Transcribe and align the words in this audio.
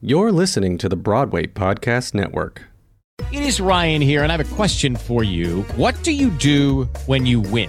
You're 0.00 0.30
listening 0.30 0.78
to 0.78 0.88
the 0.88 0.94
Broadway 0.94 1.48
Podcast 1.48 2.14
Network. 2.14 2.62
It 3.32 3.42
is 3.42 3.60
Ryan 3.60 4.00
here, 4.00 4.22
and 4.22 4.30
I 4.30 4.36
have 4.36 4.52
a 4.52 4.54
question 4.54 4.94
for 4.94 5.24
you. 5.24 5.62
What 5.74 6.00
do 6.04 6.12
you 6.12 6.30
do 6.30 6.84
when 7.06 7.26
you 7.26 7.40
win? 7.40 7.68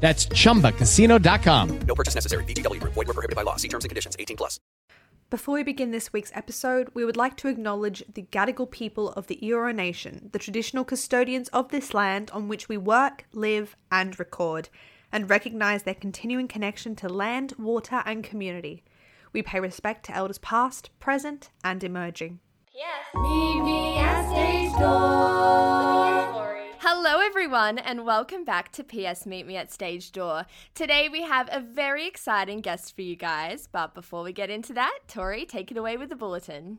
That's 0.00 0.26
chumbacasino.com. 0.26 1.78
No 1.80 1.94
purchase 1.94 2.14
necessary. 2.14 2.44
VGW 2.44 2.80
Group. 2.80 2.94
Void 2.94 3.08
were 3.08 3.14
prohibited 3.14 3.34
by 3.36 3.42
law. 3.42 3.56
See 3.56 3.68
terms 3.68 3.84
and 3.84 3.90
conditions. 3.90 4.14
18 4.18 4.36
plus. 4.36 4.60
Before 5.28 5.54
we 5.54 5.64
begin 5.64 5.90
this 5.90 6.12
week's 6.12 6.30
episode, 6.34 6.88
we 6.94 7.04
would 7.04 7.16
like 7.16 7.36
to 7.38 7.48
acknowledge 7.48 8.04
the 8.14 8.28
Gadigal 8.30 8.70
people 8.70 9.10
of 9.10 9.26
the 9.26 9.40
Eora 9.42 9.74
Nation, 9.74 10.30
the 10.32 10.38
traditional 10.38 10.84
custodians 10.84 11.48
of 11.48 11.70
this 11.70 11.92
land 11.92 12.30
on 12.30 12.46
which 12.46 12.68
we 12.68 12.76
work, 12.76 13.24
live, 13.32 13.74
and 13.90 14.16
record, 14.20 14.68
and 15.10 15.28
recognise 15.28 15.82
their 15.82 15.94
continuing 15.94 16.46
connection 16.46 16.94
to 16.96 17.08
land, 17.08 17.54
water, 17.58 18.04
and 18.06 18.22
community. 18.22 18.84
We 19.32 19.42
pay 19.42 19.58
respect 19.58 20.06
to 20.06 20.14
elders 20.14 20.38
past, 20.38 20.90
present, 21.00 21.50
and 21.64 21.82
emerging. 21.82 22.38
Meet 23.16 23.62
Hello, 26.88 27.18
everyone, 27.18 27.78
and 27.78 28.06
welcome 28.06 28.44
back 28.44 28.70
to 28.70 28.84
PS 28.84 29.26
Meet 29.26 29.44
Me 29.44 29.56
at 29.56 29.72
Stage 29.72 30.12
Door. 30.12 30.46
Today 30.72 31.08
we 31.08 31.22
have 31.22 31.48
a 31.50 31.58
very 31.58 32.06
exciting 32.06 32.60
guest 32.60 32.94
for 32.94 33.02
you 33.02 33.16
guys, 33.16 33.68
but 33.72 33.92
before 33.92 34.22
we 34.22 34.32
get 34.32 34.50
into 34.50 34.72
that, 34.74 35.00
Tori, 35.08 35.44
take 35.44 35.72
it 35.72 35.76
away 35.76 35.96
with 35.96 36.10
the 36.10 36.14
bulletin. 36.14 36.78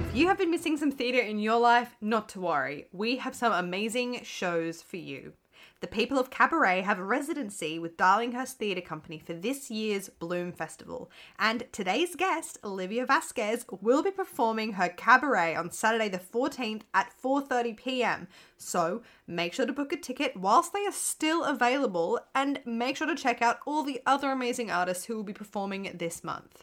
If 0.00 0.16
you 0.16 0.28
have 0.28 0.38
been 0.38 0.50
missing 0.50 0.78
some 0.78 0.90
theatre 0.90 1.20
in 1.20 1.38
your 1.40 1.60
life, 1.60 1.94
not 2.00 2.30
to 2.30 2.40
worry. 2.40 2.86
We 2.90 3.18
have 3.18 3.34
some 3.34 3.52
amazing 3.52 4.22
shows 4.22 4.80
for 4.80 4.96
you. 4.96 5.34
The 5.80 5.86
people 5.86 6.18
of 6.18 6.28
Cabaret 6.28 6.82
have 6.82 6.98
a 6.98 7.04
residency 7.04 7.78
with 7.78 7.96
Darlinghurst 7.96 8.58
Theatre 8.58 8.82
Company 8.82 9.18
for 9.18 9.32
this 9.32 9.70
year's 9.70 10.10
Bloom 10.10 10.52
Festival. 10.52 11.10
And 11.38 11.64
today's 11.72 12.16
guest, 12.16 12.58
Olivia 12.62 13.06
Vasquez, 13.06 13.64
will 13.80 14.02
be 14.02 14.10
performing 14.10 14.74
her 14.74 14.90
cabaret 14.90 15.56
on 15.56 15.70
Saturday 15.70 16.10
the 16.10 16.18
14th 16.18 16.82
at 16.92 17.14
4:30 17.22 17.78
p.m. 17.78 18.28
So, 18.58 19.00
make 19.26 19.54
sure 19.54 19.64
to 19.64 19.72
book 19.72 19.90
a 19.94 19.96
ticket 19.96 20.36
whilst 20.36 20.74
they 20.74 20.84
are 20.84 20.92
still 20.92 21.44
available 21.44 22.20
and 22.34 22.60
make 22.66 22.98
sure 22.98 23.06
to 23.06 23.16
check 23.16 23.40
out 23.40 23.60
all 23.66 23.82
the 23.82 24.02
other 24.04 24.30
amazing 24.30 24.70
artists 24.70 25.06
who 25.06 25.16
will 25.16 25.24
be 25.24 25.32
performing 25.32 25.90
this 25.94 26.22
month. 26.22 26.62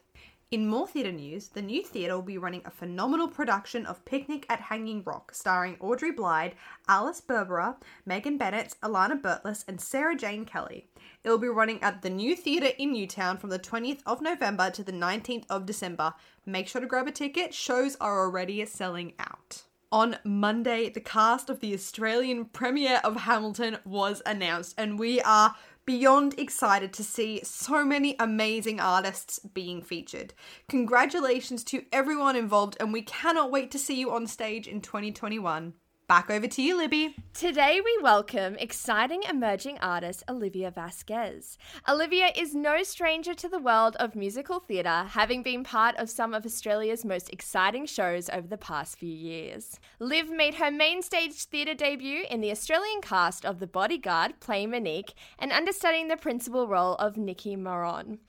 In 0.49 0.65
more 0.65 0.87
theatre 0.87 1.11
news, 1.11 1.49
the 1.49 1.61
new 1.61 1.83
theatre 1.83 2.15
will 2.15 2.21
be 2.21 2.37
running 2.37 2.61
a 2.63 2.71
phenomenal 2.71 3.27
production 3.27 3.85
of 3.85 4.05
Picnic 4.05 4.45
at 4.47 4.61
Hanging 4.61 5.03
Rock, 5.03 5.33
starring 5.33 5.75
Audrey 5.81 6.13
Blyde, 6.13 6.53
Alice 6.87 7.19
Berbera, 7.19 7.75
Megan 8.05 8.37
Bennett, 8.37 8.73
Alana 8.81 9.21
Burtless, 9.21 9.65
and 9.67 9.81
Sarah 9.81 10.15
Jane 10.15 10.45
Kelly. 10.45 10.87
It 11.21 11.29
will 11.29 11.37
be 11.37 11.49
running 11.49 11.83
at 11.83 12.01
the 12.01 12.09
new 12.09 12.33
theatre 12.33 12.71
in 12.77 12.93
Newtown 12.93 13.37
from 13.37 13.49
the 13.49 13.59
20th 13.59 13.99
of 14.05 14.21
November 14.21 14.69
to 14.69 14.85
the 14.85 14.93
19th 14.93 15.43
of 15.49 15.65
December. 15.65 16.13
Make 16.45 16.69
sure 16.69 16.79
to 16.79 16.87
grab 16.87 17.07
a 17.07 17.11
ticket, 17.11 17.53
shows 17.53 17.97
are 17.99 18.21
already 18.21 18.65
selling 18.65 19.15
out. 19.19 19.63
On 19.91 20.15
Monday, 20.23 20.87
the 20.87 21.01
cast 21.01 21.49
of 21.49 21.59
the 21.59 21.73
Australian 21.73 22.45
premiere 22.45 23.01
of 23.03 23.17
Hamilton 23.17 23.79
was 23.83 24.21
announced, 24.25 24.75
and 24.77 24.97
we 24.97 25.19
are 25.21 25.55
beyond 25.87 26.37
excited 26.37 26.91
to 26.91 27.03
see 27.03 27.39
so 27.43 27.83
many 27.83 28.15
amazing 28.19 28.77
artists 28.79 29.39
being 29.39 29.81
featured. 29.81 30.33
Congratulations 30.67 31.63
to 31.63 31.85
everyone 31.93 32.35
involved, 32.35 32.75
and 32.79 32.91
we 32.91 33.01
cannot 33.01 33.49
wait 33.49 33.71
to 33.71 33.79
see 33.79 33.97
you 33.97 34.11
on 34.11 34.27
stage 34.27 34.67
in 34.67 34.81
2021. 34.81 35.73
Back 36.07 36.29
over 36.29 36.47
to 36.47 36.61
you, 36.61 36.77
Libby. 36.77 37.15
Today 37.33 37.81
we 37.83 37.99
welcome 38.01 38.55
exciting 38.59 39.23
emerging 39.23 39.77
artist 39.79 40.23
Olivia 40.29 40.71
Vasquez. 40.71 41.57
Olivia 41.85 42.29
is 42.33 42.55
no 42.55 42.81
stranger 42.83 43.33
to 43.33 43.49
the 43.49 43.59
world 43.59 43.97
of 43.97 44.15
musical 44.15 44.61
theatre, 44.61 45.03
having 45.09 45.43
been 45.43 45.65
part 45.65 45.97
of 45.97 46.09
some 46.09 46.33
of 46.33 46.45
Australia's 46.45 47.03
most 47.03 47.29
exciting 47.33 47.85
shows 47.85 48.29
over 48.29 48.47
the 48.47 48.57
past 48.57 48.97
few 48.97 49.13
years. 49.13 49.81
Liv 49.99 50.29
made 50.29 50.55
her 50.55 50.71
main 50.71 51.01
stage 51.01 51.33
theatre 51.43 51.75
debut 51.75 52.23
in 52.31 52.39
the 52.39 52.51
Australian 52.51 53.01
cast 53.01 53.45
of 53.45 53.59
The 53.59 53.67
Bodyguard, 53.67 54.39
playing 54.39 54.71
Monique, 54.71 55.13
and 55.37 55.51
understudying 55.51 56.07
the 56.07 56.15
principal 56.15 56.69
role 56.69 56.95
of 56.95 57.17
Nikki 57.17 57.57
Marron. 57.57 58.19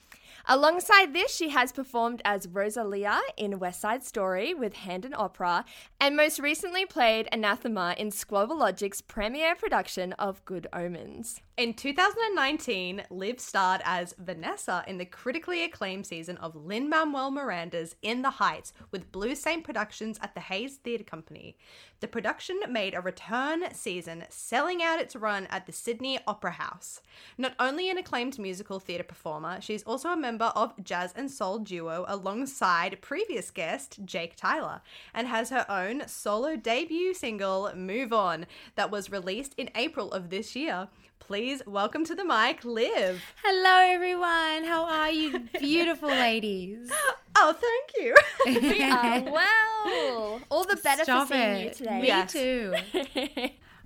Alongside 0.50 1.12
this, 1.12 1.30
she 1.30 1.50
has 1.50 1.72
performed 1.72 2.22
as 2.24 2.48
Rosalia 2.48 3.20
in 3.36 3.58
West 3.58 3.82
Side 3.82 4.02
Story 4.02 4.54
with 4.54 4.76
Handa 4.76 5.12
Opera, 5.14 5.66
and 6.00 6.16
most 6.16 6.38
recently 6.38 6.86
played 6.86 7.28
Anathema 7.30 7.94
in 7.98 8.08
Squabbalogic's 8.08 9.02
premiere 9.02 9.54
production 9.54 10.14
of 10.14 10.42
Good 10.46 10.66
Omens. 10.72 11.42
In 11.58 11.74
2019, 11.74 13.02
Liv 13.10 13.40
starred 13.40 13.80
as 13.84 14.14
Vanessa 14.16 14.84
in 14.86 14.98
the 14.98 15.04
critically 15.04 15.64
acclaimed 15.64 16.06
season 16.06 16.36
of 16.36 16.54
Lin 16.54 16.88
Manuel 16.88 17.32
Miranda's 17.32 17.96
In 18.00 18.22
the 18.22 18.30
Heights 18.30 18.72
with 18.92 19.10
Blue 19.10 19.34
Saint 19.34 19.64
Productions 19.64 20.20
at 20.22 20.36
the 20.36 20.40
Hayes 20.40 20.76
Theatre 20.76 21.02
Company. 21.02 21.56
The 21.98 22.06
production 22.06 22.60
made 22.68 22.94
a 22.94 23.00
return 23.00 23.74
season, 23.74 24.22
selling 24.28 24.84
out 24.84 25.00
its 25.00 25.16
run 25.16 25.48
at 25.50 25.66
the 25.66 25.72
Sydney 25.72 26.20
Opera 26.28 26.52
House. 26.52 27.00
Not 27.36 27.54
only 27.58 27.90
an 27.90 27.98
acclaimed 27.98 28.38
musical 28.38 28.78
theatre 28.78 29.02
performer, 29.02 29.60
she's 29.60 29.82
also 29.82 30.10
a 30.10 30.16
member 30.16 30.52
of 30.54 30.84
jazz 30.84 31.12
and 31.16 31.28
soul 31.28 31.58
duo 31.58 32.04
alongside 32.06 33.02
previous 33.02 33.50
guest 33.50 33.98
Jake 34.04 34.36
Tyler, 34.36 34.80
and 35.12 35.26
has 35.26 35.50
her 35.50 35.66
own 35.68 36.06
solo 36.06 36.54
debut 36.54 37.14
single, 37.14 37.72
Move 37.74 38.12
On, 38.12 38.46
that 38.76 38.92
was 38.92 39.10
released 39.10 39.54
in 39.56 39.70
April 39.74 40.12
of 40.12 40.30
this 40.30 40.54
year. 40.54 40.86
Please 41.20 41.62
welcome 41.66 42.04
to 42.06 42.14
the 42.14 42.24
mic, 42.24 42.64
Liv. 42.64 43.22
Hello, 43.44 43.94
everyone. 43.94 44.64
How 44.64 44.84
are 44.84 45.10
you, 45.10 45.40
beautiful 45.58 46.08
ladies? 46.08 46.90
Oh, 47.36 47.52
thank 47.54 47.92
you. 47.98 48.14
We 48.70 48.82
are 48.82 49.20
well. 49.22 50.40
All 50.50 50.64
the 50.64 50.76
better 50.82 51.04
Stop 51.04 51.28
for 51.28 51.34
seeing 51.34 51.42
it. 51.56 51.64
you 51.64 51.70
today. 51.74 52.00
Me 52.00 52.06
Yes. 52.06 52.32
too. 52.32 52.74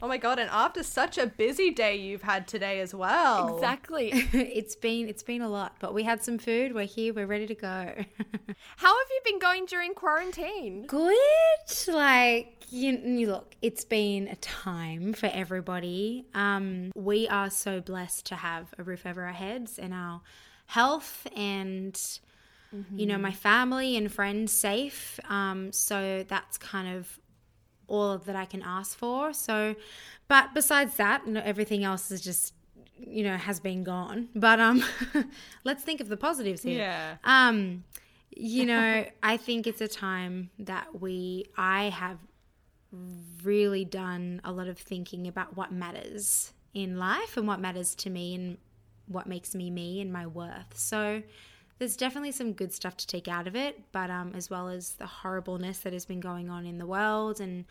Oh 0.03 0.09
my 0.09 0.19
god, 0.19 0.39
and 0.39 0.51
after 0.51 0.83
such 0.83 1.17
a 1.17 1.27
busy 1.27 1.71
day 1.71 1.95
you've 1.97 2.23
had 2.23 2.49
today 2.49 2.81
as 2.81 2.95
well. 2.95 3.55
Exactly. 3.55 4.11
it's 4.33 4.75
been 4.75 5.09
it's 5.09 5.23
been 5.23 5.41
a 5.41 5.49
lot, 5.49 5.77
but 5.79 5.95
we 5.95 6.03
had 6.03 6.23
some 6.23 6.39
food. 6.39 6.75
We're 6.75 6.85
here. 6.85 7.15
We're 7.15 7.27
ready 7.27 7.47
to 7.47 7.55
go. 7.55 7.69
How 8.77 8.99
have 8.99 9.09
you 9.11 9.21
been 9.25 9.39
going 9.39 9.65
during 9.67 9.95
quarantine? 9.95 10.87
Good. 10.87 11.17
Like 11.89 12.67
you, 12.71 12.99
you 12.99 13.29
look, 13.29 13.55
it's 13.63 13.85
been 13.85 14.29
a 14.29 14.37
time 14.37 15.13
for 15.13 15.27
everybody. 15.27 16.27
Um, 16.34 16.91
we 16.97 17.29
are 17.29 17.51
so 17.51 17.81
blessed 17.81 18.27
to 18.27 18.37
have 18.37 18.75
a 18.78 18.83
roof 18.83 19.07
over 19.07 19.22
our 19.22 19.33
heads 19.33 19.78
and 19.78 19.95
our 19.95 20.21
health 20.66 21.27
and 21.37 21.97
you 22.97 23.05
know 23.05 23.19
my 23.19 23.33
family 23.33 23.97
and 23.97 24.10
friends 24.10 24.53
safe. 24.53 25.21
Um, 25.28 25.72
so 25.72 26.25
that's 26.27 26.57
kind 26.57 26.97
of 26.97 27.19
all 27.92 28.16
that 28.16 28.34
I 28.34 28.47
can 28.47 28.62
ask 28.62 28.97
for. 28.97 29.34
So, 29.34 29.77
but 30.27 30.54
besides 30.54 30.97
that, 30.97 31.27
no, 31.27 31.41
everything 31.44 31.84
else 31.84 32.10
is 32.10 32.22
just 32.22 32.54
you 32.97 33.22
know 33.22 33.36
has 33.36 33.60
been 33.60 33.84
gone. 33.84 34.28
But 34.34 34.59
um, 34.59 34.83
let's 35.65 35.84
think 35.84 36.00
of 36.00 36.09
the 36.09 36.16
positives 36.16 36.62
here. 36.62 36.78
Yeah. 36.78 37.16
Um, 37.22 37.84
you 38.34 38.65
know, 38.65 39.04
I 39.22 39.36
think 39.36 39.66
it's 39.66 39.83
a 39.83 39.89
time 39.89 40.50
that 40.59 41.00
we 41.00 41.44
I 41.56 41.91
have 41.91 42.18
really 43.44 43.84
done 43.84 44.41
a 44.42 44.53
lot 44.53 44.68
of 44.68 44.78
thinking 44.78 45.28
about 45.28 45.56
what 45.56 45.71
matters 45.71 46.53
in 46.74 46.98
life 46.98 47.36
and 47.36 47.47
what 47.47 47.60
matters 47.60 47.95
to 47.95 48.10
me 48.10 48.34
and 48.34 48.59
what 49.06 49.27
makes 49.27 49.54
me 49.54 49.71
me 49.71 50.00
and 50.00 50.10
my 50.12 50.27
worth. 50.27 50.77
So 50.77 51.22
there's 51.83 51.97
definitely 51.97 52.31
some 52.31 52.53
good 52.53 52.73
stuff 52.73 52.97
to 52.97 53.09
take 53.09 53.27
out 53.27 53.49
of 53.49 53.57
it, 53.57 53.83
but 53.91 54.09
um, 54.09 54.31
as 54.37 54.49
well 54.49 54.69
as 54.69 54.91
the 54.93 55.07
horribleness 55.07 55.81
that 55.81 55.93
has 55.93 56.05
been 56.05 56.21
going 56.21 56.49
on 56.49 56.65
in 56.65 56.79
the 56.79 56.87
world 56.87 57.41
and 57.41 57.65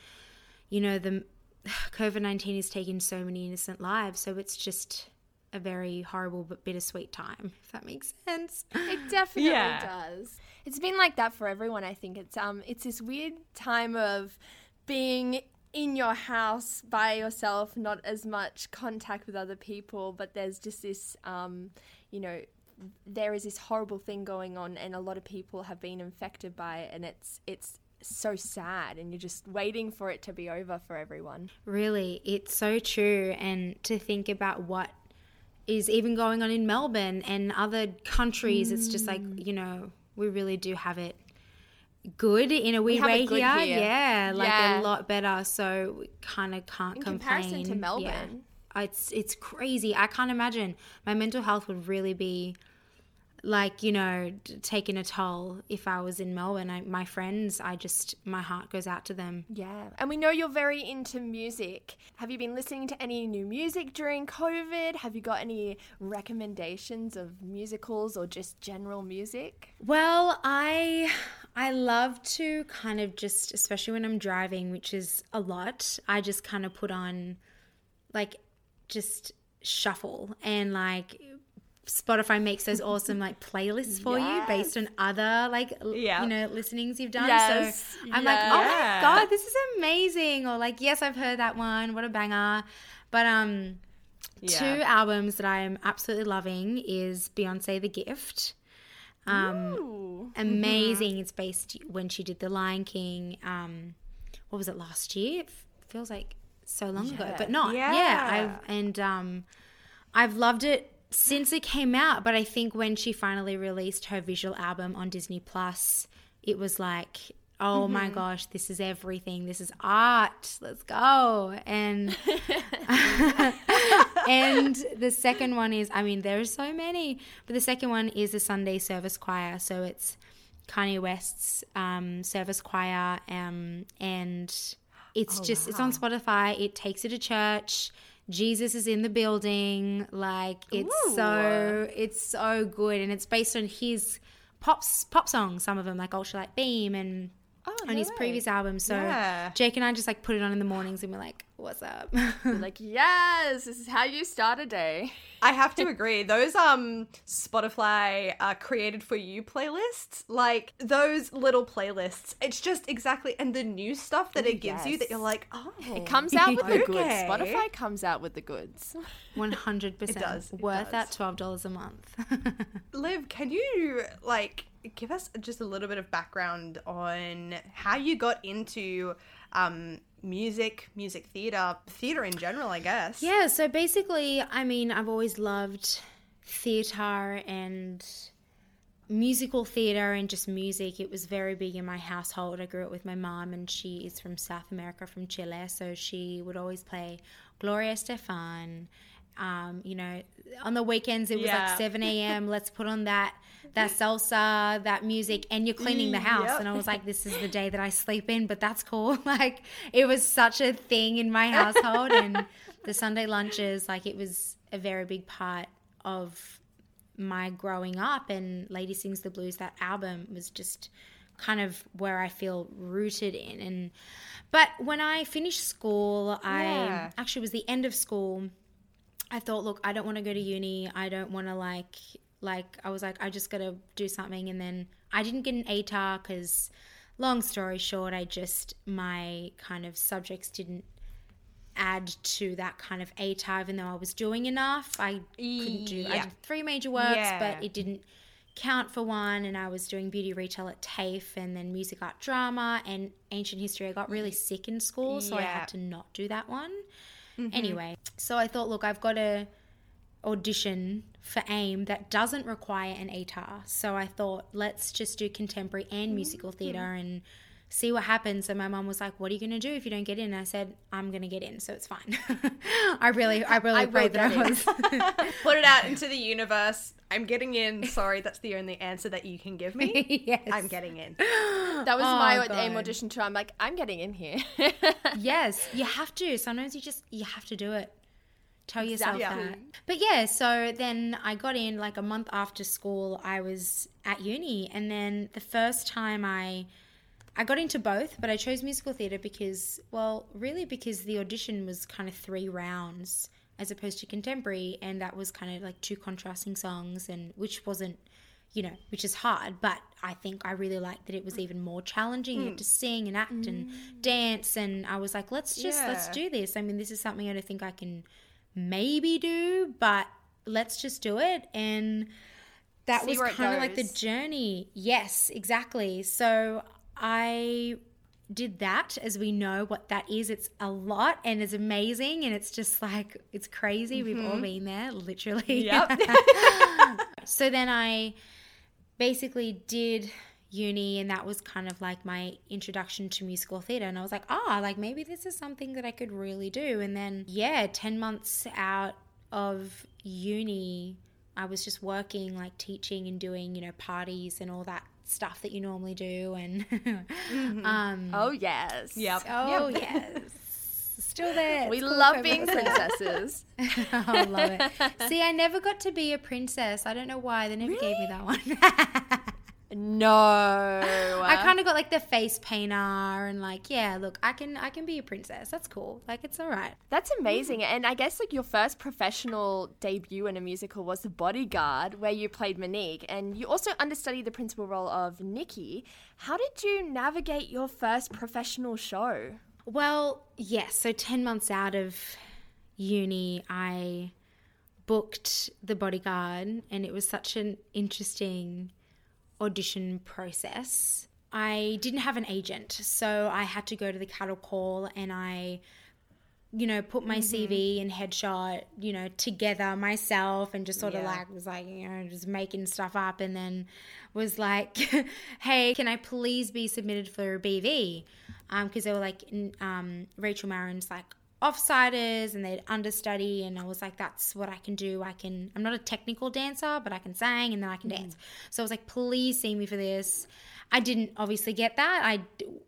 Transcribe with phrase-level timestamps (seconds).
[0.69, 1.23] you know the
[1.93, 4.19] COVID 19 has taken so many innocent lives.
[4.19, 5.07] So it's just
[5.53, 8.65] a very horrible but bittersweet time, if that makes sense.
[8.75, 9.79] It definitely Yeah.
[9.79, 10.35] does.
[10.65, 11.85] It's been like that for everyone.
[11.85, 14.37] I think it's um it's this weird time of
[14.87, 15.39] being
[15.71, 20.81] in your house by yourself, not as much contact with other people, but there's just
[20.81, 21.69] this um
[22.09, 22.41] you know
[23.05, 26.55] there is this horrible thing going on and a lot of people have been infected
[26.55, 30.49] by it and it's it's so sad and you're just waiting for it to be
[30.49, 31.49] over for everyone.
[31.65, 33.35] Really, it's so true.
[33.37, 34.89] And to think about what
[35.67, 39.45] is even going on in Melbourne and other countries, it's just like, Mm.
[39.45, 41.15] you know, we really do have it
[42.17, 43.37] good in a weird way here.
[43.59, 43.79] here.
[43.79, 44.79] Yeah, like Yeah.
[44.79, 45.43] a lot better.
[45.43, 47.19] So we kind of can't In complain.
[47.43, 47.75] comparison to Yeah.
[47.75, 48.43] Melbourne.
[48.75, 49.95] It's it's crazy.
[49.95, 50.75] I can't imagine.
[51.05, 52.55] My mental health would really be
[53.43, 56.69] like you know taking a toll if I was in Melbourne.
[56.69, 59.45] I, my friends, I just my heart goes out to them.
[59.49, 61.95] Yeah, and we know you're very into music.
[62.15, 64.95] Have you been listening to any new music during COVID?
[64.95, 69.73] Have you got any recommendations of musicals or just general music?
[69.79, 71.11] Well, I
[71.55, 75.99] I love to kind of just especially when I'm driving, which is a lot.
[76.07, 77.37] I just kind of put on
[78.13, 78.35] like
[78.87, 79.31] just
[79.63, 81.19] shuffle and like
[81.87, 86.21] Spotify makes those awesome like playlists for you based on other like Yeah.
[86.21, 87.27] you know listenings you've done.
[87.27, 90.47] Yes, So I'm like, oh my god, this is amazing.
[90.47, 91.93] Or like, yes, I've heard that one.
[91.95, 92.63] What a banger.
[93.09, 93.79] But um,
[94.45, 98.53] two albums that I'm absolutely loving is Beyonce The Gift.
[99.27, 100.31] Um, Ooh.
[100.35, 101.17] amazing.
[101.17, 103.37] It's based when she did The Lion King.
[103.43, 103.95] Um,
[104.49, 105.41] what was it last year?
[105.41, 105.49] It
[105.89, 107.73] feels like so long ago, but not.
[107.75, 108.29] Yeah, Yeah.
[108.31, 109.43] I've and um,
[110.13, 112.23] I've loved it since it came out.
[112.23, 116.07] But I think when she finally released her visual album on Disney Plus,
[116.43, 117.17] it was like.
[117.63, 119.45] Oh my gosh, this is everything.
[119.45, 120.57] This is art.
[120.61, 121.55] Let's go.
[121.67, 122.17] And
[124.27, 128.09] and the second one is, I mean, there are so many, but the second one
[128.09, 129.59] is the Sunday Service Choir.
[129.59, 130.17] So it's
[130.71, 134.49] Kanye West's um, service choir, um, and
[135.13, 136.59] it's just it's on Spotify.
[136.59, 137.91] It takes you to church.
[138.29, 140.07] Jesus is in the building.
[140.11, 144.19] Like it's so it's so good, and it's based on his
[144.59, 145.63] pops pop songs.
[145.63, 147.31] Some of them like Ultralight Beam and.
[147.87, 149.51] On his previous album, so Yeah.
[149.53, 151.81] Jake and I just like put it on in the mornings, and we're like, "What's
[151.81, 152.09] up?"
[152.45, 155.13] You're like, yes, this is how you start a day.
[155.41, 156.23] I have to agree.
[156.23, 163.35] Those um Spotify uh, created for you playlists, like those little playlists, it's just exactly
[163.39, 166.55] and the new stuff that it gives you that you're like, oh, It comes out
[166.55, 166.99] with the goods.
[167.23, 168.95] Spotify comes out with the goods.
[169.35, 170.19] One hundred percent.
[170.19, 170.91] does, it Worth does.
[170.91, 172.15] that twelve dollars a month.
[172.93, 178.15] Liv, can you like give us just a little bit of background on how you
[178.15, 179.15] got into
[179.53, 183.23] um music, music theater, theater in general, I guess.
[183.23, 183.47] yeah.
[183.47, 185.99] So basically, I mean, I've always loved
[186.43, 188.05] theater and
[189.09, 190.99] musical theater and just music.
[190.99, 192.61] It was very big in my household.
[192.61, 195.67] I grew up with my mom, and she is from South America, from Chile.
[195.67, 197.19] So she would always play
[197.59, 198.87] Gloria Estefan.
[199.37, 200.21] Um, you know,
[200.63, 201.67] on the weekends it was Yeah.
[201.69, 202.47] like 7 a.m.
[202.47, 203.33] Let's put on that
[203.73, 206.49] that salsa, that music, and you're cleaning the mm, house.
[206.49, 206.59] Yep.
[206.59, 209.17] And I was like, this is the day that I sleep in, but that's cool.
[209.25, 209.61] Like
[209.93, 212.45] it was such a thing in my household, and
[212.85, 215.67] the Sunday lunches, like it was a very big part
[216.03, 216.59] of
[217.17, 218.29] my growing up.
[218.29, 220.89] And Lady Sings the Blues, that album was just
[221.37, 223.59] kind of where I feel rooted in.
[223.61, 223.91] And
[224.51, 227.11] but when I finished school, I Yeah.
[227.17, 228.49] actually was the end of school.
[229.29, 230.89] I thought, look, I don't want to go to uni.
[230.93, 231.95] I don't want to like,
[232.41, 234.49] like, I was like, I just got to do something.
[234.49, 236.69] And then I didn't get an ATAR because,
[237.17, 240.83] long story short, I just, my kind of subjects didn't
[241.77, 244.95] add to that kind of ATAR, even though I was doing enough.
[244.99, 246.23] I couldn't do, I Yeah.
[246.25, 247.39] did three major works, Yeah.
[247.55, 248.01] but it didn't
[248.55, 249.45] count for one.
[249.45, 253.61] And I was doing beauty retail at TAFE and then music, art, drama and ancient
[253.61, 253.87] history.
[253.87, 255.47] I got really sick in school, so I Yeah.
[255.47, 255.59] Mm-hmm.
[255.59, 256.71] had to not do that one.
[257.53, 259.47] Anyway, so I thought, look, I've got to
[260.23, 263.61] audition for AIM that doesn't require an ATAR.
[263.65, 266.15] So I thought, let's just do contemporary and mm-hmm.
[266.15, 267.21] musical theatre and
[267.71, 268.49] see what happens.
[268.49, 270.19] And my mum was like, "What are you going to do if you don't get
[270.19, 272.17] in?" And I said, "I'm going to get in, so it's fine."
[272.99, 274.63] I really, I really I prayed that get I was.
[275.43, 276.93] Put it out into the universe.
[277.09, 277.85] I'm getting in.
[277.87, 280.23] Sorry, that's the only answer that you can give me.
[280.27, 281.15] yes, I'm getting in.
[281.81, 282.51] That was Oh, my God.
[282.59, 283.21] aim audition too.
[283.21, 284.37] I'm like, I'm getting in here.
[285.17, 286.37] yes, you have to.
[286.37, 287.91] Sometimes you just you have to do it.
[288.67, 289.43] Tell yourself Exactly.
[289.43, 289.59] that.
[289.85, 293.19] But yeah, so then I got in like a month after school.
[293.23, 296.67] I was at uni, and then the first time I
[297.35, 301.65] I got into both, but I chose musical theatre because, well, really because the audition
[301.65, 305.79] was kind of three rounds as opposed to contemporary, and that was kind of like
[305.81, 307.97] two contrasting songs, and which wasn't,
[308.53, 309.61] you know, which is hard.
[309.61, 312.41] But I think I really liked that it was even more challenging.
[312.41, 314.01] You had to sing and act and mm.
[314.01, 316.57] dance, and I was like, let's just let's do this.
[316.57, 318.03] I mean, this is something I don't think I can
[318.55, 320.07] maybe do, but
[320.45, 322.07] let's just do it and
[322.85, 324.69] that See was kind of like the journey.
[324.73, 326.03] Yes, exactly.
[326.03, 326.63] So
[326.97, 327.75] I
[328.33, 330.29] did that as we know what that is.
[330.29, 334.03] It's a lot and it's amazing and it's just like it's crazy.
[334.03, 335.65] We've all been there, literally.
[335.65, 336.01] Yep.
[337.25, 338.13] so then I
[338.97, 340.11] basically did
[340.51, 344.11] uni and that was kind of like my introduction to musical theater and I was
[344.11, 347.67] like, "Ah, like maybe this is something that I could really do." And then yeah,
[347.71, 348.95] 10 months out
[349.31, 350.97] of uni,
[351.37, 355.41] I was just working like teaching and doing, you know, parties and all that stuff
[355.41, 356.65] that you normally do and
[357.65, 358.95] um Oh yes.
[358.95, 359.23] Yep.
[359.29, 359.81] oh Yep.
[359.81, 360.21] yes.
[360.99, 361.67] Still there.
[361.69, 363.43] We cool love being princesses.
[363.91, 364.71] I love it.
[365.09, 366.85] See, I never got to be a princess.
[366.85, 367.47] I don't know why.
[367.49, 369.23] They never gave me that one.
[369.73, 370.81] no.
[371.23, 374.69] I kind of got like the face painter and like, yeah, look, I can I
[374.69, 375.49] can be a princess.
[375.49, 376.01] That's cool.
[376.07, 376.73] Like it's all right.
[376.89, 377.63] That's amazing.
[377.63, 382.11] And I guess like your first professional debut in a musical was The Bodyguard, where
[382.11, 385.85] you played Monique, and you also understudied the principal role of Nikki.
[386.17, 389.33] How did you navigate your first professional show?
[389.65, 390.75] Well, yes.
[390.75, 391.95] So 10 months out of
[392.77, 394.11] uni, I
[394.85, 398.71] booked The Bodyguard, and it was such an interesting
[399.41, 401.07] audition process.
[401.33, 405.11] I didn't have an agent, so I had to go to the cattle call and
[405.11, 405.61] I
[406.53, 411.05] you know, put my CV and headshot, you know, together myself and just sort of
[411.05, 413.67] like was like, you know, just making stuff up and then
[414.13, 414.77] was like,
[415.39, 418.03] hey, can I please be submitted for a BV?
[418.63, 419.23] Because they were like,
[419.61, 421.05] um, Rachel Marron's like
[421.41, 425.01] offsiders and they'd understudy and I was like, that's what I can do.
[425.03, 427.89] I can, I'm not a technical dancer, but I can sing and then I can
[427.89, 428.15] dance.
[428.15, 428.17] Mm.
[428.51, 430.27] So I was like, please see me for this.
[430.71, 432.01] I didn't obviously get that.
[432.03, 432.21] I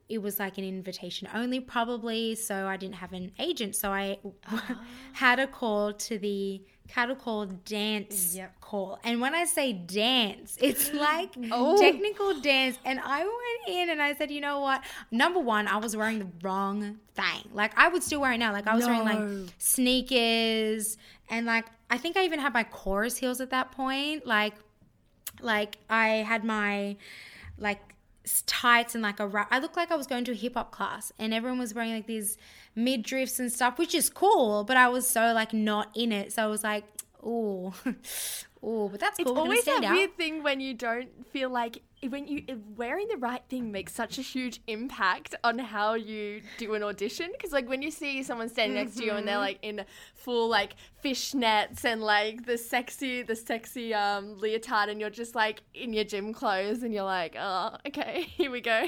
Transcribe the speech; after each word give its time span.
it 0.10 0.22
was 0.22 0.38
like 0.38 0.58
an 0.58 0.66
invitation 0.66 1.30
only 1.34 1.62
probably, 1.62 2.36
so 2.36 2.68
I 2.68 2.76
didn't 2.76 2.96
have 2.96 3.14
an 3.14 3.32
agent. 3.40 3.76
So 3.76 3.92
I 3.92 4.20
ah. 4.48 4.82
had 5.14 5.40
a 5.40 5.48
call 5.48 5.94
to 5.94 6.20
the 6.20 6.62
cattle 6.94 7.16
call 7.16 7.46
dance 7.46 8.36
Yep. 8.36 8.62
call. 8.62 9.00
And 9.04 9.20
when 9.20 9.34
I 9.34 9.46
say 9.46 9.74
dance, 9.74 10.58
it's 10.62 10.94
like 10.94 11.34
oh. 11.52 11.80
technical 11.80 12.40
dance. 12.40 12.78
And 12.86 13.00
I 13.00 13.20
went 13.20 13.78
in 13.78 13.90
and 13.90 14.02
I 14.02 14.14
said, 14.14 14.30
you 14.30 14.42
know 14.42 14.60
what? 14.60 14.84
Number 15.10 15.40
one, 15.40 15.68
I 15.68 15.78
was 15.78 15.96
wearing 15.96 16.20
the 16.20 16.28
wrong 16.44 17.00
thing. 17.16 17.50
Like 17.52 17.78
I 17.78 17.88
would 17.88 18.04
still 18.04 18.22
wear 18.22 18.34
it 18.34 18.38
now. 18.38 18.52
Like 18.52 18.68
I 18.68 18.76
was 18.76 18.86
wearing 18.86 19.06
like 19.06 19.50
sneakers 19.58 20.98
and 21.30 21.46
like 21.46 21.66
I 21.90 21.98
think 21.98 22.16
I 22.16 22.26
even 22.26 22.40
had 22.40 22.54
my 22.54 22.64
chorus 22.64 23.18
heels 23.18 23.42
at 23.42 23.50
that 23.50 23.72
point. 23.72 24.28
Like 24.28 24.54
like 25.42 25.78
I 25.90 26.08
had 26.08 26.44
my 26.44 26.98
like 27.58 27.94
tights 28.46 28.94
and 28.94 29.02
like 29.02 29.20
a 29.20 29.28
wrap. 29.28 29.48
I 29.52 29.60
looked 29.60 29.78
like 29.78 29.92
I 29.92 29.96
was 29.96 30.08
going 30.08 30.26
to 30.26 30.32
a 30.32 30.36
hip 30.36 30.54
hop 30.54 30.72
class, 30.72 31.12
and 31.20 31.34
everyone 31.34 31.60
was 31.60 31.74
wearing 31.74 31.94
like 31.94 32.08
these 32.08 32.38
midriffs 32.76 33.40
and 33.40 33.52
stuff, 33.52 33.78
which 33.78 33.96
is 33.96 34.10
cool. 34.10 34.64
But 34.64 34.78
I 34.78 34.90
was 34.90 35.08
so 35.08 35.34
like 35.34 35.54
not 35.54 35.90
in 35.96 36.12
it, 36.12 36.34
so 36.34 36.44
I 36.44 36.48
was 36.48 36.64
like, 36.64 36.86
oh, 37.24 37.74
oh, 38.64 38.90
but 38.90 39.00
that's 39.00 39.20
It's. 39.20 39.30
We're 39.30 39.38
always 39.38 39.66
that 39.66 39.84
out. 39.84 39.94
weird 39.94 40.16
thing 40.18 40.44
when 40.44 40.60
you 40.60 40.74
don't 40.74 41.10
feel 41.32 41.50
like 41.50 41.82
when 42.10 42.28
you 42.28 42.44
wearing 42.76 43.08
the 43.08 43.18
right 43.18 43.44
thing 43.50 43.72
makes 43.72 43.94
such 43.94 44.18
a 44.18 44.22
huge 44.22 44.60
impact 44.68 45.36
on 45.44 45.58
how 45.58 45.94
you 45.94 46.42
do 46.58 46.74
an 46.74 46.84
audition 46.84 47.32
because 47.32 47.54
like 47.54 47.70
when 47.70 47.82
you 47.82 47.92
see 47.92 48.24
someone 48.24 48.50
standing 48.50 48.76
next 48.76 48.98
to 48.98 49.06
you 49.06 49.14
and 49.14 49.26
they're 49.26 49.38
like 49.38 49.58
in 49.62 49.86
full 50.14 50.50
like 50.50 50.76
fishnets 51.04 51.86
and 51.86 52.02
like 52.02 52.46
the 52.46 52.58
sexy 52.58 53.22
the 53.22 53.36
sexy 53.36 53.94
um 53.94 54.38
leotard 54.38 54.90
and 54.90 55.00
you're 55.00 55.10
just 55.10 55.34
like 55.34 55.62
in 55.74 55.94
your 55.94 56.04
gym 56.04 56.34
clothes 56.34 56.84
and 56.84 56.94
you're 56.94 57.04
like 57.04 57.36
oh 57.40 57.76
okay 57.88 58.24
here 58.36 58.52
we 58.52 58.60
go 58.60 58.86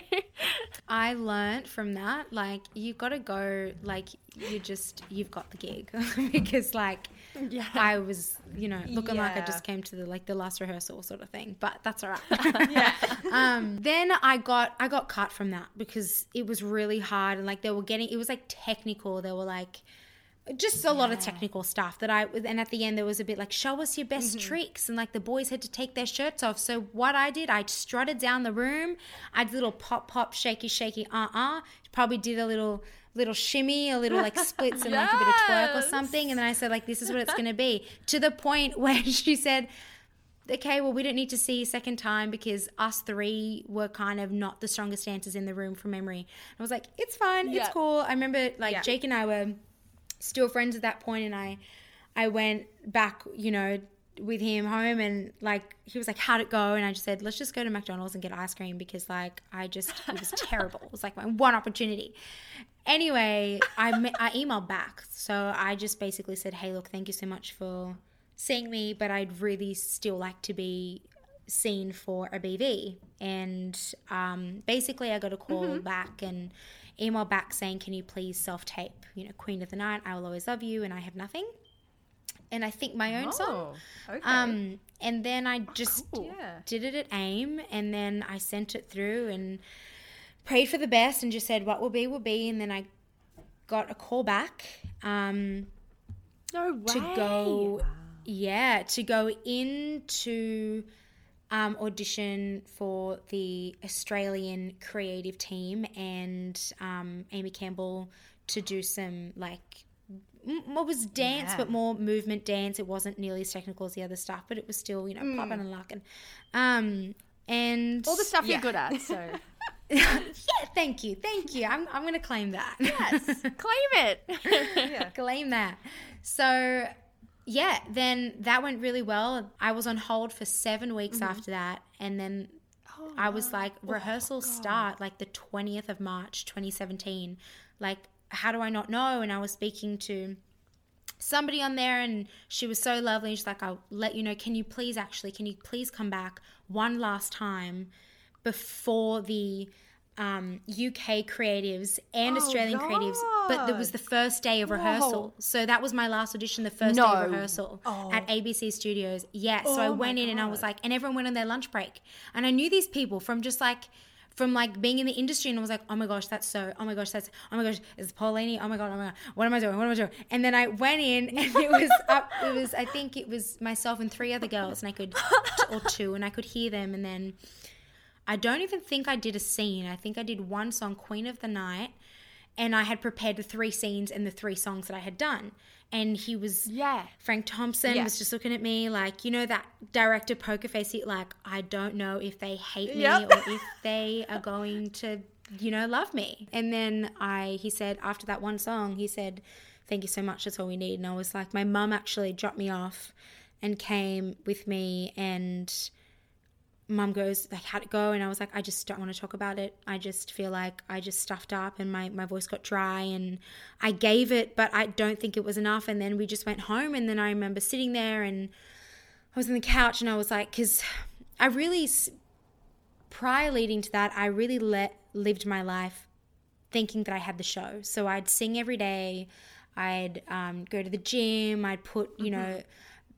I 0.88 1.14
learned 1.14 1.68
from 1.68 1.96
that, 1.96 2.32
like 2.32 2.62
you've 2.74 2.98
got 2.98 3.10
to 3.10 3.20
go, 3.20 3.72
like 3.84 4.10
you 4.36 4.60
just 4.60 5.04
you've 5.10 5.32
got 5.32 5.50
the 5.52 5.58
gig 5.58 5.92
because 6.32 6.74
like 6.74 7.08
yeah 7.50 7.66
I 7.74 8.00
was, 8.00 8.38
you 8.56 8.68
know, 8.68 8.82
looking 8.88 9.18
like 9.18 9.36
I 9.38 9.42
just 9.42 9.64
came 9.64 9.84
to 9.84 9.96
the 9.96 10.06
like 10.06 10.26
the 10.26 10.36
last 10.36 10.62
rehearsal 10.62 11.04
sort 11.04 11.22
of 11.22 11.30
thing. 11.30 11.56
But 11.60 11.80
that's 11.84 12.04
all 12.04 12.12
right. 12.12 12.70
yeah. 12.70 12.94
Um, 13.32 13.78
then 13.82 14.12
I 14.22 14.38
got 14.38 14.76
I 14.80 14.88
got 14.88 15.10
cut 15.10 15.32
from 15.32 15.52
that 15.52 15.68
because 15.76 16.26
it 16.34 16.48
was 16.48 16.64
really 16.64 17.00
hard 17.00 17.38
and 17.38 17.46
like 17.46 17.62
they 17.62 17.72
were 17.72 17.82
getting 17.82 18.08
it 18.08 18.18
was 18.18 18.30
like 18.30 18.44
technical. 18.48 19.22
They 19.22 19.32
were 19.32 19.44
like 19.44 19.82
just 20.58 20.86
a 20.86 20.92
lot 20.92 21.12
of 21.12 21.20
technical 21.20 21.64
stuff 21.64 21.98
that 22.00 22.12
I 22.12 22.26
was 22.26 22.46
and 22.46 22.60
at 22.60 22.70
the 22.70 22.86
end 22.86 22.98
there 22.98 23.06
was 23.06 23.20
a 23.20 23.26
bit 23.26 23.40
like 23.40 23.52
show 23.52 23.82
us 23.82 23.98
your 23.98 24.06
best 24.06 24.40
tricks 24.40 24.88
and 24.88 24.96
like 24.96 25.12
the 25.12 25.20
boys 25.20 25.50
had 25.50 25.62
to 25.64 25.72
take 25.72 25.96
their 25.96 26.06
shirts 26.06 26.44
off. 26.44 26.60
So 26.60 26.82
what 26.94 27.16
I 27.16 27.32
did, 27.32 27.50
I 27.50 27.64
strutted 27.66 28.20
down 28.20 28.44
the 28.44 28.54
room. 28.54 28.96
I 29.34 29.44
did 29.44 29.54
a 29.54 29.56
little 29.56 29.72
pop 29.72 30.08
pop 30.08 30.34
shaky 30.34 30.68
shaky 30.68 31.08
uh 31.12 31.28
uh. 31.34 31.62
Probably 31.92 32.18
did 32.18 32.38
a 32.38 32.46
little 32.46 32.84
little 33.16 33.34
shimmy, 33.34 33.90
a 33.92 33.98
little 33.98 34.18
like 34.22 34.38
splits 34.38 34.82
and 34.86 34.94
like 34.94 35.12
a 35.12 35.18
bit 35.18 35.28
of 35.28 35.34
twerk 35.34 35.76
or 35.76 35.82
something. 35.82 36.30
And 36.30 36.38
then 36.38 36.46
I 36.46 36.54
said 36.54 36.70
like 36.70 36.86
this 36.86 37.02
is 37.02 37.10
what 37.10 37.20
it's 37.20 37.34
gonna 37.34 37.54
be. 37.54 37.86
To 38.08 38.20
the 38.20 38.30
point 38.32 38.78
where 38.80 39.02
she 39.04 39.36
said 39.36 39.68
okay, 40.48 40.80
well, 40.80 40.94
we 40.94 41.02
don't 41.02 41.16
need 41.16 41.32
to 41.32 41.38
see 41.40 41.64
a 41.64 41.66
second 41.66 41.98
time 41.98 42.30
because 42.30 42.70
us 42.78 43.02
three 43.02 43.66
were 43.68 43.88
kind 43.88 44.20
of 44.20 44.32
not 44.32 44.62
the 44.62 44.68
strongest 44.68 45.06
dancers 45.06 45.36
in 45.36 45.46
the 45.48 45.56
room 45.56 45.74
from 45.74 45.90
memory. 45.90 46.20
And 46.20 46.28
I 46.60 46.64
was 46.64 46.70
like, 46.70 46.86
it's 47.00 47.16
fine, 47.18 47.52
Yeah. 47.52 47.62
it's 47.64 47.74
cool. 47.74 48.02
I 48.08 48.10
remember 48.12 48.52
like 48.60 48.74
Yeah. 48.74 48.82
Jake 48.82 49.04
and 49.04 49.12
I 49.12 49.26
were 49.26 49.54
still 50.20 50.48
friends 50.48 50.76
at 50.76 50.84
that 50.84 51.00
point, 51.00 51.26
and 51.26 51.34
I, 51.34 51.58
I 52.16 52.28
went 52.28 52.68
back, 52.92 53.24
you 53.36 53.50
know, 53.50 53.80
with 54.20 54.42
him 54.42 54.66
home, 54.66 55.00
and 55.00 55.34
like 55.42 55.76
he 55.86 55.98
was 55.98 56.08
like, 56.08 56.18
how'd 56.18 56.42
it 56.42 56.50
go? 56.50 56.74
And 56.74 56.86
I 56.86 56.92
just 56.92 57.04
said, 57.04 57.22
let's 57.22 57.38
just 57.38 57.54
go 57.54 57.64
to 57.64 57.70
McDonald's 57.70 58.16
and 58.16 58.22
get 58.22 58.32
ice 58.32 58.54
cream 58.54 58.78
because 58.78 59.10
like 59.10 59.42
I 59.52 59.68
just 59.68 59.92
it 60.08 60.20
was 60.20 60.32
terrible. 60.38 60.82
It 60.84 60.92
was 60.92 61.04
like 61.04 61.16
my 61.18 61.26
one 61.26 61.56
opportunity. 61.56 62.14
Anyway, 62.86 63.60
I 63.78 63.90
I 64.20 64.30
emailed 64.32 64.68
back, 64.68 65.04
so 65.10 65.54
I 65.56 65.76
just 65.76 66.00
basically 66.00 66.36
said, 66.36 66.54
hey, 66.54 66.72
look, 66.74 66.90
thank 66.90 67.08
you 67.08 67.14
so 67.14 67.26
much 67.26 67.54
for 67.54 67.98
seeing 68.36 68.70
me, 68.70 68.94
but 68.94 69.12
I'd 69.12 69.42
really 69.42 69.74
still 69.74 70.18
like 70.18 70.42
to 70.44 70.54
be 70.54 71.02
seen 71.48 71.92
for 71.92 72.30
a 72.32 72.40
BV. 72.40 72.98
And 73.20 73.80
um, 74.10 74.64
basically, 74.66 75.12
I 75.12 75.20
got 75.20 75.34
a 75.34 75.38
call 75.38 75.80
back 75.80 76.22
and 76.22 76.52
email 77.00 77.26
back 77.26 77.54
saying, 77.54 77.80
Can 77.80 77.94
you 77.94 78.04
please 78.04 78.40
self 78.40 78.66
tape? 78.66 79.06
You 79.16 79.26
know, 79.26 79.32
Queen 79.38 79.62
of 79.62 79.70
the 79.70 79.76
Night, 79.76 80.02
I 80.06 80.16
Will 80.16 80.26
Always 80.26 80.48
Love 80.48 80.64
You, 80.64 80.84
and 80.84 80.94
I 80.94 81.00
Have 81.00 81.16
Nothing. 81.16 81.46
And 82.56 82.64
I 82.64 82.72
think 82.72 82.96
my 82.96 83.24
own 83.24 83.32
song. 83.34 83.76
Oh, 84.10 84.14
okay. 84.14 84.22
Um, 84.24 84.80
and 85.02 85.24
then 85.24 85.46
I 85.46 85.60
just 85.74 86.06
Yeah. 86.14 86.60
did 86.66 86.84
it 86.84 86.96
at 86.96 87.08
AIM, 87.12 87.60
and 87.70 87.94
then 87.94 88.24
I 88.28 88.38
sent 88.38 88.76
it 88.76 88.90
through 88.90 89.28
and 89.30 89.60
prayed 90.46 90.68
for 90.68 90.78
the 90.78 90.88
best 90.88 91.22
and 91.22 91.32
just 91.32 91.46
said, 91.48 91.66
What 91.66 91.82
will 91.82 91.90
be, 91.90 92.08
will 92.08 92.20
be. 92.20 92.48
And 92.50 92.60
then 92.62 92.72
I 92.72 92.86
got 93.68 93.92
a 93.92 93.96
call 93.96 94.24
back. 94.24 94.66
Um, 95.04 95.68
no 96.54 96.74
way 96.74 96.94
to 96.94 97.00
go 97.16 97.82
yeah 98.24 98.82
to 98.84 99.04
go 99.04 99.30
into 99.46 100.84
um, 101.52 101.78
audition 101.80 102.62
for 102.78 103.20
the 103.30 103.76
Australian 103.84 104.74
creative 104.82 105.38
team 105.38 105.86
and 105.96 106.60
um, 106.82 107.26
Amy 107.32 107.52
Campbell 107.52 108.10
to 108.48 108.62
do 108.62 108.82
some 108.82 109.32
like 109.36 109.85
what 110.66 110.86
was 110.86 111.06
dance, 111.06 111.52
Yeah. 111.52 111.58
but 111.58 111.70
more 111.70 111.96
movement 111.96 112.46
dance. 112.46 112.80
It 112.80 112.88
wasn't 112.88 113.18
nearly 113.20 113.42
as 113.42 113.52
technical 113.52 113.86
as 113.86 113.94
the 113.94 114.04
other 114.04 114.16
stuff, 114.16 114.44
but 114.48 114.58
it 114.58 114.68
was 114.68 114.78
still 114.78 115.08
you 115.08 115.16
know 115.16 115.22
Mm. 115.22 115.38
popping 115.38 115.60
and 115.60 115.72
locking. 115.72 116.02
Um, 116.54 117.16
and 117.48 118.08
All 118.08 118.16
the 118.16 118.24
stuff 118.24 118.46
yeah. 118.46 118.54
you're 118.54 118.62
good 118.62 118.76
at, 118.76 119.00
so 119.02 119.30
yeah, 119.90 120.20
thank 120.74 121.04
you, 121.04 121.16
thank 121.16 121.54
you. 121.54 121.66
I'm 121.66 121.88
I'm 121.92 122.04
gonna 122.04 122.20
claim 122.20 122.52
that. 122.52 122.76
yes, 122.80 123.26
claim 123.58 123.92
it. 123.94 125.14
claim 125.16 125.50
that. 125.52 125.78
So, 126.24 126.88
yeah, 127.46 127.80
then 127.92 128.34
that 128.40 128.64
went 128.64 128.82
really 128.82 129.04
well. 129.04 129.52
I 129.60 129.74
was 129.74 129.86
on 129.86 129.98
hold 129.98 130.34
for 130.34 130.46
seven 130.46 130.96
weeks 130.96 131.22
after 131.22 131.52
that, 131.52 131.84
and 132.00 132.20
then 132.20 132.48
I 133.18 133.30
was 133.30 133.54
like, 133.54 133.74
rehearsals 133.84 134.50
start 134.50 135.00
like 135.00 135.20
the 135.20 135.26
twentieth 135.26 135.88
of 135.90 136.00
March, 136.00 136.46
twenty 136.46 136.72
seventeen. 136.72 137.38
Like, 137.80 138.00
how 138.30 138.52
do 138.52 138.62
I 138.62 138.70
not 138.70 138.90
know? 138.90 139.22
And 139.22 139.32
I 139.32 139.38
was 139.40 139.52
speaking 139.52 139.98
to 140.00 140.36
somebody 141.18 141.62
on 141.62 141.76
there 141.76 142.02
and 142.02 142.28
she 142.48 142.68
was 142.68 142.82
so 142.82 143.00
lovely. 143.00 143.36
She's 143.36 143.48
like 143.48 143.64
i'll 143.64 143.80
let 143.90 144.16
you 144.16 144.24
know. 144.24 144.36
Can 144.36 144.56
you 144.56 144.64
please 144.64 144.98
actually 144.98 145.32
can 145.32 145.46
you 145.46 145.56
please 145.64 145.90
come 145.90 146.10
back 146.10 146.42
one 146.68 147.00
last 147.00 147.32
time 147.32 147.88
before 148.44 149.22
the 149.22 149.70
um, 150.18 150.62
uk 150.70 151.28
creatives 151.28 152.00
and 152.14 152.38
australian 152.38 152.80
creatives? 152.80 153.18
But 153.48 153.70
it 153.70 153.78
was 153.78 153.92
the 153.92 153.98
first 153.98 154.44
day 154.44 154.62
of 154.62 154.70
rehearsal. 154.72 155.34
So 155.40 155.66
that 155.66 155.82
was 155.82 155.94
my 155.94 156.08
last 156.08 156.36
audition 156.36 156.64
the 156.64 156.70
first 156.70 156.96
day 156.96 157.02
of 157.02 157.32
rehearsal 157.32 157.82
at 157.86 158.28
abc 158.28 158.72
studios. 158.72 159.26
Yeah 159.32 159.64
so 159.64 159.80
i 159.80 159.90
went 159.90 160.20
in 160.20 160.30
and 160.30 160.40
i 160.40 160.46
was 160.46 160.62
like 160.62 160.78
and 160.84 160.94
everyone 160.94 161.16
went 161.16 161.28
on 161.28 161.34
their 161.34 161.46
lunch 161.46 161.72
break. 161.72 162.02
And 162.34 162.46
i 162.46 162.52
knew 162.52 162.70
these 162.70 162.88
people 162.88 163.20
from 163.20 163.42
just 163.42 163.62
like 163.62 163.86
from 164.36 164.54
like 164.54 164.82
being 164.82 165.00
in 165.00 165.06
the 165.06 165.14
industry 165.14 165.50
and 165.50 165.60
I 165.60 165.62
was 165.62 165.70
like, 165.70 165.82
oh 165.90 165.96
my 165.96 166.08
gosh, 166.08 166.28
that's 166.28 166.48
so, 166.48 166.74
oh 166.80 166.86
my 166.86 166.94
gosh, 166.94 167.12
that's, 167.12 167.30
oh 167.52 167.58
my 167.58 167.64
gosh, 167.64 167.80
it's 167.98 168.12
Paulini, 168.12 168.60
oh 168.62 168.68
my 168.68 168.78
god, 168.78 168.92
oh 168.92 168.98
my 168.98 169.06
god, 169.06 169.14
what 169.34 169.46
am 169.46 169.54
I 169.54 169.60
doing, 169.60 169.78
what 169.78 169.86
am 169.86 169.92
I 169.92 169.96
doing? 169.96 170.10
And 170.30 170.44
then 170.44 170.54
I 170.54 170.68
went 170.68 171.02
in 171.02 171.30
and 171.38 171.56
it 171.56 171.72
was 171.72 171.90
up, 172.10 172.30
it 172.44 172.54
was, 172.54 172.74
I 172.74 172.86
think 172.86 173.16
it 173.16 173.30
was 173.30 173.60
myself 173.62 174.00
and 174.00 174.12
three 174.12 174.34
other 174.34 174.48
girls 174.48 174.84
and 174.84 174.90
I 174.90 174.92
could, 174.92 175.16
or 175.72 175.80
two, 175.80 176.16
and 176.16 176.26
I 176.26 176.30
could 176.30 176.46
hear 176.46 176.70
them 176.70 176.94
and 176.94 177.04
then 177.04 177.34
I 178.28 178.36
don't 178.36 178.62
even 178.62 178.82
think 178.82 179.08
I 179.08 179.16
did 179.16 179.36
a 179.36 179.40
scene. 179.40 179.86
I 179.86 179.96
think 179.96 180.18
I 180.18 180.24
did 180.24 180.50
one 180.50 180.72
song, 180.72 180.96
Queen 180.96 181.28
of 181.28 181.40
the 181.40 181.48
Night, 181.48 181.92
and 182.58 182.76
I 182.76 182.84
had 182.84 183.02
prepared 183.02 183.38
the 183.38 183.44
three 183.44 183.72
scenes 183.72 184.10
and 184.10 184.26
the 184.26 184.32
three 184.32 184.56
songs 184.56 184.88
that 184.88 184.96
I 184.96 185.00
had 185.00 185.18
done. 185.18 185.52
And 185.96 186.18
he 186.18 186.36
was, 186.36 186.68
Yeah. 186.68 187.04
Frank 187.20 187.46
Thompson 187.46 187.96
Yeah. 187.96 188.04
was 188.04 188.18
just 188.18 188.34
looking 188.34 188.54
at 188.54 188.62
me 188.62 188.90
like, 188.90 189.24
you 189.24 189.32
know, 189.32 189.46
that 189.46 189.66
director 189.94 190.36
poker 190.36 190.68
face, 190.68 190.92
he- 190.92 191.06
like, 191.06 191.34
I 191.46 191.62
don't 191.62 191.96
know 191.96 192.18
if 192.18 192.40
they 192.40 192.56
hate 192.58 192.96
me 192.96 193.02
Yep. 193.04 193.32
or 193.32 193.52
if 193.54 193.62
they 193.84 194.26
are 194.28 194.40
going 194.40 194.90
to, 195.02 195.22
you 195.60 195.72
know, 195.72 195.86
love 195.88 196.14
me. 196.14 196.48
And 196.52 196.74
then 196.74 197.12
I, 197.20 197.58
he 197.62 197.70
said, 197.70 197.98
after 198.02 198.26
that 198.28 198.42
one 198.42 198.60
song, 198.60 198.96
he 198.98 199.08
said, 199.08 199.42
thank 199.88 200.04
you 200.04 200.08
so 200.10 200.22
much, 200.22 200.44
that's 200.44 200.60
all 200.60 200.68
we 200.68 200.78
need. 200.78 201.00
And 201.00 201.08
I 201.08 201.16
was 201.16 201.34
like, 201.34 201.54
my 201.54 201.64
mum 201.64 201.94
actually 201.94 202.34
dropped 202.34 202.58
me 202.58 202.70
off 202.70 203.14
and 203.62 203.80
came 203.80 204.36
with 204.46 204.68
me 204.68 205.14
and 205.16 205.74
mum 206.88 207.12
goes 207.12 207.48
like 207.52 207.64
how'd 207.64 207.82
it 207.82 207.90
go 207.90 208.12
and 208.12 208.24
i 208.24 208.28
was 208.28 208.40
like 208.40 208.50
i 208.54 208.62
just 208.62 208.86
don't 208.86 209.00
want 209.00 209.12
to 209.12 209.20
talk 209.20 209.34
about 209.34 209.58
it 209.58 209.76
i 209.88 209.98
just 209.98 210.32
feel 210.32 210.52
like 210.52 210.84
i 210.88 211.00
just 211.00 211.20
stuffed 211.20 211.52
up 211.52 211.80
and 211.80 211.92
my, 211.92 212.10
my 212.10 212.26
voice 212.26 212.46
got 212.46 212.62
dry 212.62 213.02
and 213.02 213.40
i 213.82 213.92
gave 213.92 214.32
it 214.32 214.56
but 214.56 214.72
i 214.74 214.86
don't 214.86 215.20
think 215.20 215.36
it 215.36 215.44
was 215.44 215.58
enough 215.58 215.88
and 215.88 216.00
then 216.00 216.16
we 216.16 216.28
just 216.28 216.46
went 216.46 216.60
home 216.62 216.94
and 216.94 217.10
then 217.10 217.18
i 217.18 217.30
remember 217.30 217.60
sitting 217.60 217.94
there 217.94 218.22
and 218.22 218.50
i 219.36 219.40
was 219.40 219.48
on 219.48 219.56
the 219.56 219.60
couch 219.60 220.02
and 220.02 220.10
i 220.10 220.16
was 220.16 220.30
like 220.30 220.52
because 220.52 220.84
i 221.40 221.48
really 221.48 221.90
prior 223.10 223.52
leading 223.52 223.82
to 223.82 223.92
that 223.92 224.12
i 224.16 224.26
really 224.28 224.60
let 224.60 224.96
lived 225.14 225.46
my 225.46 225.62
life 225.62 226.06
thinking 226.76 227.04
that 227.04 227.16
I 227.16 227.20
had 227.20 227.38
the 227.38 227.44
show. 227.44 227.80
So 227.84 228.06
I'd 228.06 228.28
sing 228.28 228.60
every 228.60 228.76
day. 228.76 229.30
I'd 229.78 230.22
um, 230.28 230.66
go 230.70 230.84
to 230.84 230.90
the 230.90 230.98
gym. 230.98 231.64
I'd 231.64 231.86
put, 231.86 232.10
you 232.20 232.30
know, 232.32 232.62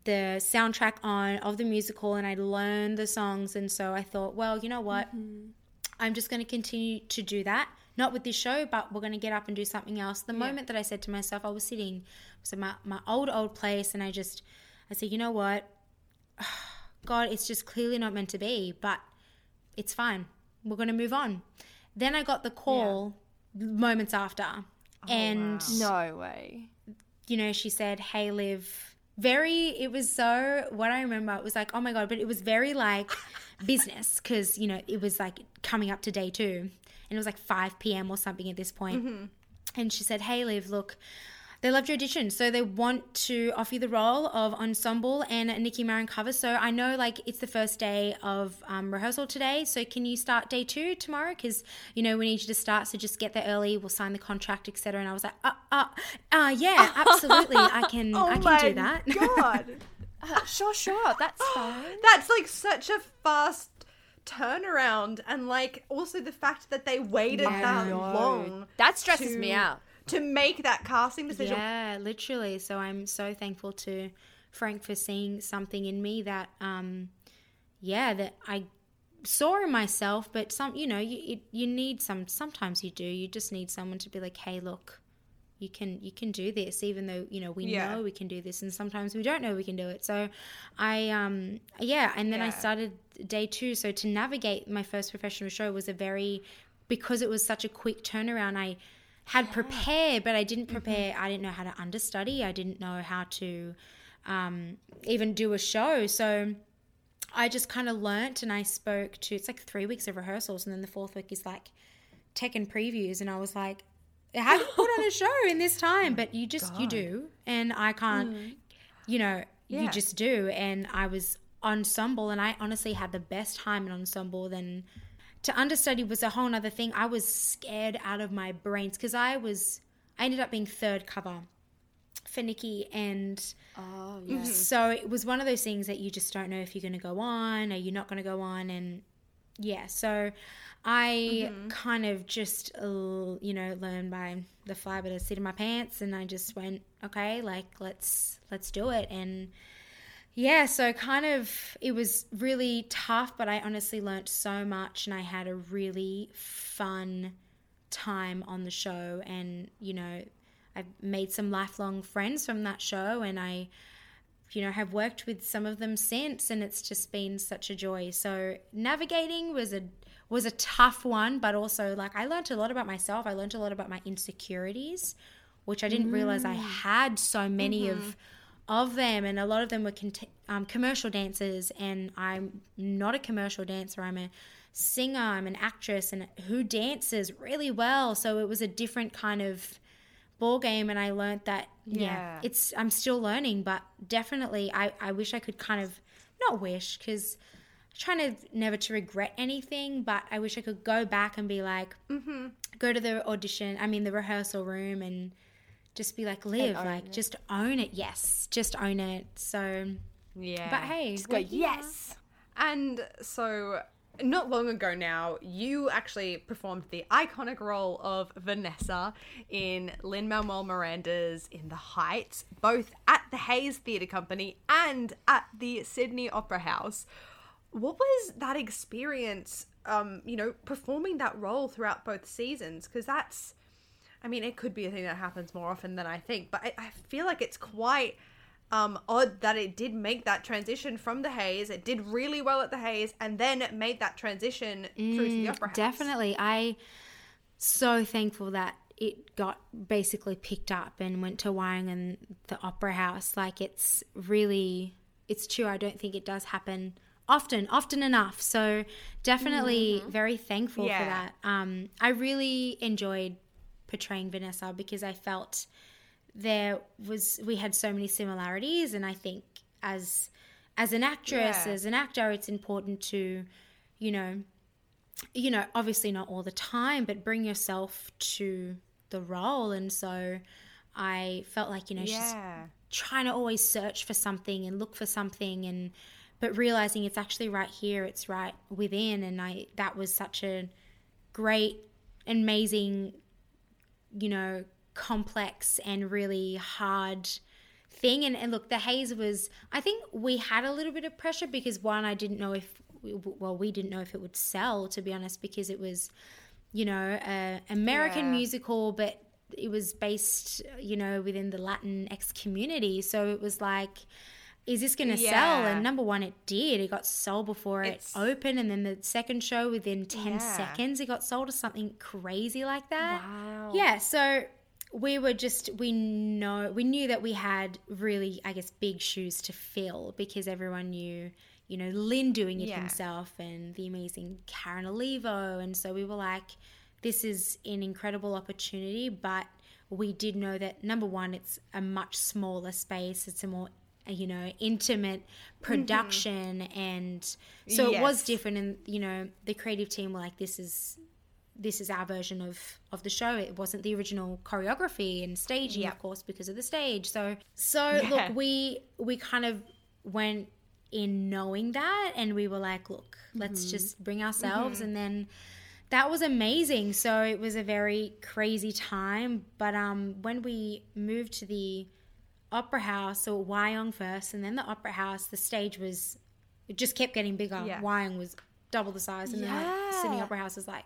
the 0.08 0.38
soundtrack 0.40 0.94
on 1.04 1.38
of 1.40 1.58
the 1.58 1.66
musical 1.66 2.16
and 2.16 2.26
I'd 2.26 2.40
learn 2.40 2.96
the 2.96 3.06
songs. 3.06 3.56
And 3.56 3.70
so 3.72 3.94
I 3.94 4.02
thought, 4.02 4.34
well, 4.36 4.58
you 4.58 4.70
know 4.70 4.82
what? 4.82 5.08
Mm-hmm. 5.10 5.50
I'm 6.00 6.14
just 6.14 6.30
going 6.30 6.40
to 6.40 6.46
continue 6.46 7.02
to 7.02 7.22
do 7.22 7.44
that. 7.44 7.70
Not 7.98 8.14
with 8.14 8.24
this 8.24 8.36
show, 8.36 8.66
but 8.66 8.92
we're 8.94 9.02
going 9.02 9.14
to 9.14 9.20
get 9.20 9.34
up 9.34 9.48
and 9.48 9.56
do 9.56 9.66
something 9.66 10.00
else. 10.00 10.22
The 10.22 10.34
moment 10.34 10.68
that 10.68 10.76
I 10.78 10.82
said 10.84 11.02
to 11.04 11.12
myself, 11.12 11.44
I 11.44 11.50
was 11.50 11.64
sitting, 11.64 12.04
I 12.06 12.40
was 12.42 12.54
at 12.54 12.60
my, 12.60 12.74
my 12.86 13.00
old, 13.08 13.28
old 13.30 13.54
place, 13.56 13.94
and 13.94 14.02
I 14.04 14.12
just, 14.12 14.44
I 14.90 14.94
said, 14.94 15.12
you 15.12 15.18
know 15.18 15.32
what? 15.32 15.68
God, 17.06 17.30
it's 17.32 17.48
just 17.48 17.66
clearly 17.66 17.98
not 17.98 18.14
meant 18.14 18.30
to 18.30 18.38
be, 18.38 18.74
but 18.80 19.00
it's 19.76 19.94
fine. 19.94 20.26
We're 20.64 20.76
going 20.78 20.88
to 20.88 20.94
move 20.94 21.12
on. 21.14 21.42
Then 21.96 22.16
I 22.16 22.24
got 22.24 22.44
the 22.44 22.52
call 22.52 23.16
moments 23.56 24.14
after. 24.14 24.46
Oh, 24.56 25.12
and, 25.12 25.80
No 25.80 26.16
way. 26.18 26.70
you 27.28 27.36
know, 27.38 27.52
she 27.52 27.70
said, 27.70 28.00
Hey, 28.00 28.32
Liv. 28.32 28.87
Very, 29.18 29.70
it 29.70 29.92
was 29.92 30.14
so, 30.14 30.68
what 30.70 30.92
I 30.92 31.02
remember, 31.02 31.34
it 31.36 31.44
was 31.44 31.56
like, 31.56 31.74
oh 31.74 31.82
my 31.82 31.94
God, 31.94 32.10
but 32.10 32.20
it 32.20 32.28
was 32.28 32.42
very 32.42 32.74
like 32.74 33.12
business 33.66 34.20
because, 34.22 34.58
you 34.58 34.68
know, 34.68 34.82
it 34.88 35.02
was 35.02 35.20
like 35.20 35.40
coming 35.64 35.90
up 35.90 36.02
to 36.02 36.12
day 36.12 36.30
two 36.30 36.70
and 37.10 37.16
it 37.16 37.18
was 37.18 37.26
like 37.26 37.38
5 37.38 37.80
p.m. 37.80 38.12
or 38.12 38.18
something 38.18 38.50
at 38.50 38.56
this 38.56 38.72
point. 38.72 39.04
Mm-hmm. 39.04 39.26
And 39.76 39.92
she 39.94 40.04
said, 40.04 40.22
Hey, 40.22 40.46
Liv, 40.46 40.70
look, 40.70 40.98
they 41.62 41.72
loved 41.72 41.90
your 41.90 41.96
audition. 41.96 42.30
So 42.30 42.52
they 42.52 42.62
want 42.62 43.14
to 43.26 43.52
offer 43.56 43.76
you 43.76 43.80
the 43.80 43.90
role 43.90 44.28
of 44.28 44.54
ensemble 44.54 45.24
and 45.30 45.48
Nikki 45.64 45.84
Marron 45.84 46.06
cover. 46.08 46.32
So 46.32 46.50
I 46.50 46.70
know 46.72 46.96
like 46.96 47.20
it's 47.26 47.40
the 47.40 47.48
first 47.48 47.80
day 47.80 48.16
of 48.22 48.64
um, 48.68 48.94
rehearsal 48.94 49.26
today. 49.28 49.66
So 49.66 49.84
can 49.84 50.06
you 50.06 50.16
start 50.18 50.50
day 50.50 50.64
two 50.64 50.94
tomorrow? 50.96 51.30
Because, 51.32 51.64
you 51.96 52.04
know, 52.04 52.18
we 52.18 52.26
need 52.28 52.42
you 52.42 52.48
to 52.48 52.54
start. 52.54 52.88
So 52.88 52.98
just 52.98 53.20
get 53.20 53.34
there 53.34 53.46
early. 53.48 53.78
We'll 53.78 53.90
sign 53.90 54.14
the 54.14 54.20
contract, 54.20 54.68
etc. 54.68 55.00
And 55.00 55.10
I 55.10 55.14
was 55.14 55.24
like, 55.24 55.34
uh, 55.44 55.52
uh, 55.72 55.86
uh, 56.32 56.56
yeah, 56.58 56.92
absolutely. 56.96 57.58
I 57.58 57.88
can, 57.90 58.16
Oh 58.16 58.28
I 58.28 58.38
my 58.40 58.58
can 58.60 58.70
do 58.70 58.76
that. 58.76 59.02
God. 59.36 59.66
Uh, 60.22 60.44
sure, 60.46 60.74
sure, 60.74 61.14
that's 61.20 61.42
fine. 61.54 61.84
That's 62.04 62.30
like 62.30 62.48
such 62.48 62.90
a 62.90 63.00
fast 63.24 63.70
turnaround, 64.26 65.20
and 65.28 65.48
like 65.48 65.84
also 65.90 66.20
the 66.20 66.32
fact 66.32 66.70
that 66.70 66.86
they 66.86 67.00
waited 67.00 67.46
that 67.48 67.88
long 67.90 68.66
That 68.78 68.98
stresses 68.98 69.34
to- 69.34 69.38
me 69.40 69.54
out. 69.54 69.80
To 70.08 70.20
make 70.20 70.64
that 70.64 70.84
casting 70.86 71.28
decision. 71.28 71.58
Yeah, 71.58 71.98
literally. 72.00 72.60
So 72.60 72.78
I'm 72.78 73.06
so 73.06 73.34
thankful 73.34 73.72
to 73.74 74.10
Frank 74.52 74.84
for 74.84 74.96
seeing 74.96 75.42
something 75.42 75.86
in 75.86 76.02
me 76.02 76.22
that, 76.24 76.50
um, 76.62 77.10
yeah, 77.80 78.14
that 78.14 78.36
I 78.48 78.66
saw 79.24 79.62
in 79.64 79.72
myself. 79.72 80.32
But 80.32 80.52
some, 80.52 80.76
you 80.76 80.88
know, 80.88 81.00
you 81.00 81.40
you 81.52 81.68
need 81.68 82.02
some. 82.02 82.28
Sometimes 82.28 82.84
you 82.84 82.92
do. 82.92 83.04
You 83.04 83.28
just 83.28 83.52
need 83.52 83.70
someone 83.70 84.00
to 84.00 84.10
be 84.10 84.20
like, 84.20 84.38
hey, 84.38 84.60
look, 84.60 85.00
you 85.60 85.70
can 85.70 86.00
you 86.02 86.12
can 86.12 86.32
do 86.32 86.52
this, 86.52 86.84
even 86.84 87.08
though 87.08 87.26
you 87.30 87.42
know 87.42 87.52
we 87.52 87.66
Yeah. 87.66 87.90
know 87.96 88.04
we 88.04 88.12
can 88.12 88.28
do 88.28 88.42
this, 88.42 88.62
and 88.62 88.74
sometimes 88.74 89.16
we 89.16 89.24
don't 89.24 89.42
know 89.42 89.56
we 89.56 89.64
can 89.64 89.76
do 89.76 89.90
it. 89.90 90.06
So, 90.06 90.30
I 90.78 91.10
um 91.10 91.60
yeah, 91.80 92.14
and 92.16 92.32
then 92.32 92.42
I 92.42 92.50
started 92.50 92.94
day 93.28 93.48
two. 93.48 93.76
So 93.76 93.92
to 93.92 94.08
navigate 94.08 94.70
my 94.70 94.84
first 94.84 95.12
professional 95.12 95.50
show 95.50 95.72
was 95.72 95.88
a 95.88 95.94
very 95.94 96.44
because 96.88 97.22
it 97.22 97.30
was 97.30 97.46
such 97.46 97.66
a 97.66 97.70
quick 97.70 98.04
turnaround. 98.04 98.58
I 98.58 98.78
had 99.28 99.52
prepared, 99.52 100.24
but 100.24 100.36
I 100.36 100.44
didn't 100.46 100.68
prepare. 100.68 101.14
I 101.18 101.28
didn't 101.30 101.44
know 101.44 101.50
how 101.50 101.64
to 101.64 101.74
understudy. 101.78 102.46
I 102.46 102.54
didn't 102.54 102.80
know 102.80 103.02
how 103.02 103.26
to 103.32 103.76
um, 104.26 104.78
even 105.04 105.34
do 105.34 105.52
a 105.52 105.58
show. 105.58 106.08
So 106.08 106.56
I 107.36 107.50
just 107.50 107.68
kind 107.68 107.90
of 107.90 108.02
learnt 108.02 108.42
and 108.42 108.54
I 108.54 108.64
spoke 108.64 109.18
to, 109.18 109.36
it's 109.36 109.50
like 109.50 109.62
three 109.64 109.86
weeks 109.86 110.08
of 110.08 110.16
rehearsals. 110.16 110.66
And 110.66 110.74
then 110.74 110.82
the 110.82 110.88
fourth 110.88 111.14
week 111.14 111.34
is 111.34 111.46
like 111.46 111.72
tech 112.36 112.56
and 112.56 112.72
previews. 112.72 113.20
And 113.20 113.30
I 113.30 113.36
was 113.38 113.54
like, 113.54 113.84
how 114.34 114.58
do 114.58 114.64
you 114.64 114.70
put 114.74 114.90
on 114.98 115.06
a 115.06 115.12
show 115.24 115.50
in 115.50 115.58
this 115.60 115.78
time? 115.78 116.14
But 116.14 116.34
you 116.34 116.48
just, 116.48 116.74
you 116.80 116.88
do. 116.88 117.26
And 117.46 117.74
I 117.74 117.92
can't, 117.92 118.30
you 119.08 119.20
know, 119.20 119.44
you 119.68 119.90
just 119.92 120.16
do. 120.16 120.48
And 120.54 120.88
I 120.94 121.08
was 121.08 121.38
ensemble 121.64 122.30
and 122.30 122.40
I 122.40 122.56
honestly 122.62 122.94
had 122.94 123.12
the 123.12 123.20
best 123.20 123.60
time 123.60 123.88
in 123.88 123.92
ensemble 123.92 124.48
than 124.48 124.86
to 125.48 125.60
understudy 125.60 126.04
was 126.04 126.24
a 126.24 126.30
whole 126.30 126.54
other 126.54 126.70
thing. 126.70 126.92
I 126.94 127.06
was 127.06 127.26
scared 127.26 127.98
out 128.04 128.22
of 128.22 128.32
my 128.32 128.52
brains 128.52 128.98
because 128.98 129.14
I 129.14 129.38
was, 129.38 129.82
I 130.20 130.26
ended 130.26 130.40
up 130.40 130.52
being 130.52 130.66
third 130.66 131.08
cover 131.08 131.40
for 132.28 132.42
Nikki 132.42 132.88
and 132.92 133.42
Oh, 133.78 134.22
yeah. 134.26 134.44
so 134.44 134.90
it 134.90 135.10
was 135.10 135.26
one 135.26 135.40
of 135.40 135.46
those 135.46 135.64
things 135.64 135.88
that 135.88 136.00
you 136.00 136.12
just 136.12 136.34
don't 136.34 136.50
know 136.50 136.60
if 136.60 136.76
you're 136.76 136.82
going 136.82 136.94
to 136.94 137.00
go 137.00 137.20
on 137.20 137.72
or 137.72 137.76
you're 137.76 137.94
not 137.94 138.08
going 138.08 138.18
to 138.18 138.30
go 138.30 138.42
on 138.42 138.70
and 138.70 139.02
yeah 139.60 139.88
so 139.88 140.32
i 140.86 141.50
mm-hmm. 141.50 141.68
kind 141.70 142.06
of 142.06 142.26
just 142.26 142.72
you 142.80 143.54
know 143.54 143.78
learned 143.80 144.12
by 144.12 144.36
the 144.66 144.76
fly 144.76 145.02
by 145.02 145.10
the 145.10 145.20
seat 145.20 145.38
of 145.38 145.44
my 145.44 145.52
pants 145.52 146.02
and 146.02 146.16
i 146.16 146.26
just 146.26 146.56
went 146.56 146.82
okay 147.04 147.42
like 147.42 147.66
let's 147.80 148.40
let's 148.52 148.70
do 148.72 148.90
it 148.90 149.08
and 149.10 149.50
yeah 150.38 150.66
so 150.66 150.94
kind 150.94 151.26
of 151.26 151.78
it 151.82 151.92
was 151.92 152.26
really 152.38 152.86
tough 152.90 153.38
but 153.38 153.50
i 153.50 153.60
honestly 153.60 154.00
learnt 154.00 154.30
so 154.30 154.64
much 154.64 155.06
and 155.06 155.14
i 155.14 155.22
had 155.22 155.48
a 155.48 155.56
really 155.56 156.30
fun 156.34 157.34
time 157.90 158.44
on 158.48 158.64
the 158.64 158.72
show 158.72 159.22
and 159.26 159.70
you 159.80 159.94
know 159.94 160.22
I've 160.78 160.86
made 161.02 161.32
some 161.32 161.50
lifelong 161.50 162.04
friends 162.04 162.46
from 162.46 162.64
that 162.66 162.80
show 162.82 163.24
and 163.24 163.40
I 163.40 163.70
you 164.52 164.62
know, 164.62 164.72
have 164.72 164.94
worked 164.94 165.26
with 165.26 165.46
some 165.46 165.66
of 165.66 165.78
them 165.78 165.98
since, 165.98 166.50
and 166.50 166.64
it's 166.64 166.82
just 166.82 167.12
been 167.12 167.38
such 167.38 167.70
a 167.70 167.76
joy. 167.76 168.12
So 168.12 168.56
navigating 168.72 169.54
was 169.54 169.74
a 169.74 169.82
was 170.30 170.46
a 170.46 170.52
tough 170.52 171.04
one, 171.04 171.40
but 171.40 171.56
also 171.56 171.96
like 171.96 172.16
I 172.16 172.28
learned 172.28 172.52
a 172.52 172.56
lot 172.56 172.72
about 172.72 172.88
myself. 172.88 173.26
I 173.26 173.34
learned 173.34 173.56
a 173.56 173.60
lot 173.60 173.72
about 173.72 173.90
my 173.90 174.02
insecurities, 174.06 175.16
which 175.66 175.84
I 175.84 175.90
didn't 175.90 176.12
realize 176.12 176.46
I 176.46 176.56
mm. 176.56 176.62
had 176.62 177.20
so 177.20 177.50
many 177.50 177.90
of 177.90 177.98
mm-hmm. 177.98 178.10
Of 178.68 178.96
them, 178.96 179.26
and 179.26 179.40
a 179.40 179.46
lot 179.46 179.64
of 179.64 179.70
them 179.70 179.84
were 179.84 179.94
um, 180.50 180.66
commercial 180.66 181.10
dancers, 181.10 181.72
and 181.80 182.12
I'm 182.18 182.62
not 182.78 183.16
a 183.16 183.20
commercial 183.20 183.66
dancer. 183.66 184.02
I'm 184.02 184.18
a 184.18 184.30
singer. 184.72 185.20
I'm 185.20 185.48
an 185.48 185.56
actress, 185.56 186.14
and 186.14 186.28
who 186.48 186.64
dances 186.64 187.32
really 187.40 187.72
well. 187.72 188.16
So 188.16 188.40
it 188.40 188.50
was 188.50 188.62
a 188.62 188.68
different 188.68 189.14
kind 189.14 189.42
of 189.42 189.80
ball 190.40 190.60
game 190.60 190.90
and 190.90 191.00
I 191.00 191.12
learned 191.12 191.42
that 191.46 191.68
yeah. 191.86 192.02
Yeah. 192.02 192.40
it's 192.44 192.74
I'm 192.78 192.90
still 192.90 193.20
learning 193.20 193.64
but 193.64 193.82
definitely 194.08 194.72
I 194.74 194.92
I 195.02 195.12
wish 195.12 195.34
I 195.34 195.40
could 195.40 195.58
kind 195.58 195.84
of 195.84 196.00
not 196.42 196.62
wish 196.62 196.98
cuz 196.98 197.38
trying 197.98 198.20
to 198.20 198.36
never 198.56 198.78
to 198.78 198.94
regret 198.94 199.34
anything 199.38 200.04
but 200.04 200.24
I 200.30 200.40
wish 200.40 200.58
I 200.58 200.62
could 200.62 200.84
go 200.84 201.06
back 201.06 201.38
and 201.38 201.48
be 201.48 201.62
like 201.62 201.96
mm-hmm. 202.10 202.48
go 202.78 202.94
to 202.94 203.00
the 203.00 203.26
audition 203.28 203.78
I 203.80 203.88
mean 203.88 204.04
the 204.04 204.12
rehearsal 204.12 204.66
room 204.66 205.02
and 205.02 205.32
just 205.98 206.16
be 206.16 206.24
like 206.24 206.46
live 206.46 206.76
like 206.76 207.12
just 207.12 207.36
own 207.50 207.80
it 207.80 207.90
yes 207.92 208.48
just 208.52 208.76
own 208.82 209.00
it 209.00 209.26
so 209.36 209.86
Yeah. 210.36 210.70
but 210.70 210.82
hey 210.82 211.16
Just 211.16 211.28
go, 211.28 211.38
we're 211.38 211.42
yes. 211.50 212.16
And 212.60 213.06
so, 213.22 213.82
not 214.20 214.50
long 214.50 214.68
ago 214.68 214.96
now, 214.96 215.38
you 215.42 215.92
actually 215.92 216.38
performed 216.38 216.84
the 216.90 217.06
iconic 217.12 217.60
role 217.60 218.00
of 218.04 218.32
Vanessa 218.36 219.14
in 219.50 219.92
Lin 220.02 220.28
Manuel 220.28 220.64
Miranda's 220.64 221.48
In 221.52 221.70
the 221.70 221.76
Heights, 221.76 222.46
both 222.62 222.90
at 223.08 223.22
the 223.30 223.38
Hayes 223.38 223.78
Theatre 223.78 224.08
Company 224.08 224.58
and 224.70 225.14
at 225.28 225.46
the 225.56 225.84
Sydney 225.84 226.32
Opera 226.32 226.60
House. 226.60 227.06
What 227.70 228.00
was 228.00 228.34
that 228.38 228.56
experience, 228.58 229.68
um, 229.86 230.24
you 230.26 230.36
know, 230.36 230.54
performing 230.66 231.20
that 231.20 231.38
role 231.40 231.68
throughout 231.68 232.04
both 232.06 232.26
seasons? 232.26 232.88
Because 232.88 233.06
that's, 233.06 233.54
I 234.28 234.30
mean, 234.30 234.44
it 234.44 234.58
could 234.58 234.74
be 234.74 234.86
a 234.86 234.92
thing 234.92 235.06
that 235.06 235.16
happens 235.16 235.54
more 235.54 235.72
often 235.72 235.96
than 235.96 236.06
I 236.06 236.18
think, 236.18 236.52
but 236.52 236.62
I, 236.62 236.74
I 236.78 236.90
feel 237.08 237.26
like 237.26 237.42
it's 237.42 237.56
quite 237.56 238.18
um, 238.74 239.00
odd 239.08 239.40
that 239.40 239.56
it 239.56 239.78
did 239.78 239.94
make 239.94 240.26
that 240.26 240.44
transition 240.44 240.98
from 240.98 241.22
the 241.22 241.30
Hayes. 241.30 241.70
It 241.70 241.86
did 241.86 242.02
really 242.02 242.42
well 242.42 242.60
at 242.60 242.70
the 242.70 242.78
Hayes, 242.78 243.14
and 243.22 243.38
then 243.38 243.62
it 243.62 243.74
made 243.74 244.02
that 244.02 244.18
transition 244.18 244.88
through 244.98 245.30
to 245.30 245.34
the 245.34 245.48
Opera 245.48 245.70
House. 245.70 245.78
Definitely. 245.78 246.36
I 246.38 246.76
so 247.58 248.04
thankful 248.04 248.52
that 248.52 248.76
it 248.98 249.38
got 249.38 249.62
basically 249.88 250.36
picked 250.36 250.74
up 250.74 250.96
and 251.00 251.22
went 251.22 251.40
to 251.40 251.48
Wyong 251.48 251.90
and 251.90 252.18
the 252.48 252.60
Opera 252.62 252.92
House. 252.92 253.38
Like 253.38 253.62
it's 253.62 254.04
really 254.14 254.98
it's 255.30 255.48
true. 255.48 255.68
I 255.68 255.78
don't 255.78 255.98
think 256.02 256.16
it 256.16 256.26
does 256.26 256.44
happen 256.44 256.98
often, 257.30 257.70
often 257.70 258.04
enough. 258.04 258.42
So 258.42 258.84
definitely 259.24 260.04
very 260.10 260.36
thankful 260.36 260.84
for 260.84 260.90
that. 260.90 261.34
Um 261.46 261.88
I 262.02 262.10
really 262.10 262.78
enjoyed 262.82 263.38
portraying 263.88 264.30
Vanessa 264.32 264.74
because 264.76 265.04
I 265.04 265.14
felt 265.14 265.66
there 266.36 266.80
was 267.08 267.40
we 267.44 267.56
had 267.56 267.74
so 267.74 267.92
many 267.92 268.08
similarities 268.08 268.94
and 268.94 269.06
I 269.06 269.14
think 269.14 269.44
as 269.82 270.30
as 270.78 270.94
an 270.94 271.04
actress, 271.04 271.66
Yeah. 271.66 271.72
as 271.74 271.86
an 271.86 271.94
actor, 271.96 272.30
it's 272.30 272.50
important 272.50 273.02
to, 273.02 273.44
you 273.98 274.12
know, 274.12 274.44
you 275.34 275.50
know, 275.50 275.66
obviously 275.74 276.12
not 276.12 276.28
all 276.30 276.44
the 276.44 276.52
time, 276.52 277.06
but 277.06 277.24
bring 277.24 277.44
yourself 277.44 278.12
to 278.20 278.76
the 279.10 279.20
role. 279.20 279.72
And 279.72 279.92
so 279.92 280.40
I 280.96 281.46
felt 281.50 281.70
like, 281.72 281.90
you 281.90 281.96
know, 281.96 282.06
she's 282.06 282.34
trying 282.92 283.26
to 283.26 283.34
always 283.34 283.64
search 283.64 284.06
for 284.06 284.14
something 284.14 284.66
and 284.68 284.78
look 284.80 284.96
for 284.96 285.06
something 285.06 285.66
and 285.66 285.92
but 286.40 286.56
realizing 286.56 287.04
it's 287.04 287.18
actually 287.18 287.50
right 287.50 287.70
here, 287.70 288.04
it's 288.06 288.30
right 288.30 288.54
within 288.70 289.24
and 289.24 289.42
I 289.42 289.66
that 289.78 289.98
was 289.98 290.14
such 290.14 290.44
a 290.44 290.70
great 291.34 291.78
amazing 292.28 293.14
you 294.20 294.30
know 294.30 294.64
complex 294.94 295.80
and 295.86 296.12
really 296.12 296.56
hard 296.56 297.30
thing 297.90 298.26
and, 298.26 298.36
and 298.36 298.52
look 298.52 298.70
the 298.70 298.78
hayes 298.80 299.14
was 299.14 299.50
i 299.72 299.80
think 299.80 300.04
we 300.12 300.38
had 300.38 300.64
a 300.66 300.72
little 300.72 300.92
bit 300.92 301.04
of 301.06 301.18
pressure 301.18 301.48
because 301.48 301.80
one 301.80 302.06
i 302.06 302.14
didn't 302.14 302.40
know 302.40 302.54
if 302.54 302.82
well 303.04 303.56
we 303.56 303.72
didn't 303.72 303.92
know 303.92 304.02
if 304.02 304.14
it 304.14 304.22
would 304.22 304.36
sell 304.36 304.88
to 304.88 305.02
be 305.02 305.14
honest 305.14 305.42
because 305.42 305.70
it 305.70 305.80
was 305.80 306.10
you 306.74 306.86
know 306.86 307.20
a 307.26 307.62
american 307.70 308.26
Yeah. 308.26 308.32
musical 308.32 308.92
but 308.92 309.22
it 309.58 309.70
was 309.70 309.94
based 309.94 310.62
you 310.80 310.98
know 310.98 311.22
within 311.22 311.50
the 311.50 311.58
latinx 311.58 312.34
community 312.40 313.02
so 313.02 313.28
it 313.28 313.42
was 313.42 313.62
like 313.62 314.00
is 314.68 314.82
this 314.82 314.96
going 314.96 315.10
to 315.10 315.18
sell 315.18 315.66
and 315.66 315.82
number 315.82 316.04
one 316.04 316.22
it 316.22 316.34
did 316.46 316.80
it 316.82 316.90
got 316.92 317.06
sold 317.06 317.46
before 317.46 317.84
It's- 317.84 318.14
it 318.16 318.20
opened 318.20 318.60
and 318.60 318.70
then 318.70 318.84
the 318.84 318.98
second 319.02 319.42
show 319.44 319.72
within 319.72 320.06
10 320.06 320.34
Yeah. 320.34 320.38
seconds 320.58 321.00
it 321.00 321.08
got 321.08 321.24
sold 321.24 321.48
to 321.48 321.52
something 321.54 321.96
crazy 322.00 322.66
like 322.66 322.90
that 322.90 323.22
Wow. 323.24 323.72
yeah 323.74 323.98
so 323.98 324.44
we 324.94 325.20
were 325.20 325.34
just 325.34 325.70
we 325.78 325.92
know 325.92 326.72
we 326.74 326.84
knew 326.84 327.08
that 327.08 327.22
we 327.22 327.34
had 327.34 327.80
really 327.88 328.40
i 328.46 328.54
guess 328.54 328.72
big 328.72 329.02
shoes 329.02 329.42
to 329.44 329.54
fill 329.54 330.14
because 330.18 330.48
everyone 330.48 330.90
knew 330.92 331.32
you 331.68 331.78
know 331.78 331.90
lin 331.90 332.32
doing 332.34 332.62
it 332.62 332.68
Yeah. 332.70 332.80
himself 332.80 333.34
and 333.40 333.74
the 333.76 333.88
amazing 333.88 334.38
karen 334.48 334.86
olivo 334.86 335.60
and 335.60 335.76
so 335.76 335.94
we 335.94 336.04
were 336.06 336.16
like 336.16 336.50
this 337.04 337.24
is 337.24 337.58
an 337.66 337.84
incredible 337.84 338.34
opportunity 338.36 339.08
but 339.10 339.46
we 339.90 340.12
did 340.12 340.36
know 340.36 340.58
that 340.58 340.84
number 340.84 341.06
one 341.06 341.34
it's 341.34 341.60
a 341.74 341.80
much 341.82 342.16
smaller 342.18 342.72
space 342.74 343.28
it's 343.28 343.44
a 343.44 343.48
more 343.48 343.70
you 344.10 344.28
know 344.28 344.52
intimate 344.60 345.22
mm-hmm. 345.22 345.64
production 345.64 346.62
and 346.62 347.38
so 347.68 347.92
it 347.94 348.02
was 348.02 348.24
different 348.24 348.58
and 348.58 348.78
you 348.86 349.00
know 349.00 349.28
the 349.46 349.54
creative 349.54 349.90
team 349.90 350.14
were 350.14 350.20
like 350.20 350.38
this 350.38 350.60
is 350.60 350.98
this 351.60 351.82
is 351.82 351.90
our 351.90 352.06
version 352.06 352.42
of 352.42 352.80
of 352.92 353.04
the 353.04 353.10
show. 353.10 353.36
It 353.36 353.58
wasn't 353.58 353.84
the 353.84 353.96
original 353.96 354.40
choreography 354.44 355.24
and 355.24 355.38
staging 355.38 355.84
Yeah. 355.84 355.90
of 355.90 356.00
course 356.00 356.22
because 356.22 356.50
of 356.50 356.56
the 356.56 356.62
stage. 356.62 357.10
So 357.10 357.36
so 357.56 358.00
Yeah. 358.02 358.10
look 358.10 358.36
we 358.36 358.80
we 358.98 359.18
kind 359.18 359.46
of 359.46 359.62
went 360.04 360.50
in 360.92 361.30
knowing 361.30 361.74
that 361.74 362.14
and 362.16 362.34
we 362.34 362.48
were 362.48 362.60
like 362.60 362.90
look 362.90 363.18
let's 363.36 363.62
mm-hmm. 363.62 363.72
just 363.72 364.04
bring 364.04 364.24
ourselves. 364.24 364.80
Mm-hmm. 364.80 364.88
And 364.88 364.96
then 364.96 365.28
that 365.90 366.10
was 366.10 366.22
amazing. 366.22 366.94
So 366.94 367.24
it 367.24 367.40
was 367.40 367.56
a 367.56 367.64
very 367.64 368.14
crazy 368.22 368.72
time. 368.72 369.46
But 369.58 369.74
um 369.76 370.16
when 370.22 370.42
we 370.42 370.84
moved 370.96 371.34
to 371.40 371.46
the 371.46 371.88
opera 372.52 372.80
house 372.80 373.28
or 373.28 373.44
Wyong 373.44 373.94
first 373.94 374.34
and 374.34 374.44
then 374.44 374.56
the 374.56 374.64
opera 374.64 374.92
house 374.92 375.26
the 375.28 375.38
stage 375.38 375.78
was 375.78 376.18
it 376.68 376.78
just 376.78 376.96
kept 376.96 377.14
getting 377.14 377.36
bigger 377.36 377.62
Yeah. 377.66 377.82
Wyong 377.82 378.18
was 378.18 378.36
double 378.72 378.92
the 378.92 379.00
size 379.00 379.34
and 379.34 379.44
then 379.44 379.54
like, 379.54 379.94
Sydney 379.94 380.22
Opera 380.22 380.38
House 380.38 380.56
was 380.56 380.68
like 380.68 380.84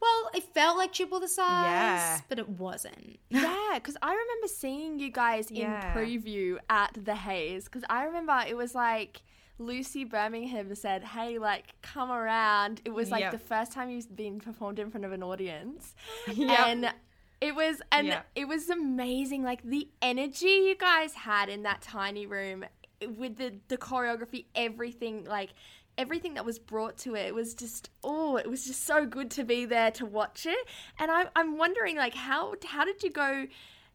well 0.00 0.30
it 0.34 0.42
felt 0.54 0.76
like 0.76 0.92
triple 0.92 1.20
the 1.20 1.28
size 1.28 1.64
Yeah. 1.66 2.20
but 2.28 2.38
it 2.38 2.48
wasn't 2.48 3.18
Yeah, 3.30 3.70
because 3.74 3.96
I 4.02 4.10
remember 4.12 4.48
seeing 4.48 4.98
you 4.98 5.10
guys 5.10 5.50
in 5.50 5.56
Yeah. 5.56 5.94
preview 5.94 6.58
at 6.68 6.96
the 7.02 7.14
Hayes. 7.14 7.64
Because 7.64 7.84
I 7.88 8.04
remember 8.04 8.42
it 8.46 8.56
was 8.56 8.74
like 8.74 9.22
Lucy 9.58 10.04
Birmingham 10.04 10.74
said, 10.74 11.04
"Hey, 11.04 11.38
like 11.38 11.66
come 11.82 12.10
around." 12.10 12.80
It 12.84 12.90
was 12.90 13.10
like 13.10 13.20
Yep. 13.20 13.32
the 13.32 13.38
first 13.38 13.70
time 13.70 13.90
you've 13.90 14.16
been 14.16 14.40
performed 14.40 14.78
in 14.80 14.90
front 14.90 15.04
of 15.04 15.12
an 15.12 15.22
audience, 15.22 15.94
Yep. 16.34 16.58
and 16.66 16.92
it 17.42 17.54
was 17.54 17.82
and 17.90 18.06
Yep. 18.06 18.26
it 18.36 18.48
was 18.48 18.70
amazing. 18.70 19.42
Like 19.42 19.62
the 19.62 19.88
energy 20.00 20.46
you 20.68 20.76
guys 20.76 21.12
had 21.14 21.48
in 21.48 21.62
that 21.64 21.82
tiny 21.82 22.24
room 22.26 22.64
with 23.18 23.36
the 23.36 23.54
the 23.68 23.76
choreography, 23.76 24.46
everything 24.54 25.24
like. 25.24 25.50
Everything 25.98 26.32
that 26.34 26.46
was 26.46 26.58
brought 26.58 26.96
to 27.04 27.14
it, 27.14 27.26
it 27.26 27.34
was 27.34 27.52
just 27.52 27.90
oh, 28.02 28.38
it 28.38 28.48
was 28.48 28.64
just 28.64 28.86
so 28.86 29.04
good 29.04 29.30
to 29.32 29.44
be 29.44 29.66
there 29.66 29.90
to 29.90 30.06
watch 30.06 30.46
it. 30.46 30.66
And 30.98 31.10
I, 31.10 31.26
I'm 31.36 31.58
wondering, 31.58 31.96
like, 31.96 32.14
how 32.14 32.54
how 32.64 32.86
did 32.86 33.02
you 33.02 33.10
go 33.10 33.46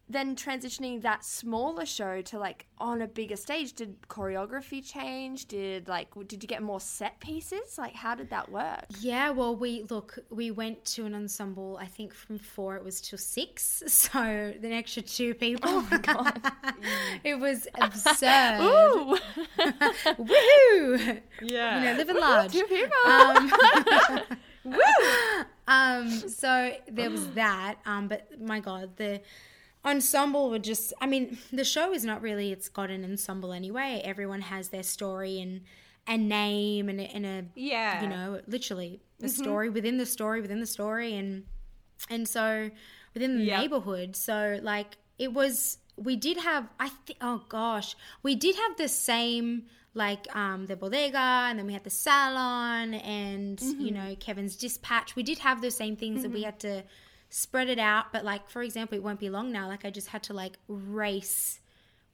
then 0.08 0.34
transitioning 0.36 1.02
that 1.02 1.24
smaller 1.24 1.84
show 1.86 2.22
to 2.22 2.38
like 2.38 2.66
on 2.78 3.02
a 3.02 3.06
bigger 3.06 3.36
stage 3.36 3.72
did 3.74 4.00
choreography 4.08 4.84
change 4.84 5.46
did 5.46 5.88
like 5.88 6.08
did 6.26 6.42
you 6.42 6.48
get 6.48 6.62
more 6.62 6.80
set 6.80 7.18
pieces 7.20 7.76
like 7.76 7.94
how 7.94 8.14
did 8.14 8.30
that 8.30 8.50
work 8.50 8.84
Yeah, 9.00 9.30
well, 9.30 9.54
we 9.56 9.84
look, 9.90 10.18
we 10.30 10.50
went 10.50 10.84
to 10.86 11.04
an 11.06 11.14
ensemble. 11.14 11.78
I 11.80 11.86
think 11.86 12.14
from 12.14 12.38
four 12.38 12.76
it 12.76 12.84
was 12.84 13.00
till 13.00 13.18
six, 13.18 13.82
so 13.86 14.20
an 14.20 14.72
extra 14.72 15.02
two 15.02 15.34
people. 15.34 15.68
Oh 15.70 15.86
my 15.90 15.98
god, 16.12 16.40
it 17.24 17.38
was 17.38 17.66
absurd. 17.74 18.60
Ooh. 18.62 19.18
Woohoo! 20.18 21.20
Yeah. 21.42 21.78
You 21.78 21.84
know, 21.84 21.96
living 21.98 22.20
large. 22.20 22.52
Two 22.52 22.64
people. 22.64 22.96
Um, 23.06 23.52
um, 25.68 26.10
so 26.10 26.72
there 26.90 27.10
was 27.10 27.26
that. 27.30 27.76
Um, 27.86 28.08
but 28.08 28.40
my 28.40 28.60
god, 28.60 28.96
the 28.96 29.20
ensemble 29.88 30.50
were 30.50 30.58
just. 30.58 30.92
I 31.00 31.06
mean, 31.06 31.38
the 31.52 31.64
show 31.64 31.92
is 31.92 32.04
not 32.04 32.22
really. 32.22 32.52
It's 32.52 32.68
got 32.68 32.90
an 32.90 33.04
ensemble 33.04 33.52
anyway. 33.52 34.00
Everyone 34.04 34.40
has 34.42 34.68
their 34.68 34.82
story 34.82 35.40
and 35.40 35.62
a 36.06 36.16
name 36.16 36.88
and 36.88 37.00
a, 37.00 37.04
and 37.04 37.26
a 37.26 37.44
Yeah. 37.54 38.02
you 38.02 38.08
know, 38.08 38.40
literally 38.46 39.00
a 39.20 39.24
mm-hmm. 39.24 39.42
story 39.42 39.68
within 39.68 39.98
the 39.98 40.06
story 40.06 40.40
within 40.40 40.60
the 40.60 40.66
story, 40.66 41.14
and 41.14 41.44
and 42.08 42.28
so 42.28 42.70
within 43.14 43.38
the 43.38 43.44
Yep. 43.44 43.60
neighborhood. 43.60 44.16
So 44.16 44.58
like 44.62 44.96
it 45.18 45.32
was 45.32 45.78
we 45.96 46.16
did 46.16 46.38
have 46.38 46.68
I 46.80 46.88
think 46.88 47.18
oh 47.20 47.42
gosh, 47.48 47.94
we 48.22 48.34
did 48.34 48.56
have 48.56 48.76
the 48.76 48.88
same 48.88 49.66
like 49.94 50.34
um 50.34 50.66
the 50.66 50.76
bodega 50.76 51.18
and 51.18 51.58
then 51.58 51.66
we 51.66 51.72
had 51.72 51.84
the 51.84 51.90
salon 51.90 52.94
and 52.94 53.60
you 53.60 53.74
mm-hmm. 53.74 53.94
know 53.94 54.16
Kevin's 54.18 54.56
dispatch. 54.56 55.16
We 55.16 55.22
did 55.22 55.38
have 55.40 55.60
those 55.60 55.76
same 55.76 55.96
things 55.96 56.22
that 56.22 56.30
we 56.30 56.38
mm-hmm. 56.38 56.44
had 56.44 56.60
to 56.60 56.84
spread 57.30 57.68
it 57.68 57.78
out, 57.78 58.12
but 58.12 58.24
like 58.24 58.48
for 58.48 58.62
example, 58.62 58.96
it 58.96 59.02
won't 59.02 59.20
be 59.20 59.30
long 59.30 59.52
now. 59.52 59.68
Like 59.68 59.84
I 59.84 59.90
just 59.90 60.08
had 60.08 60.22
to 60.24 60.32
like 60.32 60.58
race 60.68 61.60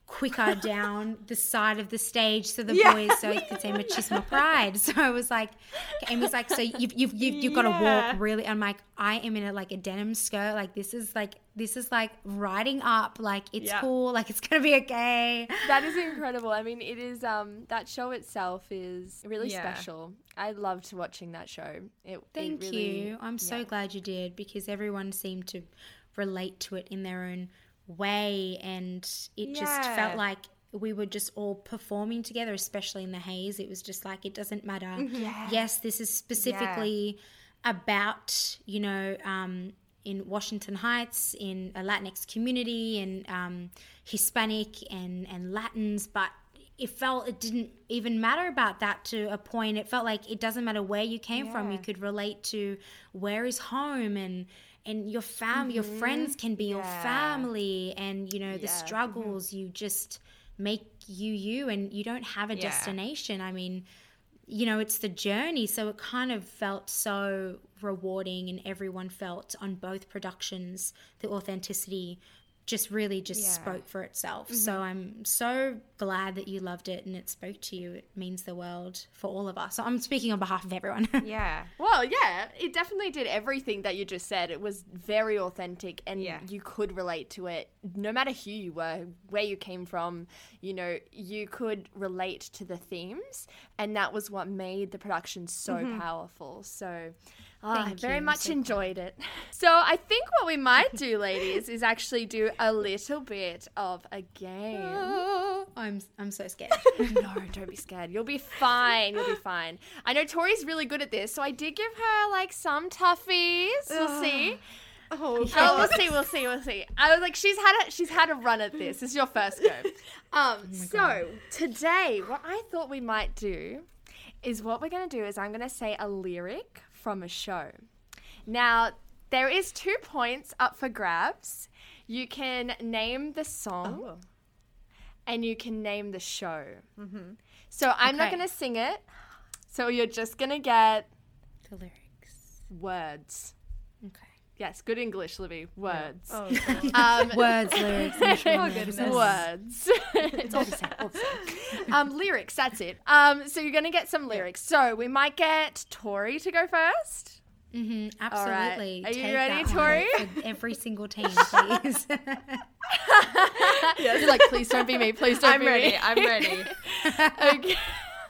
quicker 0.07 0.55
down 0.63 1.17
the 1.27 1.35
side 1.35 1.79
of 1.79 1.89
the 1.89 1.99
stage 1.99 2.47
so 2.47 2.63
the 2.63 2.75
boys 2.75 3.11
so 3.21 3.31
I 3.31 3.41
could 3.41 3.61
say 3.61 3.73
machismo 3.73 4.25
pride. 4.27 4.77
So 4.79 4.93
I 4.97 5.11
was 5.11 5.31
like, 5.31 5.51
Amy's 6.09 6.33
like, 6.33 6.51
so 6.51 6.61
you've 6.63 6.93
you've 6.95 7.15
you've, 7.15 7.35
you've 7.43 7.55
got 7.55 7.63
to 7.63 7.71
walk 7.71 8.17
really. 8.21 8.47
I'm 8.47 8.61
like, 8.61 8.77
I 8.99 9.17
am 9.21 9.37
in 9.37 9.45
a 9.45 9.53
like 9.53 9.73
a 9.73 9.77
denim 9.77 10.15
skirt. 10.15 10.55
Like 10.55 10.75
this 10.75 10.95
is 10.95 11.15
like 11.15 11.35
this 11.57 11.77
is 11.77 11.91
like 11.91 12.11
riding 12.25 12.83
up. 12.83 13.19
Like 13.19 13.45
it's 13.53 13.67
Yeah. 13.67 13.81
cool. 13.81 14.13
Like 14.13 14.31
it's 14.31 14.41
gonna 14.41 14.63
be 14.63 14.75
okay. 14.77 15.49
That 15.69 15.85
is 15.85 15.97
incredible. 15.97 16.51
I 16.51 16.63
mean, 16.63 16.81
it 16.83 16.99
is 16.99 17.25
um 17.25 17.65
that 17.69 17.89
show 17.89 18.11
itself 18.11 18.67
is 18.71 19.23
really 19.27 19.51
Yeah. 19.51 19.61
special. 19.75 20.13
I 20.37 20.51
loved 20.53 20.93
watching 20.93 21.33
that 21.33 21.49
show. 21.49 21.81
It, 22.05 22.19
it 22.19 22.25
Thank 22.35 22.61
really- 22.63 23.09
you. 23.09 23.19
I'm 23.21 23.39
so 23.39 23.59
yeah. 23.59 23.65
glad 23.65 23.95
you 23.95 24.01
did 24.01 24.37
because 24.37 24.69
everyone 24.69 25.13
seemed 25.13 25.47
to 25.49 25.63
relate 26.17 26.61
to 26.61 26.77
it 26.77 26.87
in 26.91 27.03
their 27.03 27.25
own 27.25 27.49
way, 27.87 28.59
and 28.63 29.03
it 29.37 29.55
just 29.55 29.83
felt 29.97 30.17
like 30.17 30.39
we 30.73 30.93
were 30.93 31.07
just 31.07 31.31
all 31.37 31.55
performing 31.55 32.23
together, 32.23 32.53
especially 32.53 33.05
in 33.05 33.13
the 33.13 33.19
hayes. 33.19 33.59
It 33.61 33.69
was 33.69 33.83
just 33.83 34.05
like 34.05 34.25
it 34.25 34.35
doesn't 34.35 34.65
matter. 34.65 34.97
Yes, 35.51 35.79
this 35.79 36.01
is 36.01 36.13
specifically 36.13 37.19
about 37.65 38.59
you 38.67 38.81
know. 38.81 39.17
Um, 39.25 39.73
in 40.05 40.29
Washington 40.29 40.75
Heights, 40.75 41.35
in 41.41 41.73
a 41.75 41.81
Latinx 41.81 42.27
community, 42.31 43.01
and 43.01 43.27
um, 43.27 43.71
Hispanic 44.05 44.77
and, 44.93 45.27
and 45.31 45.51
Latins, 45.55 46.07
but 46.07 46.29
it 46.77 46.91
felt 46.91 47.27
it 47.29 47.41
didn't 47.41 47.71
even 47.89 48.21
matter 48.21 48.47
about 48.49 48.81
that 48.81 49.05
to 49.07 49.33
a 49.33 49.39
point. 49.39 49.79
It 49.79 49.89
felt 49.89 50.05
like 50.05 50.31
it 50.31 50.41
doesn't 50.41 50.65
matter 50.65 50.83
where 50.83 51.03
you 51.03 51.19
came 51.19 51.47
from. 51.53 51.71
You 51.71 51.79
could 51.79 52.03
relate 52.03 52.43
to 52.45 52.77
where 53.13 53.47
is 53.47 53.59
home 53.59 54.17
and 54.19 54.45
and 54.87 55.11
your 55.11 55.23
fam, 55.23 55.71
your 55.71 55.85
mm-hmm. 55.85 55.99
friends 55.99 56.37
can 56.37 56.55
be 56.55 56.65
your 56.65 56.83
family, 56.83 57.95
and 57.97 58.33
you 58.33 58.41
know 58.41 58.53
the 58.53 58.67
mm-hmm. 58.67 58.87
struggles. 58.87 59.53
You 59.53 59.69
just 59.69 60.21
make 60.59 60.85
you 61.07 61.33
you, 61.33 61.69
and 61.69 61.93
you 61.93 62.05
don't 62.05 62.25
have 62.25 62.51
a 62.51 62.57
destination. 62.57 63.41
I 63.41 63.53
mean, 63.53 63.85
you 64.47 64.67
know, 64.67 64.79
it's 64.79 64.99
the 64.99 65.09
journey. 65.09 65.67
So 65.67 65.89
it 65.89 65.97
kind 65.97 66.31
of 66.31 66.45
felt 66.45 66.91
so 66.91 67.59
rewarding, 67.81 68.49
and 68.49 68.61
everyone 68.65 69.09
felt 69.09 69.55
on 69.61 69.75
both 69.75 70.09
productions 70.09 70.93
the 71.21 71.29
authenticity 71.29 72.21
just 72.67 72.91
really 72.91 73.21
just 73.21 73.55
spoke 73.55 73.87
for 73.87 74.03
itself. 74.03 74.53
So 74.53 74.73
mm-hmm. 74.73 74.83
I'm 74.83 75.25
so 75.25 75.77
glad 75.99 76.37
that 76.37 76.49
you 76.49 76.61
loved 76.61 76.89
it 76.89 77.05
and 77.05 77.15
it 77.15 77.29
spoke 77.29 77.61
to 77.61 77.77
you. 77.77 77.93
It 77.93 78.09
means 78.17 78.45
the 78.45 78.55
world 78.55 79.07
for 79.13 79.29
all 79.29 79.49
of 79.49 79.59
us. 79.59 79.77
So 79.77 79.83
I'm 79.83 79.99
speaking 79.99 80.33
on 80.33 80.39
behalf 80.39 80.65
of 80.65 80.73
everyone. 80.73 81.09
Yeah. 81.25 81.65
Well, 81.79 82.05
yeah, 82.05 82.49
it 82.59 82.75
definitely 82.75 83.11
did 83.11 83.27
everything 83.27 83.83
that 83.83 83.97
you 83.97 84.05
just 84.05 84.27
said. 84.27 84.51
It 84.51 84.61
was 84.61 84.85
very 84.93 85.39
authentic 85.39 86.03
and 86.07 86.23
Yeah. 86.23 86.39
you 86.49 86.61
could 86.61 86.97
relate 86.97 87.31
to 87.31 87.47
it 87.47 87.71
no 87.95 88.13
matter 88.13 88.31
who 88.31 88.51
you 88.51 88.73
were, 88.73 89.07
where 89.31 89.43
you 89.43 89.57
came 89.57 89.87
from, 89.87 90.27
you 90.61 90.75
know, 90.75 90.99
you 91.13 91.47
could 91.47 91.89
relate 91.95 92.43
to 92.55 92.65
the 92.65 92.77
themes 92.77 93.47
and 93.79 93.97
that 93.97 94.13
was 94.13 94.31
what 94.31 94.49
made 94.49 94.91
the 94.91 94.99
production 94.99 95.47
so 95.47 95.75
mm-hmm. 95.75 95.99
powerful. 95.99 96.63
So 96.63 97.13
ah, 97.65 97.87
I 97.87 97.95
very 97.95 98.17
you. 98.17 98.23
Much 98.23 98.39
so 98.41 98.53
enjoyed 98.53 98.99
it. 98.99 99.19
So 99.51 99.69
I 99.71 99.97
think 99.97 100.25
what 100.39 100.47
we 100.47 100.57
might 100.59 100.95
do, 100.95 101.17
ladies, 101.17 101.69
is 101.71 101.83
actually 101.83 102.27
do 102.27 102.51
a 102.59 102.71
little 102.71 103.21
bit 103.21 103.67
of 103.79 104.05
a 104.13 104.21
game. 104.35 104.85
I'm 105.77 106.01
I'm 106.19 106.31
so 106.31 106.47
scared. 106.49 106.73
No, 106.99 107.33
don't 107.53 107.71
be 107.71 107.77
scared. 107.77 108.11
You'll 108.11 108.25
be 108.25 108.37
fine. 108.39 109.15
You'll 109.15 109.27
be 109.27 109.35
fine. 109.37 109.79
I 110.05 110.13
know 110.13 110.25
Tori's 110.25 110.65
really 110.67 110.85
good 110.85 111.01
at 111.01 111.11
this, 111.11 111.33
so 111.33 111.41
I 111.43 111.51
did 111.51 111.77
give 111.77 111.93
her 111.97 112.31
like 112.31 112.53
some 112.53 112.91
toughies. 112.91 113.71
We'll 113.89 114.21
see. 114.23 114.59
Oh, 115.11 115.49
Oh, 115.57 115.77
we'll 115.79 115.89
see. 115.89 116.11
We'll 116.11 116.25
see. 116.25 116.47
We'll 116.47 116.63
see. 116.63 116.85
I 116.99 117.13
was 117.13 117.21
like, 117.21 117.35
she's 117.37 117.57
had 117.57 117.87
a 117.87 117.91
she's 117.91 118.11
had 118.11 118.29
a 118.31 118.35
run 118.35 118.61
at 118.61 118.73
this. 118.73 119.01
This 119.01 119.11
is 119.11 119.17
your 119.17 119.27
first 119.27 119.63
go. 119.63 119.91
Um. 120.33 120.73
so 120.73 121.27
today, 121.51 122.21
what 122.27 122.41
I 122.45 122.63
thought 122.71 122.91
we 122.91 123.01
might 123.01 123.35
do 123.37 123.83
is 124.43 124.63
what 124.63 124.81
we're 124.83 124.89
gonna 124.91 125.09
do 125.09 125.25
is 125.25 125.39
I'm 125.39 125.53
gonna 125.53 125.69
say 125.71 125.97
a 125.99 126.09
lyric 126.09 126.83
from 127.05 127.23
a 127.23 127.29
show. 127.29 127.71
Now 128.47 128.93
there 129.29 129.51
is 129.51 129.73
two 129.73 129.95
points 130.03 130.55
up 130.59 130.75
for 130.75 130.89
grabs. 130.89 131.69
You 132.07 132.27
can 132.27 132.73
name 132.81 133.35
the 133.35 133.45
song 133.45 134.01
oh, 134.07 134.17
and 135.27 135.45
you 135.45 135.55
can 135.55 135.83
name 135.83 136.13
the 136.13 136.19
show. 136.19 136.65
Mm-hmm. 136.99 137.35
So 137.69 137.93
I'm 137.99 138.17
not 138.17 138.31
going 138.31 138.43
to 138.43 138.53
sing 138.53 138.77
it. 138.77 139.03
So 139.71 139.89
you're 139.89 140.07
just 140.07 140.39
going 140.39 140.51
to 140.51 140.59
get 140.59 141.11
the 141.69 141.77
lyrics. 141.77 142.63
words. 142.71 143.55
Yes, 144.57 144.83
good 144.83 144.99
English, 144.99 145.41
Libby. 145.41 145.67
Words. 145.77 146.31
Oh, 146.33 146.47
Um, 146.95 147.31
Words, 147.37 147.73
lyrics, 147.75 148.17
oh, 148.47 148.71
goodness. 148.71 148.99
Words. 148.99 149.91
it's 150.15 150.55
all 150.55 150.65
the 150.65 150.77
same. 150.77 150.91
All 151.01 151.09
the 151.09 151.19
same. 151.19 151.93
Um, 151.93 152.17
lyrics. 152.17 152.55
That's 152.55 152.81
it. 152.81 152.99
Um, 153.07 153.49
so 153.49 153.61
you're 153.61 153.73
going 153.73 153.85
to 153.85 153.91
get 153.91 154.09
some 154.09 154.29
lyrics. 154.29 154.63
So 154.65 154.95
we 154.95 155.09
might 155.09 155.37
get 155.37 155.85
Tori 155.91 156.39
to 156.39 156.53
go 156.53 156.69
first. 156.69 157.41
Mm-hmm, 157.75 158.05
right. 158.05 158.13
absolutely. 158.21 159.05
Are 159.05 159.11
you 159.11 159.35
ready, 159.35 159.65
Tori? 159.65 160.07
Every 160.45 160.75
single 160.75 161.09
team, 161.09 161.27
please. 161.27 162.07
You're 163.99 164.29
like, 164.29 164.43
please 164.49 164.69
don't 164.69 164.87
be 164.87 164.97
me. 164.97 165.13
Please 165.13 165.41
don't 165.41 165.59
be 165.59 165.67
me. 165.67 165.99
I'm 166.01 166.15
be 166.15 166.25
ready. 166.25 166.59
me. 166.59 166.65
I'm 167.05 167.61
ready. 167.61 167.77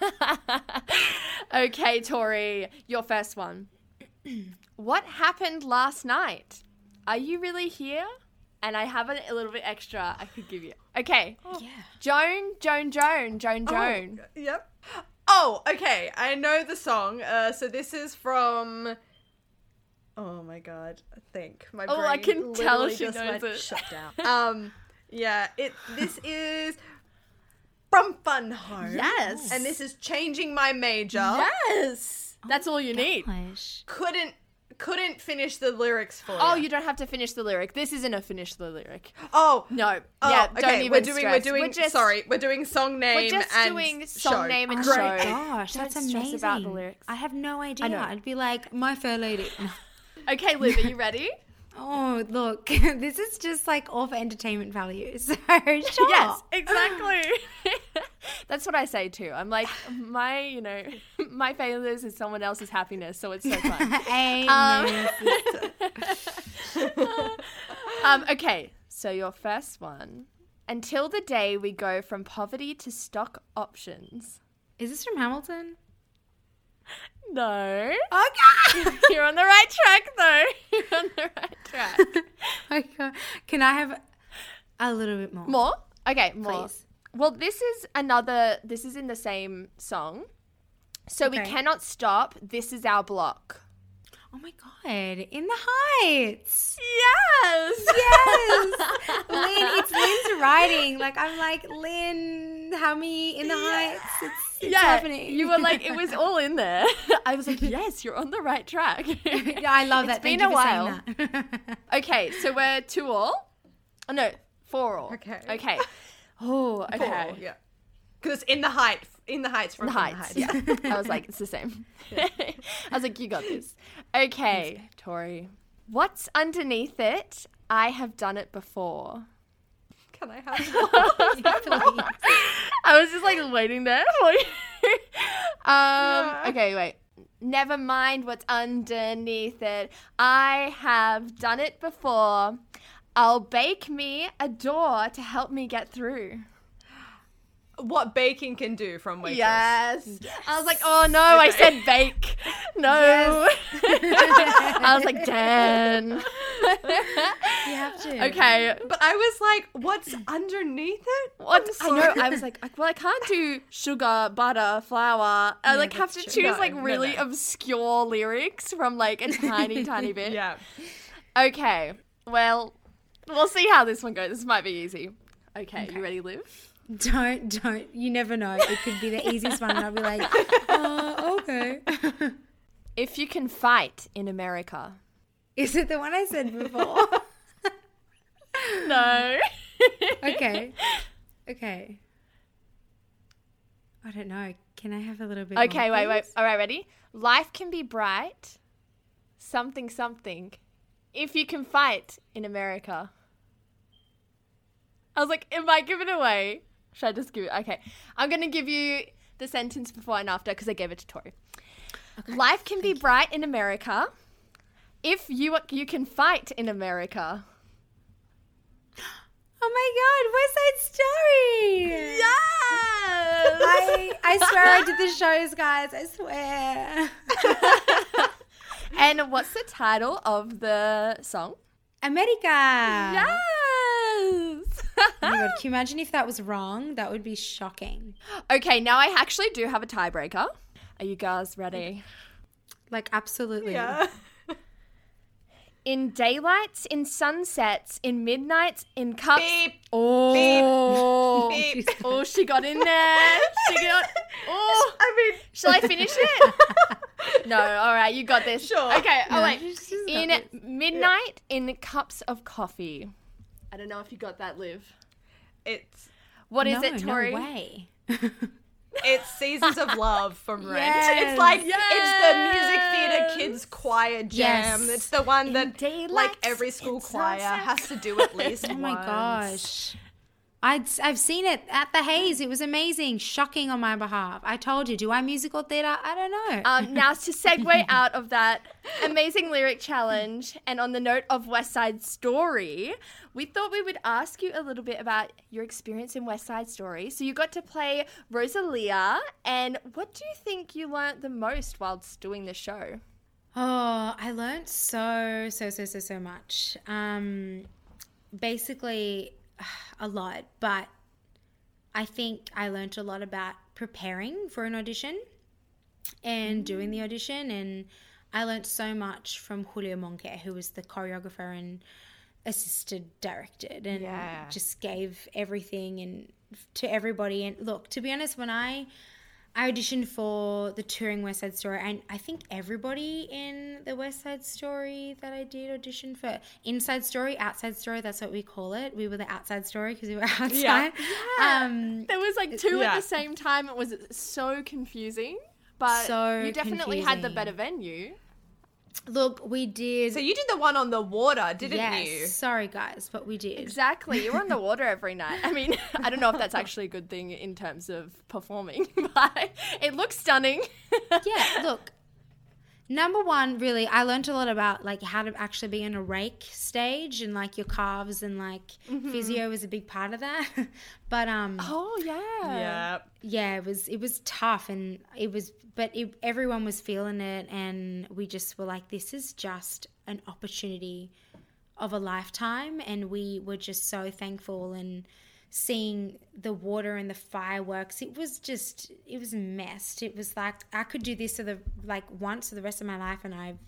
okay. 0.03 1.67
okay, 1.67 2.01
Tori, 2.01 2.69
your 2.87 3.03
first 3.03 3.37
one. 3.37 3.69
what 4.77 5.05
happened 5.05 5.65
last 5.65 6.05
night? 6.05 6.63
Are 7.07 7.17
you 7.17 7.39
really 7.39 7.69
here? 7.69 8.07
And 8.63 8.77
I 8.77 8.85
have 8.85 9.11
a, 9.11 9.19
a 9.29 9.35
little 9.35 9.53
bit 9.53 9.63
extra 9.65 10.17
I 10.19 10.25
could 10.25 10.49
give 10.49 10.63
you. 10.63 10.73
Okay. 10.97 11.37
yeah. 11.61 11.69
Joan, 12.01 12.53
Joan, 12.61 12.91
Joan, 12.91 13.39
Joan, 13.39 13.67
Joan. 13.67 14.21
Yep. 14.35 14.71
Oh, 15.29 15.63
okay. 15.69 16.11
I 16.17 16.35
know 16.35 16.65
the 16.65 16.77
song. 16.77 17.21
Uh, 17.23 17.53
so 17.53 17.69
this 17.69 17.93
is 17.93 18.15
from. 18.15 18.97
Oh 20.17 20.43
my 20.45 20.61
god! 20.61 21.03
I 21.13 21.19
think 21.33 21.67
my 21.73 21.87
Oh, 21.89 21.97
brain 21.97 22.09
I 22.11 22.17
can 22.19 22.55
tell 22.55 22.81
literally 22.87 22.95
she 22.97 23.05
just 23.07 23.19
knows 23.19 23.43
went 23.43 23.55
it. 23.55 23.59
shut 23.61 23.83
down. 23.91 24.13
um, 24.55 24.73
yeah. 25.11 25.49
It. 25.59 25.73
This 25.97 26.19
is 26.23 26.77
from 27.91 28.15
Fun 28.25 28.51
Home. 28.51 28.95
Yes. 28.95 29.51
And 29.53 29.65
this 29.65 29.81
is 29.81 29.95
changing 29.95 30.55
my 30.55 30.73
major. 30.73 31.19
Yes. 31.69 32.37
That's 32.49 32.67
all 32.67 32.81
you 32.81 32.95
need. 32.95 33.25
Couldn't 33.87 34.35
couldn't 34.79 35.21
finish 35.21 35.57
the 35.59 35.71
lyrics 35.73 36.21
for 36.21 36.37
Oh, 36.41 36.55
you. 36.55 36.65
you 36.65 36.69
don't 36.69 36.85
have 36.85 36.97
to 36.97 37.07
finish 37.07 37.33
the 37.33 37.43
lyric. 37.43 37.73
This 37.75 37.93
isn't 37.93 38.15
a 38.15 38.21
finish 38.21 38.55
the 38.55 38.71
lyric. 38.71 39.13
Oh. 39.33 39.67
No. 39.71 40.01
Oh, 40.23 40.31
yeah, 40.31 40.49
okay. 40.53 40.61
don't 40.61 40.81
even 40.81 40.91
we're 40.93 41.01
doing. 41.01 41.19
stress. 41.19 41.45
We're 41.45 41.53
doing. 41.59 41.73
just, 41.73 41.93
sorry, 41.93 42.23
we're 42.29 42.39
doing 42.39 42.65
song 42.65 42.99
name. 42.99 43.17
We're 43.17 43.31
just 43.31 43.55
and 43.57 43.71
doing 43.71 44.07
song 44.07 44.33
show. 44.33 44.47
name 44.47 44.71
and 44.71 44.81
Oh 44.81 44.83
show. 44.83 44.97
my 44.97 45.17
gosh, 45.19 45.73
Don't 45.75 45.83
that's 45.85 45.95
stress 45.95 46.13
amazing. 46.15 46.39
about 46.39 46.63
the 46.63 46.69
lyrics. 46.69 47.05
I 47.09 47.15
have 47.15 47.33
no 47.35 47.61
idea. 47.61 47.89
know. 47.89 47.99
I'd 47.99 48.23
be 48.25 48.35
like, 48.35 48.73
my 48.73 48.95
fair 48.95 49.19
lady. 49.19 49.49
Okay, 50.31 50.57
Liv, 50.57 50.79
are 50.79 50.89
you 50.89 50.97
ready? 50.97 51.29
Oh, 51.77 52.25
look, 52.29 52.67
this 52.67 53.19
is 53.19 53.39
just 53.39 53.67
like 53.67 53.89
all 53.91 54.07
for 54.07 54.15
entertainment 54.15 54.73
value. 54.73 55.19
So, 55.25 55.35
sure. 55.35 56.09
Yes, 56.11 56.43
exactly. 56.53 57.23
That's 58.49 58.67
what 58.67 58.75
I 58.75 58.85
say 58.85 59.09
too. 59.09 59.31
I'm 59.35 59.49
like, 59.51 59.69
my, 59.91 60.41
you 60.41 60.61
know, 60.61 60.83
my 61.31 61.55
failures 61.55 62.05
is 62.05 62.17
someone 62.17 62.43
else's 62.43 62.71
happiness, 62.71 63.19
so 63.19 63.33
it's 63.33 63.49
so 63.49 63.57
fun. 63.57 63.95
Amen. 64.09 65.09
um, 68.05 68.25
okay, 68.31 68.73
so 68.89 69.11
your 69.11 69.33
first 69.33 69.81
one. 69.81 70.27
Until 70.69 71.09
the 71.09 71.21
day 71.21 71.57
we 71.57 71.73
go 71.73 72.01
from 72.03 72.25
poverty 72.25 72.75
to 72.75 72.91
stock 72.91 73.43
options. 73.57 74.41
is 74.79 74.91
this 74.91 75.05
from 75.05 75.17
Hamilton? 75.17 75.77
No. 77.33 77.91
Okay. 78.13 78.97
You're 79.11 79.25
on 79.25 79.35
the 79.35 79.43
right 79.43 79.67
track, 79.71 80.11
though. 80.17 80.45
You're 80.73 81.01
on 81.01 81.11
the 81.17 81.31
right 81.37 81.57
track. 81.65 82.01
Oh 82.71 82.77
okay. 82.77 83.11
Can 83.49 83.61
I 83.61 83.73
have 83.73 84.01
a 84.79 84.95
little 84.95 85.17
bit 85.17 85.35
more? 85.35 85.47
More? 85.47 85.75
Okay, 86.07 86.33
more. 86.37 86.69
Please. 86.69 86.87
Well, 87.13 87.33
this 87.33 87.61
is 87.61 87.87
another, 87.95 88.59
this 88.63 88.85
is 88.85 88.95
in 88.95 89.09
the 89.09 89.17
same 89.17 89.69
song. 89.79 90.25
So 91.09 91.29
we 91.29 91.39
cannot 91.39 91.83
stop. 91.83 92.37
This 92.41 92.73
is 92.73 92.85
our 92.85 93.03
block. 93.03 93.64
Oh 94.35 94.39
my 94.43 94.53
god! 94.61 95.27
In 95.31 95.47
the 95.47 95.55
Heights. 95.57 96.77
Yes. 96.81 97.87
Yes, 97.97 99.25
Lin. 99.29 99.69
It's 99.79 99.93
Lin's 99.93 100.41
writing. 100.41 100.99
Like 100.99 101.17
I'm 101.17 101.39
like 101.39 101.65
Lin. 101.69 102.73
How 102.75 102.95
me 102.95 103.39
in 103.39 103.49
the 103.49 103.55
Heights? 103.57 104.03
It's, 104.23 104.33
it's 104.63 104.73
yeah, 104.73 104.81
happening. 104.81 105.33
you 105.33 105.49
were 105.49 105.59
like, 105.59 105.85
it 105.87 105.95
was 105.95 106.13
all 106.15 106.39
in 106.39 106.57
there. 106.57 106.85
I 107.27 107.37
was 107.37 107.47
like, 107.47 107.63
yes, 107.63 108.05
you're 108.05 108.17
on 108.17 108.31
the 108.31 108.41
right 108.41 108.67
track. 108.67 109.07
yeah, 109.25 109.71
I 109.71 109.85
love 109.87 110.07
It's 110.07 110.15
that. 110.15 110.23
been 110.23 110.41
Thank 110.41 110.53
a 110.53 110.99
you 111.15 111.19
for 111.21 111.35
while. 111.35 111.99
okay, 111.99 112.31
so 112.43 112.53
we're 112.53 112.81
two 112.81 113.07
all. 113.11 113.51
Oh, 114.09 114.13
no, 114.13 114.31
Four 114.65 114.99
all. 114.99 115.13
Okay. 115.15 115.41
Okay. 115.49 115.79
Oh, 116.41 116.83
okay. 116.93 116.99
Four, 116.99 117.37
yeah. 117.39 117.55
Because 118.21 118.43
it's 118.43 118.51
in 118.53 118.61
the 118.61 118.71
height, 118.71 119.05
in 119.27 119.43
the 119.43 119.49
heights 119.49 119.75
from 119.75 119.87
The 119.87 119.93
In 119.93 119.99
heights. 119.99 120.37
Yeah. 120.37 120.51
I 120.85 120.99
was 120.99 121.09
like, 121.09 121.29
it's 121.29 121.39
the 121.39 121.47
same. 121.47 121.85
I 122.17 122.55
was 122.93 123.03
like, 123.03 123.19
you 123.19 123.29
got 123.29 123.43
this. 123.43 123.75
Okay, 124.15 124.89
Tori. 124.97 125.49
What's 125.91 126.29
underneath 126.35 126.99
it? 126.99 127.47
I 127.69 127.91
have 127.91 128.17
done 128.17 128.37
it 128.37 128.53
before. 128.53 129.25
Can 130.13 130.31
I 130.31 130.37
have? 130.37 130.47
I 132.85 133.01
was 133.01 133.11
just 133.11 133.25
like 133.25 133.39
waiting 133.53 133.85
there 133.85 134.05
for 134.21 134.33
you. 134.33 134.39
um, 135.65 136.37
okay, 136.49 136.75
wait. 136.75 136.97
Never 137.41 137.77
mind 137.77 138.25
what's 138.25 138.45
underneath 138.49 139.63
it. 139.63 139.93
I 140.19 140.75
have 140.79 141.39
done 141.39 141.61
it 141.61 141.81
before. 141.81 142.59
I'll 143.17 143.41
bake 143.41 143.89
me 143.89 144.29
a 144.41 144.49
door 144.49 145.09
to 145.13 145.23
help 145.23 145.51
me 145.51 145.67
get 145.67 145.91
through. 145.91 146.41
What 147.79 148.15
baking 148.15 148.57
can 148.57 148.75
do 148.75 148.99
from 148.99 149.23
Waitress. 149.23 149.39
Yes. 149.39 150.19
I 150.47 150.57
was 150.57 150.67
like, 150.67 150.79
oh 150.85 151.07
no, 151.11 151.21
I 151.21 151.51
said 151.51 151.85
bake. 151.85 152.37
No. 152.77 153.49
I 153.83 154.95
was 154.97 155.05
like, 155.05 155.25
Dan. 155.25 156.11
You 156.11 157.75
have 157.75 158.03
to. 158.03 158.25
okay. 158.27 158.77
But 158.89 158.99
I 159.01 159.15
was 159.15 159.41
like, 159.41 159.69
what's 159.73 160.15
underneath 160.29 161.05
it? 161.07 161.33
What 161.39 161.69
I'm 161.81 161.97
know. 161.97 162.13
I 162.21 162.29
was 162.31 162.43
like, 162.43 162.59
like, 162.63 162.79
well, 162.79 162.89
I 162.89 162.93
can't 162.93 163.27
do 163.27 163.61
sugar, 163.71 164.31
butter, 164.35 164.83
flour. 164.87 165.55
I 165.65 165.77
like 165.77 165.93
have 165.95 166.13
to 166.13 166.21
that's 166.21 166.35
choose 166.35 166.45
No, 166.45 166.59
like 166.59 166.75
really 166.77 167.15
no. 167.17 167.23
obscure 167.23 168.05
lyrics 168.07 168.73
from 168.73 168.97
like 168.97 169.21
a 169.23 169.29
tiny, 169.33 169.85
tiny 169.85 170.13
bit. 170.13 170.33
Yeah. 170.35 170.57
Okay. 171.37 171.93
Well, 172.27 172.73
we'll 173.29 173.49
see 173.49 173.69
how 173.69 173.85
this 173.85 174.03
one 174.03 174.15
goes. 174.15 174.31
This 174.31 174.45
might 174.45 174.65
be 174.65 174.71
easy. 174.71 175.11
Okay, 175.57 175.89
you 175.93 176.03
ready, 176.03 176.21
Liv? 176.21 176.43
Don't, 176.97 177.63
don't. 177.63 177.95
You 177.95 178.11
never 178.11 178.37
know. 178.37 178.57
It 178.61 178.79
could 178.81 179.01
be 179.01 179.11
the 179.11 179.27
easiest 179.29 179.61
one, 179.61 179.71
and 179.71 179.85
I'll 179.85 179.93
be 179.93 180.03
like, 180.03 180.23
oh, 180.69 181.39
okay. 181.41 181.81
If 182.97 183.19
you 183.19 183.27
can 183.27 183.49
fight 183.49 184.07
in 184.15 184.29
America. 184.29 184.93
Is 185.57 185.75
it 185.75 185.89
the 185.89 185.99
one 185.99 186.15
I 186.15 186.27
said 186.27 186.57
before? 186.57 187.09
No. 188.87 189.39
okay. 190.25 190.73
Okay. 191.49 191.99
I 194.05 194.11
don't 194.11 194.29
know. 194.29 194.55
Can 194.77 194.93
I 194.93 195.01
have 195.01 195.21
a 195.21 195.27
little 195.27 195.45
bit? 195.45 195.59
Okay, 195.59 195.89
more, 195.89 195.99
wait, 195.99 196.07
wait. 196.07 196.25
All 196.37 196.45
right, 196.45 196.57
ready? 196.57 196.87
Life 197.13 197.53
can 197.53 197.71
be 197.71 197.83
bright. 197.83 198.59
Something, 199.39 199.91
something. 199.91 200.53
If 201.13 201.35
you 201.35 201.47
can 201.47 201.65
fight 201.65 202.19
in 202.35 202.45
America. 202.45 203.11
I 205.17 205.21
was 205.21 205.29
like, 205.29 205.47
am 205.53 205.69
I 205.69 205.81
giving 205.81 206.09
away? 206.09 206.63
Should 206.95 207.09
I 207.09 207.13
just 207.13 207.33
give 207.33 207.45
it? 207.45 207.51
Okay. 207.61 207.81
I'm 208.17 208.31
going 208.31 208.41
to 208.41 208.49
give 208.49 208.69
you 208.69 209.01
the 209.39 209.49
sentence 209.49 209.91
before 209.91 210.19
and 210.19 210.31
after 210.31 210.53
because 210.53 210.69
I 210.69 210.73
gave 210.73 210.91
it 210.93 210.99
to 210.99 211.07
Tori. 211.07 211.33
Life 212.29 212.65
can 212.65 212.81
be 212.81 212.95
bright 212.95 213.33
in 213.33 213.43
America. 213.45 214.07
If 215.03 215.27
you 215.29 215.59
you 215.71 215.85
can 215.85 216.07
fight 216.07 216.53
in 216.53 216.69
America. 216.69 217.45
Oh 219.67 219.71
my 219.79 219.89
God! 220.01 220.25
West 220.37 220.55
Side 220.55 220.79
Story. 220.95 222.19
Yes! 222.19 222.45
I, 223.67 224.13
I 224.23 224.37
swear 224.51 224.67
I 224.67 224.83
did 224.85 224.99
the 224.99 225.09
shows, 225.19 225.55
guys. 225.55 225.95
I 225.95 226.05
swear. 226.07 227.11
and 228.99 229.33
what's 229.33 229.53
the 229.53 229.65
title 229.67 230.21
of 230.25 230.61
the 230.61 231.21
song? 231.23 231.55
America. 232.03 232.43
Yes! 232.45 233.39
Oh 234.97 235.13
my 235.23 235.31
God, 235.31 235.51
can 235.61 235.63
you 235.63 235.71
imagine 235.71 235.99
if 235.99 236.13
that 236.13 236.27
was 236.27 236.41
wrong? 236.41 236.95
That 236.95 237.11
would 237.11 237.23
be 237.25 237.35
shocking. 237.35 238.15
Okay, 238.51 238.81
now 238.81 238.99
I 238.99 239.15
actually 239.19 239.51
do 239.51 239.67
have 239.67 239.83
a 239.83 239.87
tiebreaker. 239.87 240.47
Are 241.01 241.05
you 241.05 241.17
guys 241.17 241.57
ready? 241.59 242.05
Like, 242.91 243.09
absolutely. 243.13 243.73
Yeah. 243.73 244.07
In 245.85 246.11
daylights, 246.11 246.87
in 246.87 247.05
sunsets, 247.05 248.01
in 248.03 248.25
midnights, 248.25 248.87
in 248.97 249.13
cups. 249.15 249.43
Beep. 249.43 249.75
Oh, 249.93 251.51
Beep. 251.51 251.87
oh, 252.05 252.25
she 252.25 252.47
got 252.47 252.65
in 252.65 252.79
there. 252.79 253.39
She 253.69 253.75
got. 253.83 254.05
Oh, 254.47 254.93
I 255.01 255.15
mean, 255.33 255.41
shall 255.53 255.71
I 255.71 255.81
finish 255.81 256.11
it? 256.13 256.55
no, 257.47 257.57
all 257.59 257.95
right, 257.95 258.13
you 258.13 258.25
got 258.25 258.45
this. 258.45 258.67
Sure. 258.67 258.95
Okay. 258.99 259.23
Oh 259.31 259.37
No, 259.37 259.43
wait. 259.43 259.61
she's- 259.61 259.87
she's 259.89 260.05
got 260.07 260.15
In 260.23 260.29
this. 260.29 260.43
midnight, 260.63 261.41
in 261.49 261.75
cups 261.77 262.21
of 262.23 262.45
coffee. 262.45 263.09
I 263.75 263.77
don't 263.77 263.89
know 263.89 263.99
if 263.99 264.13
you 264.13 264.19
got 264.19 264.39
that, 264.39 264.57
Liv. 264.57 264.85
it's 265.67 266.09
What 266.49 266.69
is 266.69 266.81
no, 266.81 266.89
it, 266.89 266.99
Tori? 267.01 267.31
No 267.33 267.37
way. 267.41 267.89
it's 269.05 269.29
Seasons 269.37 269.77
of 269.79 269.95
Love 269.97 270.39
from 270.39 270.65
Rent. 270.65 270.77
Yes. 270.77 271.23
It's 271.33 271.39
like 271.41 271.61
it's 271.65 271.73
the 272.23 272.53
music 272.53 272.81
theater 272.93 273.37
kids 273.37 273.67
choir 273.67 274.23
jam. 274.23 274.83
Yes. 274.83 274.89
It's 274.91 275.09
the 275.11 275.23
one 275.25 275.55
that 275.55 275.77
daylights, 275.77 276.13
like 276.13 276.37
every 276.45 276.71
school 276.71 277.01
choir 277.01 277.41
has 277.41 277.89
to 277.89 277.97
do 277.97 278.21
at 278.21 278.37
least 278.37 278.67
Oh 278.71 278.75
my 278.75 278.95
once. 278.95 279.07
gosh. 279.07 279.97
I'd, 280.65 280.89
I've 281.03 281.19
seen 281.19 281.45
it 281.45 281.61
at 281.69 281.93
the 281.93 282.03
Hayes. 282.03 282.41
It 282.41 282.49
was 282.49 282.63
amazing. 282.63 283.19
Shocking 283.19 283.69
on 283.69 283.81
my 283.81 283.97
behalf. 283.97 284.41
I 284.45 284.57
told 284.57 284.89
you. 284.89 284.97
Do 284.97 285.13
I 285.13 285.21
musical 285.21 285.63
theatre? 285.63 285.99
I 286.03 286.15
don't 286.15 286.31
know. 286.31 286.63
Um, 286.65 286.95
now 286.95 287.13
to 287.13 287.33
segue 287.33 287.85
out 287.91 288.15
of 288.15 288.31
that 288.31 288.63
amazing 289.05 289.51
lyric 289.51 289.79
challenge, 289.79 290.57
and 290.67 290.81
on 290.81 290.93
the 290.93 291.01
note 291.01 291.25
of 291.29 291.47
West 291.47 291.73
Side 291.73 292.03
Story, 292.03 292.95
we 293.35 293.45
thought 293.45 293.73
we 293.73 293.83
would 293.83 293.99
ask 294.05 294.43
you 294.43 294.53
a 294.55 294.63
little 294.63 294.83
bit 294.83 294.99
about 294.99 295.35
your 295.51 295.65
experience 295.65 296.17
in 296.17 296.25
West 296.25 296.47
Side 296.47 296.71
Story. 296.71 297.11
So 297.11 297.25
you 297.25 297.35
got 297.35 297.53
to 297.53 297.61
play 297.61 298.07
Rosalia, 298.31 299.19
and 299.45 299.79
what 299.93 300.15
do 300.15 300.25
you 300.25 300.35
think 300.35 300.75
you 300.75 300.91
learnt 300.91 301.21
the 301.21 301.29
most 301.29 301.79
whilst 301.79 302.23
doing 302.23 302.47
the 302.47 302.55
show? 302.55 303.01
Oh, 303.55 304.15
I 304.19 304.33
learned 304.33 304.71
so, 304.71 305.49
so, 305.51 305.69
so, 305.69 305.85
so, 305.85 305.99
so 305.99 306.19
much. 306.19 306.79
Um, 306.87 307.67
basically, 308.41 309.33
a 310.01 310.09
lot, 310.09 310.45
but 310.61 310.89
I 311.95 312.05
think 312.05 312.51
I 312.55 312.69
learned 312.69 312.99
a 312.99 313.03
lot 313.03 313.23
about 313.23 313.55
preparing 313.75 314.49
for 314.49 314.65
an 314.65 314.75
audition 314.75 315.21
and 316.23 316.65
doing 316.65 316.91
the 316.91 316.99
mm. 316.99 317.05
audition. 317.05 317.51
And 317.51 317.87
I 318.33 318.45
learned 318.45 318.67
so 318.67 318.95
much 318.95 319.39
from 319.39 319.65
Julio 319.65 319.97
Monge, 319.97 320.41
who 320.43 320.55
was 320.55 320.71
the 320.71 320.83
choreographer 320.83 321.57
and 321.57 321.85
assisted 322.47 323.09
directed 323.21 323.87
and 323.87 324.03
Yeah. 324.03 324.49
just 324.51 324.81
gave 324.81 325.29
everything 325.35 326.01
and 326.01 326.33
to 326.75 326.91
everybody. 326.91 327.45
And 327.45 327.57
look, 327.61 327.89
to 327.91 328.01
be 328.01 328.13
honest, 328.13 328.37
when 328.37 328.51
I 328.51 328.87
I 329.57 329.71
auditioned 329.71 330.09
for 330.09 330.73
the 330.73 330.83
touring 330.83 331.23
West 331.23 331.41
Side 331.41 331.57
Story, 331.57 331.79
and 331.81 332.03
I 332.11 332.19
think 332.19 332.41
everybody 332.51 333.29
in 333.31 333.79
the 333.85 333.95
West 333.95 334.23
Side 334.23 334.45
Story 334.45 335.17
that 335.21 335.33
I 335.33 335.45
did 335.45 335.71
audition 335.71 336.17
for, 336.17 336.41
Inside 336.65 337.05
Story, 337.05 337.39
Outside 337.39 337.77
Story, 337.77 338.01
that's 338.01 338.21
what 338.21 338.33
we 338.33 338.43
call 338.43 338.75
it. 338.75 338.97
We 338.97 339.07
were 339.07 339.17
the 339.17 339.31
outside 339.31 339.65
story 339.67 339.95
because 339.95 340.09
we 340.09 340.17
were 340.17 340.23
outside. 340.41 340.93
Um, 341.41 342.05
There 342.07 342.19
was 342.19 342.35
like 342.37 342.59
two 342.59 342.79
Yeah. 342.79 342.93
at 342.95 342.97
the 342.97 343.03
same 343.07 343.35
time. 343.37 343.69
It 343.69 343.77
was 343.77 343.95
so 344.11 344.63
confusing, 344.65 345.39
but 345.79 346.05
So 346.07 346.41
you 346.43 346.51
definitely 346.53 347.01
had 347.01 347.23
the 347.23 347.31
better 347.31 347.53
venue. 347.53 348.15
Look, 349.07 349.45
we 349.49 349.67
did. 349.67 350.13
So 350.13 350.19
you 350.19 350.35
did 350.35 350.45
the 350.49 350.57
one 350.57 350.77
on 350.77 350.91
the 350.91 351.01
water, 351.01 351.55
didn't 351.57 351.79
you? 351.79 351.79
yes, 351.79 352.09
you? 352.09 352.27
sorry 352.27 352.69
guys, 352.69 353.09
but 353.13 353.27
we 353.27 353.39
did. 353.39 353.59
Exactly. 353.59 354.25
You're 354.25 354.39
on 354.39 354.49
the 354.49 354.59
water 354.69 354.85
every 354.85 355.15
night. 355.15 355.41
I 355.43 355.53
mean, 355.53 355.77
I 355.97 356.11
don't 356.11 356.21
know 356.21 356.31
if 356.31 356.39
that's 356.39 356.55
actually 356.55 356.87
a 356.87 356.89
good 356.89 357.09
thing 357.09 357.31
in 357.31 357.55
terms 357.55 357.89
of 357.89 358.13
performing, 358.29 358.87
but 359.15 359.51
it 359.81 359.95
looks 359.95 360.19
stunning. 360.19 360.63
yeah, 361.11 361.63
look. 361.63 361.93
Number 362.89 363.23
one, 363.25 363.59
really, 363.59 363.87
I 363.87 364.03
learned 364.03 364.29
a 364.29 364.35
lot 364.35 364.49
about 364.49 364.85
like 364.85 365.03
how 365.03 365.23
to 365.23 365.33
actually 365.41 365.69
be 365.69 365.83
in 365.83 365.95
a 365.95 366.03
rake 366.03 366.45
stage 366.51 367.23
and 367.23 367.33
like 367.33 367.57
your 367.57 367.65
calves 367.67 368.23
and 368.23 368.39
like 368.39 368.73
physio 369.11 369.49
was 369.49 369.65
a 369.65 369.69
big 369.69 369.87
part 369.87 370.13
of 370.13 370.21
that. 370.21 370.49
but 371.09 371.29
um, 371.29 371.57
Oh 371.61 371.99
yeah. 372.05 372.59
Yeah. 372.59 372.99
yeah, 373.23 373.57
it 373.57 373.65
was 373.65 373.89
it 373.89 374.01
was 374.01 374.21
tough 374.21 374.69
and 374.69 374.99
it 375.17 375.33
was, 375.33 375.53
but 375.75 375.91
it, 375.97 376.15
everyone 376.23 376.65
was 376.65 376.81
feeling 376.81 377.21
it, 377.21 377.49
and 377.51 378.07
we 378.11 378.27
just 378.27 378.59
were 378.59 378.65
like, 378.67 378.89
this 378.91 379.15
is 379.15 379.33
just 379.33 379.87
an 380.07 380.21
opportunity 380.29 381.11
of 381.79 381.93
a 381.93 381.99
lifetime, 381.99 382.81
and 382.87 383.11
we 383.11 383.41
were 383.45 383.57
just 383.57 383.89
so 383.89 384.11
thankful 384.11 384.75
and 384.75 385.05
seeing 385.57 386.19
the 386.37 386.53
water 386.53 386.97
and 386.97 387.09
the 387.09 387.15
fireworks 387.15 388.03
it 388.03 388.19
was 388.19 388.41
just 388.41 388.91
it 389.07 389.21
was 389.21 389.33
messed 389.33 390.03
it 390.03 390.17
was 390.17 390.37
like 390.37 390.57
i 390.73 390.83
could 390.83 391.05
do 391.05 391.15
this 391.15 391.37
for 391.37 391.45
the 391.45 391.57
like 391.85 392.03
once 392.19 392.49
for 392.49 392.57
the 392.57 392.61
rest 392.61 392.81
of 392.81 392.89
my 392.89 392.97
life 392.99 393.21
and 393.23 393.33
i've 393.33 393.59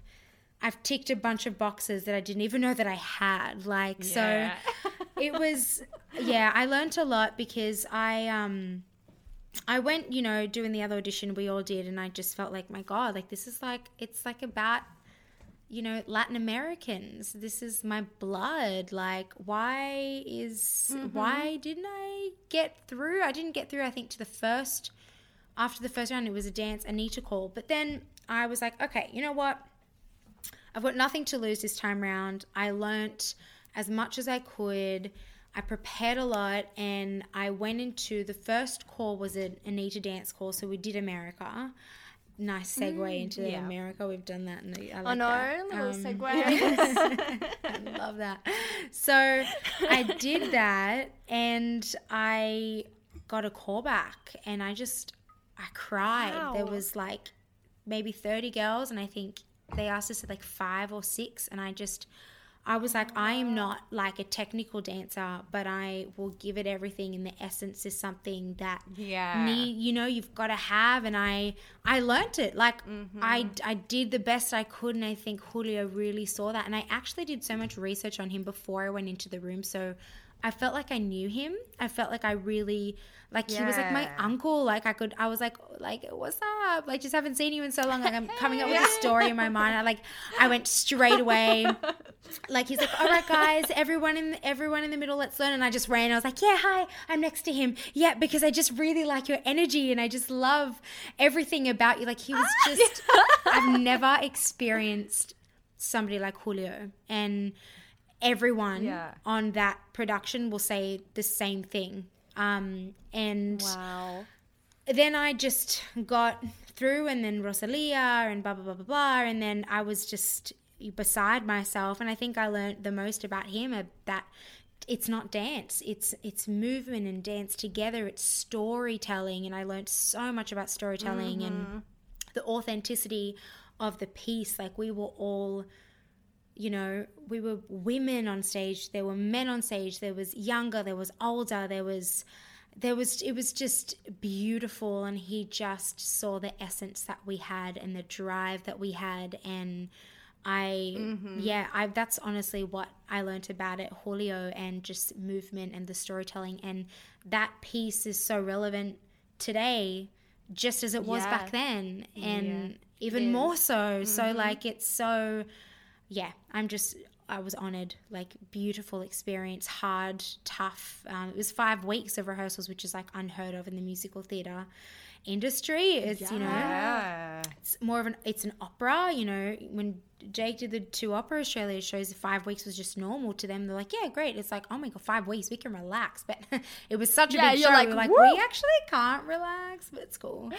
i've 0.60 0.82
ticked 0.82 1.10
a 1.10 1.14
bunch 1.14 1.46
of 1.46 1.56
boxes 1.56 2.02
that 2.02 2.12
i 2.12 2.18
didn't 2.18 2.42
even 2.42 2.60
know 2.60 2.74
that 2.74 2.88
i 2.88 2.94
had 2.94 3.66
like 3.66 3.98
Yeah. 4.00 4.52
so 4.82 4.90
it 5.20 5.32
was 5.34 5.84
yeah 6.20 6.50
i 6.56 6.66
learned 6.66 6.98
a 6.98 7.04
lot 7.04 7.38
because 7.38 7.86
i 7.92 8.26
um 8.26 8.82
i 9.68 9.78
went 9.78 10.12
you 10.12 10.22
know 10.22 10.44
doing 10.44 10.72
the 10.72 10.82
other 10.82 10.96
audition 10.96 11.34
we 11.34 11.48
all 11.48 11.62
did 11.62 11.86
and 11.86 12.00
i 12.00 12.08
just 12.08 12.34
felt 12.36 12.52
like 12.52 12.68
my 12.68 12.82
god 12.82 13.14
like 13.14 13.28
this 13.28 13.46
is 13.46 13.62
like 13.62 13.82
it's 14.00 14.26
like 14.26 14.42
about 14.42 14.82
you 15.68 15.82
know, 15.82 16.02
Latin 16.06 16.36
Americans. 16.36 17.32
This 17.32 17.62
is 17.62 17.82
my 17.82 18.02
blood. 18.18 18.92
Like, 18.92 19.32
why 19.34 20.22
is 20.26 20.92
mm-hmm. 20.92 21.08
why 21.08 21.56
didn't 21.56 21.86
I 21.86 22.30
get 22.48 22.76
through? 22.86 23.22
I 23.22 23.32
didn't 23.32 23.52
get 23.52 23.68
through. 23.68 23.82
I 23.82 23.90
think 23.90 24.10
to 24.10 24.18
the 24.18 24.24
first 24.24 24.92
after 25.56 25.82
the 25.82 25.88
first 25.88 26.12
round, 26.12 26.28
it 26.28 26.32
was 26.32 26.46
a 26.46 26.50
dance 26.50 26.84
Anita 26.84 27.20
call. 27.20 27.50
But 27.54 27.68
then 27.68 28.02
I 28.28 28.46
was 28.46 28.60
like, 28.60 28.80
okay, 28.82 29.08
you 29.12 29.22
know 29.22 29.32
what? 29.32 29.58
I've 30.74 30.82
got 30.82 30.96
nothing 30.96 31.24
to 31.26 31.38
lose 31.38 31.62
this 31.62 31.76
time 31.76 32.02
round. 32.02 32.44
I 32.54 32.70
learnt 32.70 33.34
as 33.74 33.88
much 33.88 34.18
as 34.18 34.28
I 34.28 34.40
could. 34.40 35.10
I 35.54 35.62
prepared 35.62 36.18
a 36.18 36.24
lot 36.24 36.66
and 36.76 37.24
I 37.32 37.50
went 37.50 37.80
into 37.80 38.24
the 38.24 38.34
first 38.34 38.86
call 38.86 39.16
was 39.16 39.36
an 39.36 39.56
Anita 39.64 40.00
dance 40.00 40.30
call. 40.32 40.52
So 40.52 40.68
we 40.68 40.76
did 40.76 40.96
America. 40.96 41.72
Nice 42.38 42.76
segue 42.78 43.22
into 43.22 43.46
America. 43.58 44.06
We've 44.06 44.24
done 44.24 44.44
that. 44.44 44.62
And 44.62 44.76
I 44.76 45.00
Oh 45.00 45.02
like 45.04 45.18
no, 45.18 45.26
that. 45.26 45.66
little 45.68 45.88
Um, 45.88 46.04
segue. 46.04 47.98
Love 47.98 48.16
that. 48.18 48.46
So 48.90 49.14
I 49.88 50.02
did 50.18 50.52
that 50.52 51.10
and 51.28 51.94
I 52.10 52.84
got 53.28 53.44
a 53.44 53.50
call 53.50 53.82
back 53.82 54.36
and 54.44 54.62
I 54.62 54.74
just 54.74 55.12
I 55.58 55.64
cried. 55.72 56.54
There 56.54 56.66
was 56.66 56.94
like 56.94 57.32
maybe 57.86 58.12
30 58.12 58.50
girls 58.50 58.90
and 58.90 59.00
I 59.00 59.06
think 59.06 59.40
they 59.74 59.88
asked 59.88 60.10
us 60.10 60.22
at 60.22 60.28
like 60.30 60.42
5 60.42 60.92
or 60.92 61.02
6 61.02 61.48
and 61.48 61.60
I 61.60 61.72
just 61.72 62.06
I 62.66 62.76
was 62.78 62.94
like 62.94 63.16
I 63.16 63.32
am 63.34 63.54
not 63.54 63.78
like 63.90 64.18
a 64.18 64.24
technical 64.24 64.80
dancer, 64.80 65.40
but 65.52 65.66
I 65.66 66.06
will 66.16 66.30
give 66.30 66.58
it 66.58 66.66
everything 66.66 67.14
and 67.14 67.24
the 67.24 67.32
essence 67.40 67.86
is 67.86 67.98
something 67.98 68.54
that 68.58 68.82
Yeah. 68.96 69.48
you 69.48 69.92
know 69.92 70.06
you've 70.06 70.34
got 70.34 70.48
to 70.48 70.54
have 70.56 71.04
and 71.04 71.16
i 71.16 71.54
i 71.84 72.00
learnt 72.00 72.38
it 72.38 72.54
like 72.54 72.82
i 73.20 73.42
mm-hmm. 73.42 73.48
i 73.70 73.74
did 73.74 74.10
the 74.10 74.18
best 74.18 74.52
i 74.52 74.64
could 74.64 74.94
and 74.94 75.04
i 75.04 75.14
think 75.14 75.40
julio 75.40 75.86
really 75.86 76.26
saw 76.26 76.52
that 76.52 76.66
and 76.66 76.74
i 76.74 76.84
actually 76.90 77.24
did 77.24 77.44
so 77.44 77.56
much 77.56 77.76
research 77.76 78.18
on 78.20 78.30
him 78.30 78.42
before 78.42 78.84
i 78.84 78.90
went 78.90 79.08
into 79.08 79.28
the 79.28 79.40
room 79.40 79.62
so 79.62 79.94
i 80.42 80.50
felt 80.50 80.74
like 80.74 80.90
i 80.90 80.98
knew 80.98 81.28
him 81.28 81.54
i 81.78 81.88
felt 81.88 82.10
like 82.10 82.24
i 82.24 82.32
really 82.32 82.96
like 83.32 83.50
he 83.50 83.62
was 83.62 83.76
like 83.76 83.92
my 83.92 84.08
uncle 84.18 84.64
like 84.64 84.86
i 84.86 84.92
could 84.92 85.14
i 85.18 85.26
was 85.26 85.40
like 85.40 85.56
like 85.80 86.04
what's 86.10 86.38
up 86.72 86.86
like 86.86 87.00
just 87.00 87.14
haven't 87.14 87.34
seen 87.36 87.52
you 87.52 87.62
in 87.64 87.72
so 87.72 87.82
long 87.82 88.00
like 88.00 88.14
i'm 88.14 88.28
coming 88.38 88.60
up 88.60 88.68
with 88.68 88.80
a 88.80 88.88
story 89.00 89.28
in 89.28 89.36
my 89.36 89.48
mind 89.48 89.74
i 89.74 89.82
like 89.82 89.98
i 90.38 90.46
went 90.46 90.66
straight 90.66 91.20
away 91.20 91.66
like 92.48 92.68
he's 92.68 92.78
like, 92.78 93.00
all 93.00 93.06
right, 93.06 93.26
guys, 93.26 93.64
everyone 93.74 94.16
in 94.16 94.36
everyone 94.42 94.84
in 94.84 94.90
the 94.90 94.96
middle, 94.96 95.16
let's 95.16 95.38
learn. 95.38 95.52
And 95.52 95.64
I 95.64 95.70
just 95.70 95.88
ran. 95.88 96.10
I 96.10 96.14
was 96.14 96.24
like, 96.24 96.40
yeah, 96.42 96.56
hi, 96.58 96.86
I'm 97.08 97.20
next 97.20 97.42
to 97.42 97.52
him. 97.52 97.76
Yeah, 97.94 98.14
because 98.14 98.42
I 98.42 98.50
just 98.50 98.72
really 98.72 99.04
like 99.04 99.28
your 99.28 99.38
energy 99.44 99.92
and 99.92 100.00
I 100.00 100.08
just 100.08 100.30
love 100.30 100.80
everything 101.18 101.68
about 101.68 102.00
you. 102.00 102.06
Like 102.06 102.20
he 102.20 102.34
was 102.34 102.46
just, 102.66 103.02
I've 103.46 103.78
never 103.78 104.18
experienced 104.20 105.34
somebody 105.78 106.18
like 106.18 106.36
Julio, 106.38 106.90
and 107.08 107.52
everyone 108.30 108.84
Yeah. 108.84 109.14
on 109.24 109.52
that 109.52 109.78
production 109.92 110.50
will 110.50 110.58
say 110.58 111.00
the 111.14 111.22
same 111.22 111.62
thing. 111.62 112.06
Um, 112.36 112.94
and 113.12 113.62
wow. 113.62 114.24
then 114.86 115.14
I 115.14 115.32
just 115.32 115.82
got 116.06 116.44
through, 116.74 117.08
and 117.08 117.24
then 117.24 117.42
Rosalia 117.42 118.28
and 118.30 118.42
blah 118.42 118.54
blah 118.54 118.64
blah 118.64 118.74
blah 118.74 118.84
blah, 118.84 119.20
and 119.22 119.40
then 119.40 119.64
I 119.68 119.82
was 119.82 120.04
just 120.06 120.52
beside 120.94 121.46
myself. 121.46 122.00
And 122.00 122.10
I 122.10 122.14
think 122.14 122.36
I 122.36 122.48
learned 122.48 122.84
the 122.84 122.92
most 122.92 123.24
about 123.24 123.46
him 123.46 123.74
that 124.04 124.24
it's 124.86 125.08
not 125.08 125.30
dance; 125.30 125.82
it's 125.86 126.14
it's 126.22 126.46
movement 126.46 127.06
and 127.06 127.22
dance 127.22 127.56
together. 127.56 128.06
It's 128.06 128.22
storytelling, 128.22 129.46
and 129.46 129.54
I 129.54 129.64
learned 129.64 129.88
so 129.88 130.30
much 130.32 130.52
about 130.52 130.68
storytelling 130.68 131.42
and 131.42 131.82
the 132.34 132.44
authenticity 132.44 133.36
of 133.80 133.98
the 133.98 134.06
piece. 134.06 134.58
Like 134.58 134.76
we 134.76 134.90
were 134.90 135.12
all 135.16 135.64
you 136.56 136.70
know, 136.70 137.06
we 137.28 137.40
were 137.40 137.58
women 137.68 138.26
on 138.26 138.42
stage, 138.42 138.90
there 138.90 139.04
were 139.04 139.16
men 139.16 139.48
on 139.48 139.62
stage, 139.62 140.00
there 140.00 140.14
was 140.14 140.34
younger, 140.34 140.82
there 140.82 140.96
was 140.96 141.10
older, 141.20 141.66
there 141.68 141.84
was 141.84 142.24
there 142.78 142.94
was 142.94 143.22
it 143.22 143.32
was 143.32 143.52
just 143.52 143.94
beautiful. 144.20 145.04
And 145.04 145.18
he 145.18 145.44
just 145.44 146.00
saw 146.00 146.38
the 146.38 146.60
essence 146.62 147.02
that 147.02 147.18
we 147.24 147.36
had 147.36 147.76
and 147.76 147.94
the 147.94 148.02
drive 148.02 148.64
that 148.64 148.78
we 148.78 148.92
had. 148.92 149.38
And 149.44 149.88
I 150.44 150.96
mm-hmm. 150.98 151.40
yeah, 151.40 151.66
I 151.72 151.88
that's 151.88 152.18
honestly 152.18 152.64
what 152.64 152.88
I 153.08 153.22
learned 153.22 153.50
about 153.50 153.80
it, 153.80 153.92
Julio 154.04 154.48
and 154.54 154.82
just 154.82 155.16
movement 155.16 155.74
and 155.74 155.86
the 155.86 155.94
storytelling. 155.94 156.60
And 156.62 156.86
that 157.26 157.50
piece 157.60 158.06
is 158.06 158.24
so 158.24 158.40
relevant 158.40 158.96
today 159.38 160.10
just 160.52 160.84
as 160.84 160.94
it 160.94 161.04
was 161.04 161.24
Yeah. 161.24 161.30
back 161.30 161.50
then 161.50 162.06
and 162.14 162.78
even 163.00 163.32
more 163.32 163.56
so. 163.56 164.04
So 164.04 164.22
mm-hmm. 164.22 164.38
like 164.38 164.64
it's 164.64 164.86
so 164.86 165.44
yeah, 166.08 166.32
I'm 166.52 166.68
just 166.68 166.96
I 167.28 167.40
was 167.40 167.54
honored. 167.54 167.94
Like 168.10 168.34
beautiful 168.50 169.02
experience, 169.02 169.66
hard, 169.66 170.24
tough. 170.44 171.04
Um, 171.08 171.30
it 171.30 171.36
was 171.36 171.50
five 171.50 171.84
weeks 171.84 172.18
of 172.18 172.28
rehearsals, 172.28 172.68
which 172.68 172.84
is 172.84 172.94
like 172.94 173.06
unheard 173.14 173.54
of 173.54 173.66
in 173.68 173.74
the 173.74 173.82
musical 173.82 174.22
theater 174.22 174.66
industry. 175.26 175.94
It's 175.98 176.30
you 176.30 176.38
know 176.38 176.46
Yeah. 176.46 177.42
it's 177.60 177.76
more 177.80 178.00
of 178.00 178.06
an 178.06 178.16
it's 178.24 178.44
an 178.44 178.52
opera. 178.60 179.12
You 179.12 179.24
know 179.24 179.56
when 179.70 180.00
Jake 180.32 180.58
did 180.58 180.70
the 180.72 180.80
two 180.80 181.12
opera 181.12 181.40
Australia 181.40 181.80
shows, 181.80 182.12
five 182.12 182.46
weeks 182.46 182.64
was 182.64 182.76
just 182.76 182.96
normal 182.96 183.32
to 183.34 183.46
them. 183.46 183.66
They're 183.66 183.76
like, 183.76 183.92
yeah, 183.92 184.08
great. 184.08 184.36
It's 184.36 184.50
like, 184.50 184.64
oh 184.70 184.78
my 184.78 184.88
god, 184.88 185.02
five 185.02 185.26
weeks, 185.28 185.50
we 185.50 185.56
can 185.56 185.72
relax. 185.74 186.24
But 186.26 186.38
it 186.90 186.96
was 186.96 187.12
such 187.12 187.34
a 187.34 187.36
Yeah, 187.36 187.50
big 187.52 187.60
you're 187.60 187.68
show. 187.68 187.74
like, 187.74 187.88
We're 187.88 187.94
like, 187.94 188.10
"Woo!" 188.10 188.16
we 188.34 188.40
actually 188.42 188.70
can't 188.88 189.24
relax, 189.24 189.90
but 189.92 190.02
it's 190.02 190.16
cool. 190.18 190.50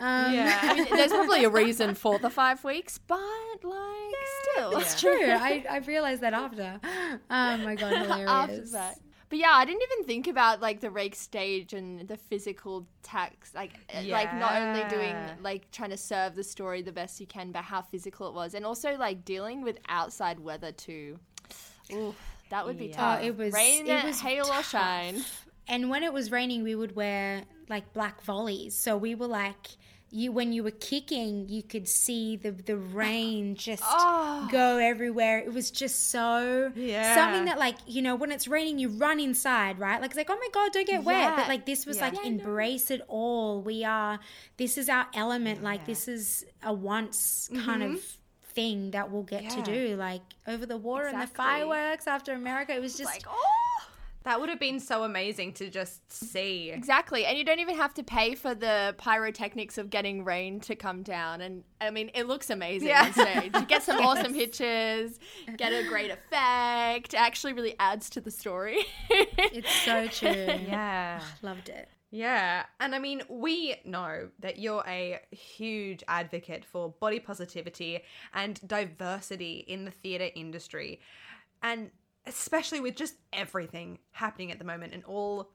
Um, 0.00 0.34
Yeah. 0.34 0.58
I 0.62 0.74
mean, 0.74 0.86
there's 0.90 1.12
probably 1.12 1.44
a 1.44 1.50
reason 1.50 1.94
for 1.94 2.18
the 2.18 2.30
five 2.30 2.64
weeks, 2.64 2.98
but 2.98 3.18
like 3.62 4.14
still, 4.54 4.78
It's 4.78 5.00
true. 5.00 5.30
I, 5.30 5.64
I 5.70 5.76
realized 5.78 6.22
that 6.22 6.32
after. 6.34 6.80
Oh 7.30 7.56
my 7.58 7.74
god, 7.76 7.92
hilarious. 8.06 8.28
after 8.30 8.60
that. 8.72 8.98
But 9.30 9.38
yeah, 9.38 9.52
I 9.52 9.64
didn't 9.64 9.82
even 9.92 10.06
think 10.06 10.26
about 10.28 10.60
like 10.60 10.80
the 10.80 10.90
rake 10.90 11.14
stage 11.14 11.72
and 11.72 12.06
the 12.06 12.16
physical 12.16 12.86
tax, 13.02 13.52
like 13.54 13.72
uh, 13.94 14.02
like 14.08 14.34
not 14.34 14.54
only 14.60 14.84
doing 14.88 15.16
like 15.42 15.70
trying 15.70 15.90
to 15.90 15.96
serve 15.96 16.34
the 16.34 16.44
story 16.44 16.82
the 16.82 16.92
best 16.92 17.20
you 17.20 17.26
can, 17.26 17.50
but 17.50 17.62
how 17.64 17.82
physical 17.82 18.28
it 18.28 18.34
was, 18.34 18.54
and 18.54 18.64
also 18.64 18.96
like 18.96 19.24
dealing 19.24 19.62
with 19.62 19.78
outside 19.88 20.38
weather 20.40 20.72
too. 20.72 21.18
Ooh, 21.92 22.14
that 22.50 22.64
would 22.66 22.78
be 22.78 22.88
tough. 22.88 23.20
Oh, 23.20 23.24
it 23.26 23.36
was- 23.36 23.52
rain, 23.52 23.86
it 23.86 24.04
was 24.04 24.20
hail 24.20 24.46
or 24.46 24.62
shine. 24.62 25.22
And 25.66 25.88
when 25.88 26.02
it 26.02 26.12
was 26.12 26.30
raining, 26.30 26.62
we 26.62 26.74
would 26.74 26.94
wear 26.94 27.44
like 27.70 27.92
black 27.94 28.20
volleys. 28.22 28.74
So 28.78 28.96
we 28.98 29.14
were 29.14 29.26
like, 29.26 29.66
you 30.14 30.30
when 30.30 30.52
you 30.52 30.62
were 30.62 30.70
kicking, 30.70 31.48
you 31.48 31.62
could 31.62 31.88
see 31.88 32.36
the 32.36 32.52
the 32.52 32.76
rain 32.76 33.54
just 33.58 33.82
oh. 33.84 34.48
go 34.50 34.78
everywhere. 34.78 35.38
It 35.40 35.52
was 35.52 35.70
just 35.70 36.10
so 36.10 36.72
Yeah. 36.74 37.14
something 37.14 37.46
that 37.46 37.58
like 37.58 37.76
you 37.86 38.00
know 38.00 38.14
when 38.14 38.30
it's 38.30 38.46
raining, 38.46 38.78
you 38.78 38.90
run 38.90 39.18
inside, 39.18 39.78
right? 39.78 40.00
Like 40.00 40.10
it's 40.10 40.16
like 40.16 40.30
oh 40.30 40.36
my 40.36 40.48
god, 40.52 40.72
don't 40.72 40.86
get 40.86 41.02
wet. 41.04 41.36
But 41.36 41.48
like 41.48 41.66
this 41.66 41.84
was 41.84 41.96
Yeah. 41.96 42.10
like 42.10 42.24
embrace 42.24 42.90
it 42.90 43.02
all. 43.08 43.60
We 43.60 43.84
are 43.84 44.20
this 44.56 44.78
is 44.78 44.88
our 44.88 45.06
element. 45.14 45.62
Like 45.62 45.84
this 45.84 46.06
is 46.06 46.44
a 46.62 46.72
once 46.72 47.50
mm-hmm. 47.52 47.64
kind 47.64 47.82
of 47.82 48.00
thing 48.54 48.92
that 48.92 49.10
we'll 49.10 49.24
get 49.24 49.50
to 49.50 49.62
do. 49.62 49.96
Like 49.96 50.22
over 50.46 50.64
the 50.64 50.76
water 50.76 51.06
and 51.06 51.20
the 51.20 51.26
fireworks 51.26 52.06
after 52.06 52.32
America. 52.32 52.72
It 52.72 52.80
was 52.80 52.96
just 52.96 53.12
Like 53.12 53.24
oh. 53.28 53.73
That 54.24 54.40
would 54.40 54.48
have 54.48 54.58
been 54.58 54.80
so 54.80 55.04
amazing 55.04 55.52
to 55.54 55.68
just 55.68 56.10
see. 56.10 56.70
Exactly, 56.70 57.26
and 57.26 57.36
you 57.36 57.44
don't 57.44 57.60
even 57.60 57.76
have 57.76 57.92
to 57.94 58.02
pay 58.02 58.34
for 58.34 58.54
the 58.54 58.94
pyrotechnics 58.96 59.76
of 59.76 59.90
getting 59.90 60.24
rain 60.24 60.60
to 60.60 60.74
come 60.74 61.02
down. 61.02 61.42
And 61.42 61.62
I 61.80 61.90
mean, 61.90 62.10
it 62.14 62.26
looks 62.26 62.48
amazing 62.48 62.88
Yeah. 62.88 63.04
on 63.04 63.12
stage. 63.12 63.52
You 63.54 63.66
get 63.66 63.82
some 63.82 63.98
awesome 64.04 64.32
pictures, 64.32 65.18
get 65.58 65.72
a 65.72 65.86
great 65.86 66.10
effect. 66.10 67.12
It 67.12 67.20
actually 67.20 67.52
really 67.52 67.76
adds 67.78 68.08
to 68.10 68.20
the 68.22 68.30
story. 68.30 68.78
it's 69.10 69.70
so 69.84 70.06
true. 70.08 70.30
Yeah. 70.30 71.20
Loved 71.42 71.68
it. 71.68 71.88
Yeah. 72.10 72.64
And 72.80 72.94
I 72.94 73.00
mean, 73.00 73.22
we 73.28 73.74
know 73.84 74.28
that 74.38 74.58
you're 74.58 74.84
a 74.86 75.20
huge 75.32 76.02
advocate 76.08 76.64
for 76.64 76.94
body 77.00 77.18
positivity 77.20 78.00
and 78.32 78.58
diversity 78.66 79.64
in 79.66 79.84
the 79.84 79.90
theatre 79.90 80.30
industry. 80.34 81.00
And 81.62 81.90
especially 82.26 82.80
with 82.80 82.96
just 82.96 83.14
everything 83.32 83.98
happening 84.12 84.50
at 84.50 84.58
the 84.58 84.64
moment 84.64 84.94
and 84.94 85.04
all 85.04 85.50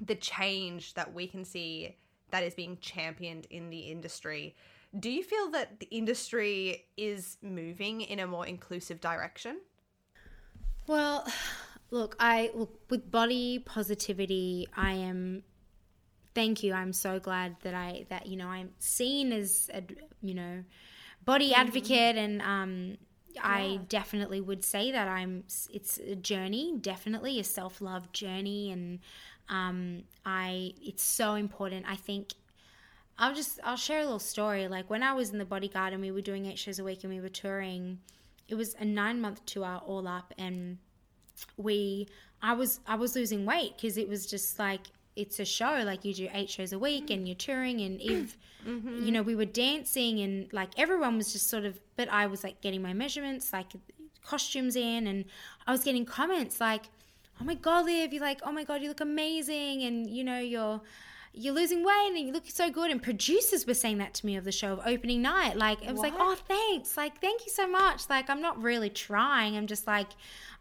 the 0.00 0.14
change 0.14 0.94
that 0.94 1.14
we 1.14 1.26
can 1.26 1.44
see 1.44 1.96
that 2.30 2.42
is 2.42 2.54
being 2.54 2.76
championed 2.78 3.46
in 3.50 3.70
the 3.70 3.78
industry. 3.78 4.54
Do 4.98 5.10
you 5.10 5.22
feel 5.22 5.50
that 5.52 5.80
the 5.80 5.88
industry 5.90 6.86
is 6.96 7.36
moving 7.42 8.00
in 8.00 8.18
a 8.18 8.26
more 8.26 8.46
inclusive 8.46 9.00
direction? 9.00 9.60
Well, 10.86 11.26
look, 11.90 12.16
I 12.18 12.50
look 12.54 12.80
with 12.90 13.10
body 13.10 13.60
positivity. 13.60 14.68
I 14.76 14.92
am. 14.92 15.42
Thank 16.34 16.64
you. 16.64 16.72
I'm 16.72 16.92
so 16.92 17.20
glad 17.20 17.56
that 17.62 17.74
I 17.74 18.06
that 18.08 18.26
you 18.26 18.36
know 18.36 18.48
I'm 18.48 18.70
seen 18.78 19.32
as 19.32 19.70
a 19.72 19.82
you 20.20 20.34
know 20.34 20.64
body 21.24 21.54
advocate, 21.54 22.16
and 22.16 22.42
um, 22.42 22.96
I 23.42 23.80
definitely 23.88 24.40
would 24.40 24.64
say 24.64 24.92
that 24.92 25.08
I'm. 25.08 25.44
It's 25.72 25.98
a 25.98 26.14
journey, 26.14 26.76
definitely 26.80 27.40
a 27.40 27.44
self 27.44 27.80
love 27.80 28.12
journey, 28.12 28.72
and 28.72 29.00
um, 29.48 30.04
I. 30.24 30.72
It's 30.82 31.02
so 31.02 31.34
important. 31.34 31.86
I 31.88 31.96
think 31.96 32.32
I'll 33.18 33.34
just 33.34 33.60
I'll 33.62 33.76
share 33.76 34.00
a 34.00 34.04
little 34.04 34.18
story. 34.18 34.68
Like 34.68 34.90
when 34.90 35.02
I 35.02 35.12
was 35.12 35.30
in 35.30 35.38
the 35.38 35.44
bodyguard 35.44 35.92
and 35.92 36.02
we 36.02 36.10
were 36.10 36.20
doing 36.20 36.46
eight 36.46 36.58
shows 36.58 36.78
a 36.78 36.84
week 36.84 37.04
and 37.04 37.12
we 37.12 37.20
were 37.20 37.28
touring, 37.28 37.98
it 38.48 38.54
was 38.54 38.74
a 38.78 38.84
nine 38.84 39.20
month 39.20 39.44
tour 39.46 39.80
all 39.86 40.08
up, 40.08 40.32
and 40.38 40.78
we 41.56 42.08
I 42.42 42.54
was 42.54 42.80
I 42.86 42.96
was 42.96 43.14
losing 43.14 43.46
weight 43.46 43.76
because 43.76 43.96
it 43.96 44.08
was 44.08 44.26
just 44.26 44.58
like 44.58 44.82
it's 45.16 45.38
a 45.38 45.44
show 45.44 45.82
like 45.84 46.04
you 46.04 46.12
do 46.12 46.28
eight 46.32 46.50
shows 46.50 46.72
a 46.72 46.78
week 46.78 47.10
and 47.10 47.28
you're 47.28 47.36
touring 47.36 47.80
and 47.80 48.00
if 48.00 48.36
mm-hmm. 48.66 49.04
you 49.04 49.12
know 49.12 49.22
we 49.22 49.36
were 49.36 49.44
dancing 49.44 50.20
and 50.20 50.52
like 50.52 50.70
everyone 50.76 51.16
was 51.16 51.32
just 51.32 51.48
sort 51.48 51.64
of 51.64 51.78
but 51.96 52.08
I 52.08 52.26
was 52.26 52.42
like 52.42 52.60
getting 52.60 52.82
my 52.82 52.92
measurements 52.92 53.52
like 53.52 53.66
costumes 54.24 54.74
in 54.74 55.06
and 55.06 55.24
I 55.66 55.72
was 55.72 55.84
getting 55.84 56.04
comments 56.04 56.60
like 56.60 56.86
oh 57.40 57.44
my 57.44 57.54
god 57.54 57.84
Liv 57.86 58.12
you're 58.12 58.22
like 58.22 58.40
oh 58.44 58.52
my 58.52 58.64
god 58.64 58.82
you 58.82 58.88
look 58.88 59.00
amazing 59.00 59.82
and 59.82 60.08
you 60.08 60.24
know 60.24 60.38
you're 60.40 60.80
you're 61.36 61.54
losing 61.54 61.84
weight 61.84 62.06
and 62.10 62.18
you 62.18 62.32
look 62.32 62.44
so 62.46 62.70
good 62.70 62.90
and 62.90 63.02
producers 63.02 63.66
were 63.66 63.74
saying 63.74 63.98
that 63.98 64.14
to 64.14 64.26
me 64.26 64.36
of 64.36 64.44
the 64.44 64.52
show 64.52 64.72
of 64.72 64.80
opening 64.86 65.20
night. 65.20 65.56
Like 65.56 65.82
it 65.82 65.90
was 65.90 66.00
like 66.00 66.14
oh 66.16 66.36
thanks. 66.46 66.96
Like 66.96 67.20
thank 67.20 67.44
you 67.44 67.50
so 67.50 67.66
much. 67.66 68.08
Like 68.08 68.30
i'm 68.30 68.40
not 68.40 68.62
really 68.62 68.90
trying. 68.90 69.56
I'm 69.56 69.66
just 69.66 69.86
like 69.86 70.08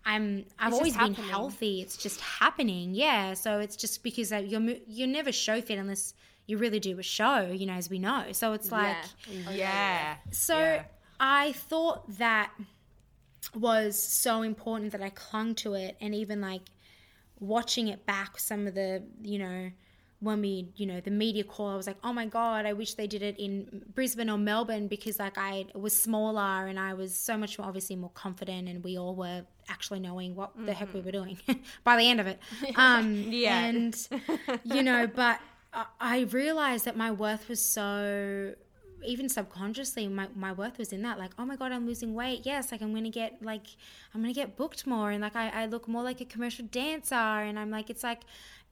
i'm 0.06 0.46
i've 0.60 0.70
It's 0.70 0.78
always 0.78 0.98
been 0.98 1.14
healthy. 1.14 1.82
It's 1.82 1.96
just 1.96 2.20
happening. 2.20 2.96
Yeah. 2.96 3.36
So 3.36 3.60
it's 3.60 3.76
just 3.76 4.04
because 4.04 4.34
uh, 4.34 4.38
you're 4.38 4.62
you're 4.88 5.08
never 5.08 5.32
show 5.32 5.62
fit 5.62 5.78
unless 5.78 6.14
you 6.48 6.58
really 6.58 6.80
do 6.80 6.98
a 7.00 7.04
show 7.04 7.52
you 7.52 7.66
know 7.66 7.74
as 7.74 7.90
we 7.90 8.00
know. 8.00 8.26
So 8.32 8.54
it's 8.54 8.72
like 8.72 8.98
Yeah. 9.52 10.16
so 10.32 10.58
Yeah. 10.58 10.84
I 11.20 11.52
thought 11.54 12.18
that 12.18 12.52
was 13.54 14.02
so 14.02 14.42
important 14.42 14.92
that 14.94 15.02
I 15.02 15.10
clung 15.10 15.54
to 15.56 15.76
it 15.76 15.98
and 16.02 16.16
even 16.16 16.42
like 16.42 16.64
watching 17.40 17.90
it 17.90 18.06
back 18.06 18.40
some 18.40 18.66
of 18.68 18.74
the 18.74 19.04
you 19.22 19.38
know 19.38 19.72
when 20.24 20.40
we 20.42 20.54
you 20.76 20.86
know 20.86 21.00
the 21.02 21.12
media 21.12 21.44
call 21.44 21.68
I 21.70 21.76
was 21.76 21.88
like 21.88 21.98
oh 22.04 22.14
my 22.14 22.26
god 22.26 22.66
I 22.66 22.74
wish 22.74 22.92
they 22.94 23.08
did 23.08 23.22
it 23.22 23.36
in 23.40 23.84
Brisbane 23.94 24.30
or 24.30 24.38
Melbourne 24.38 24.88
because 24.88 25.20
like 25.20 25.38
I 25.38 25.66
was 25.86 25.94
smaller 26.08 26.68
and 26.68 26.78
I 26.80 26.94
was 26.94 27.12
so 27.30 27.38
much 27.38 27.58
more 27.58 27.68
obviously 27.68 27.96
more 27.96 28.12
confident 28.26 28.70
and 28.70 28.84
we 28.84 28.98
all 28.98 29.16
were 29.16 29.44
actually 29.70 30.00
knowing 30.00 30.36
what 30.36 30.52
the 30.66 30.74
heck 30.74 30.94
we 30.94 31.02
were 31.02 31.12
doing 31.12 31.38
by 31.84 31.98
the 31.98 32.08
end 32.12 32.20
of 32.22 32.28
it. 32.28 32.40
Um 32.76 33.26
Yeah. 33.30 33.60
and 33.66 33.94
you 34.64 34.82
know 34.84 35.08
but 35.24 35.40
I- 35.74 35.86
I 36.00 36.20
realized 36.42 36.86
that 36.86 36.96
my 36.96 37.12
worth 37.12 37.50
was 37.50 37.62
so 37.78 38.54
even 39.06 39.28
subconsciously 39.28 40.08
my, 40.08 40.28
my 40.34 40.54
worth 40.54 40.78
was 40.78 40.94
in 40.94 41.02
that 41.02 41.20
like 41.20 41.32
oh 41.38 41.46
my 41.46 41.58
god 41.58 41.74
i'm 41.74 41.86
losing 41.86 42.14
weight. 42.14 42.42
Yes 42.46 42.72
like 42.72 42.82
i'm 42.82 42.94
gonna 42.94 43.10
get 43.22 43.32
like 43.42 43.68
i'm 44.14 44.22
gonna 44.22 44.34
get 44.34 44.56
booked 44.56 44.88
more 44.88 45.12
and 45.12 45.22
like 45.22 45.36
I, 45.36 45.50
I 45.50 45.66
look 45.66 45.86
more 45.90 46.04
like 46.04 46.22
a 46.22 46.26
commercial 46.26 46.66
dancer 46.68 47.14
and 47.48 47.60
i'm 47.60 47.70
like 47.78 47.90
it's 47.90 48.04
like 48.12 48.22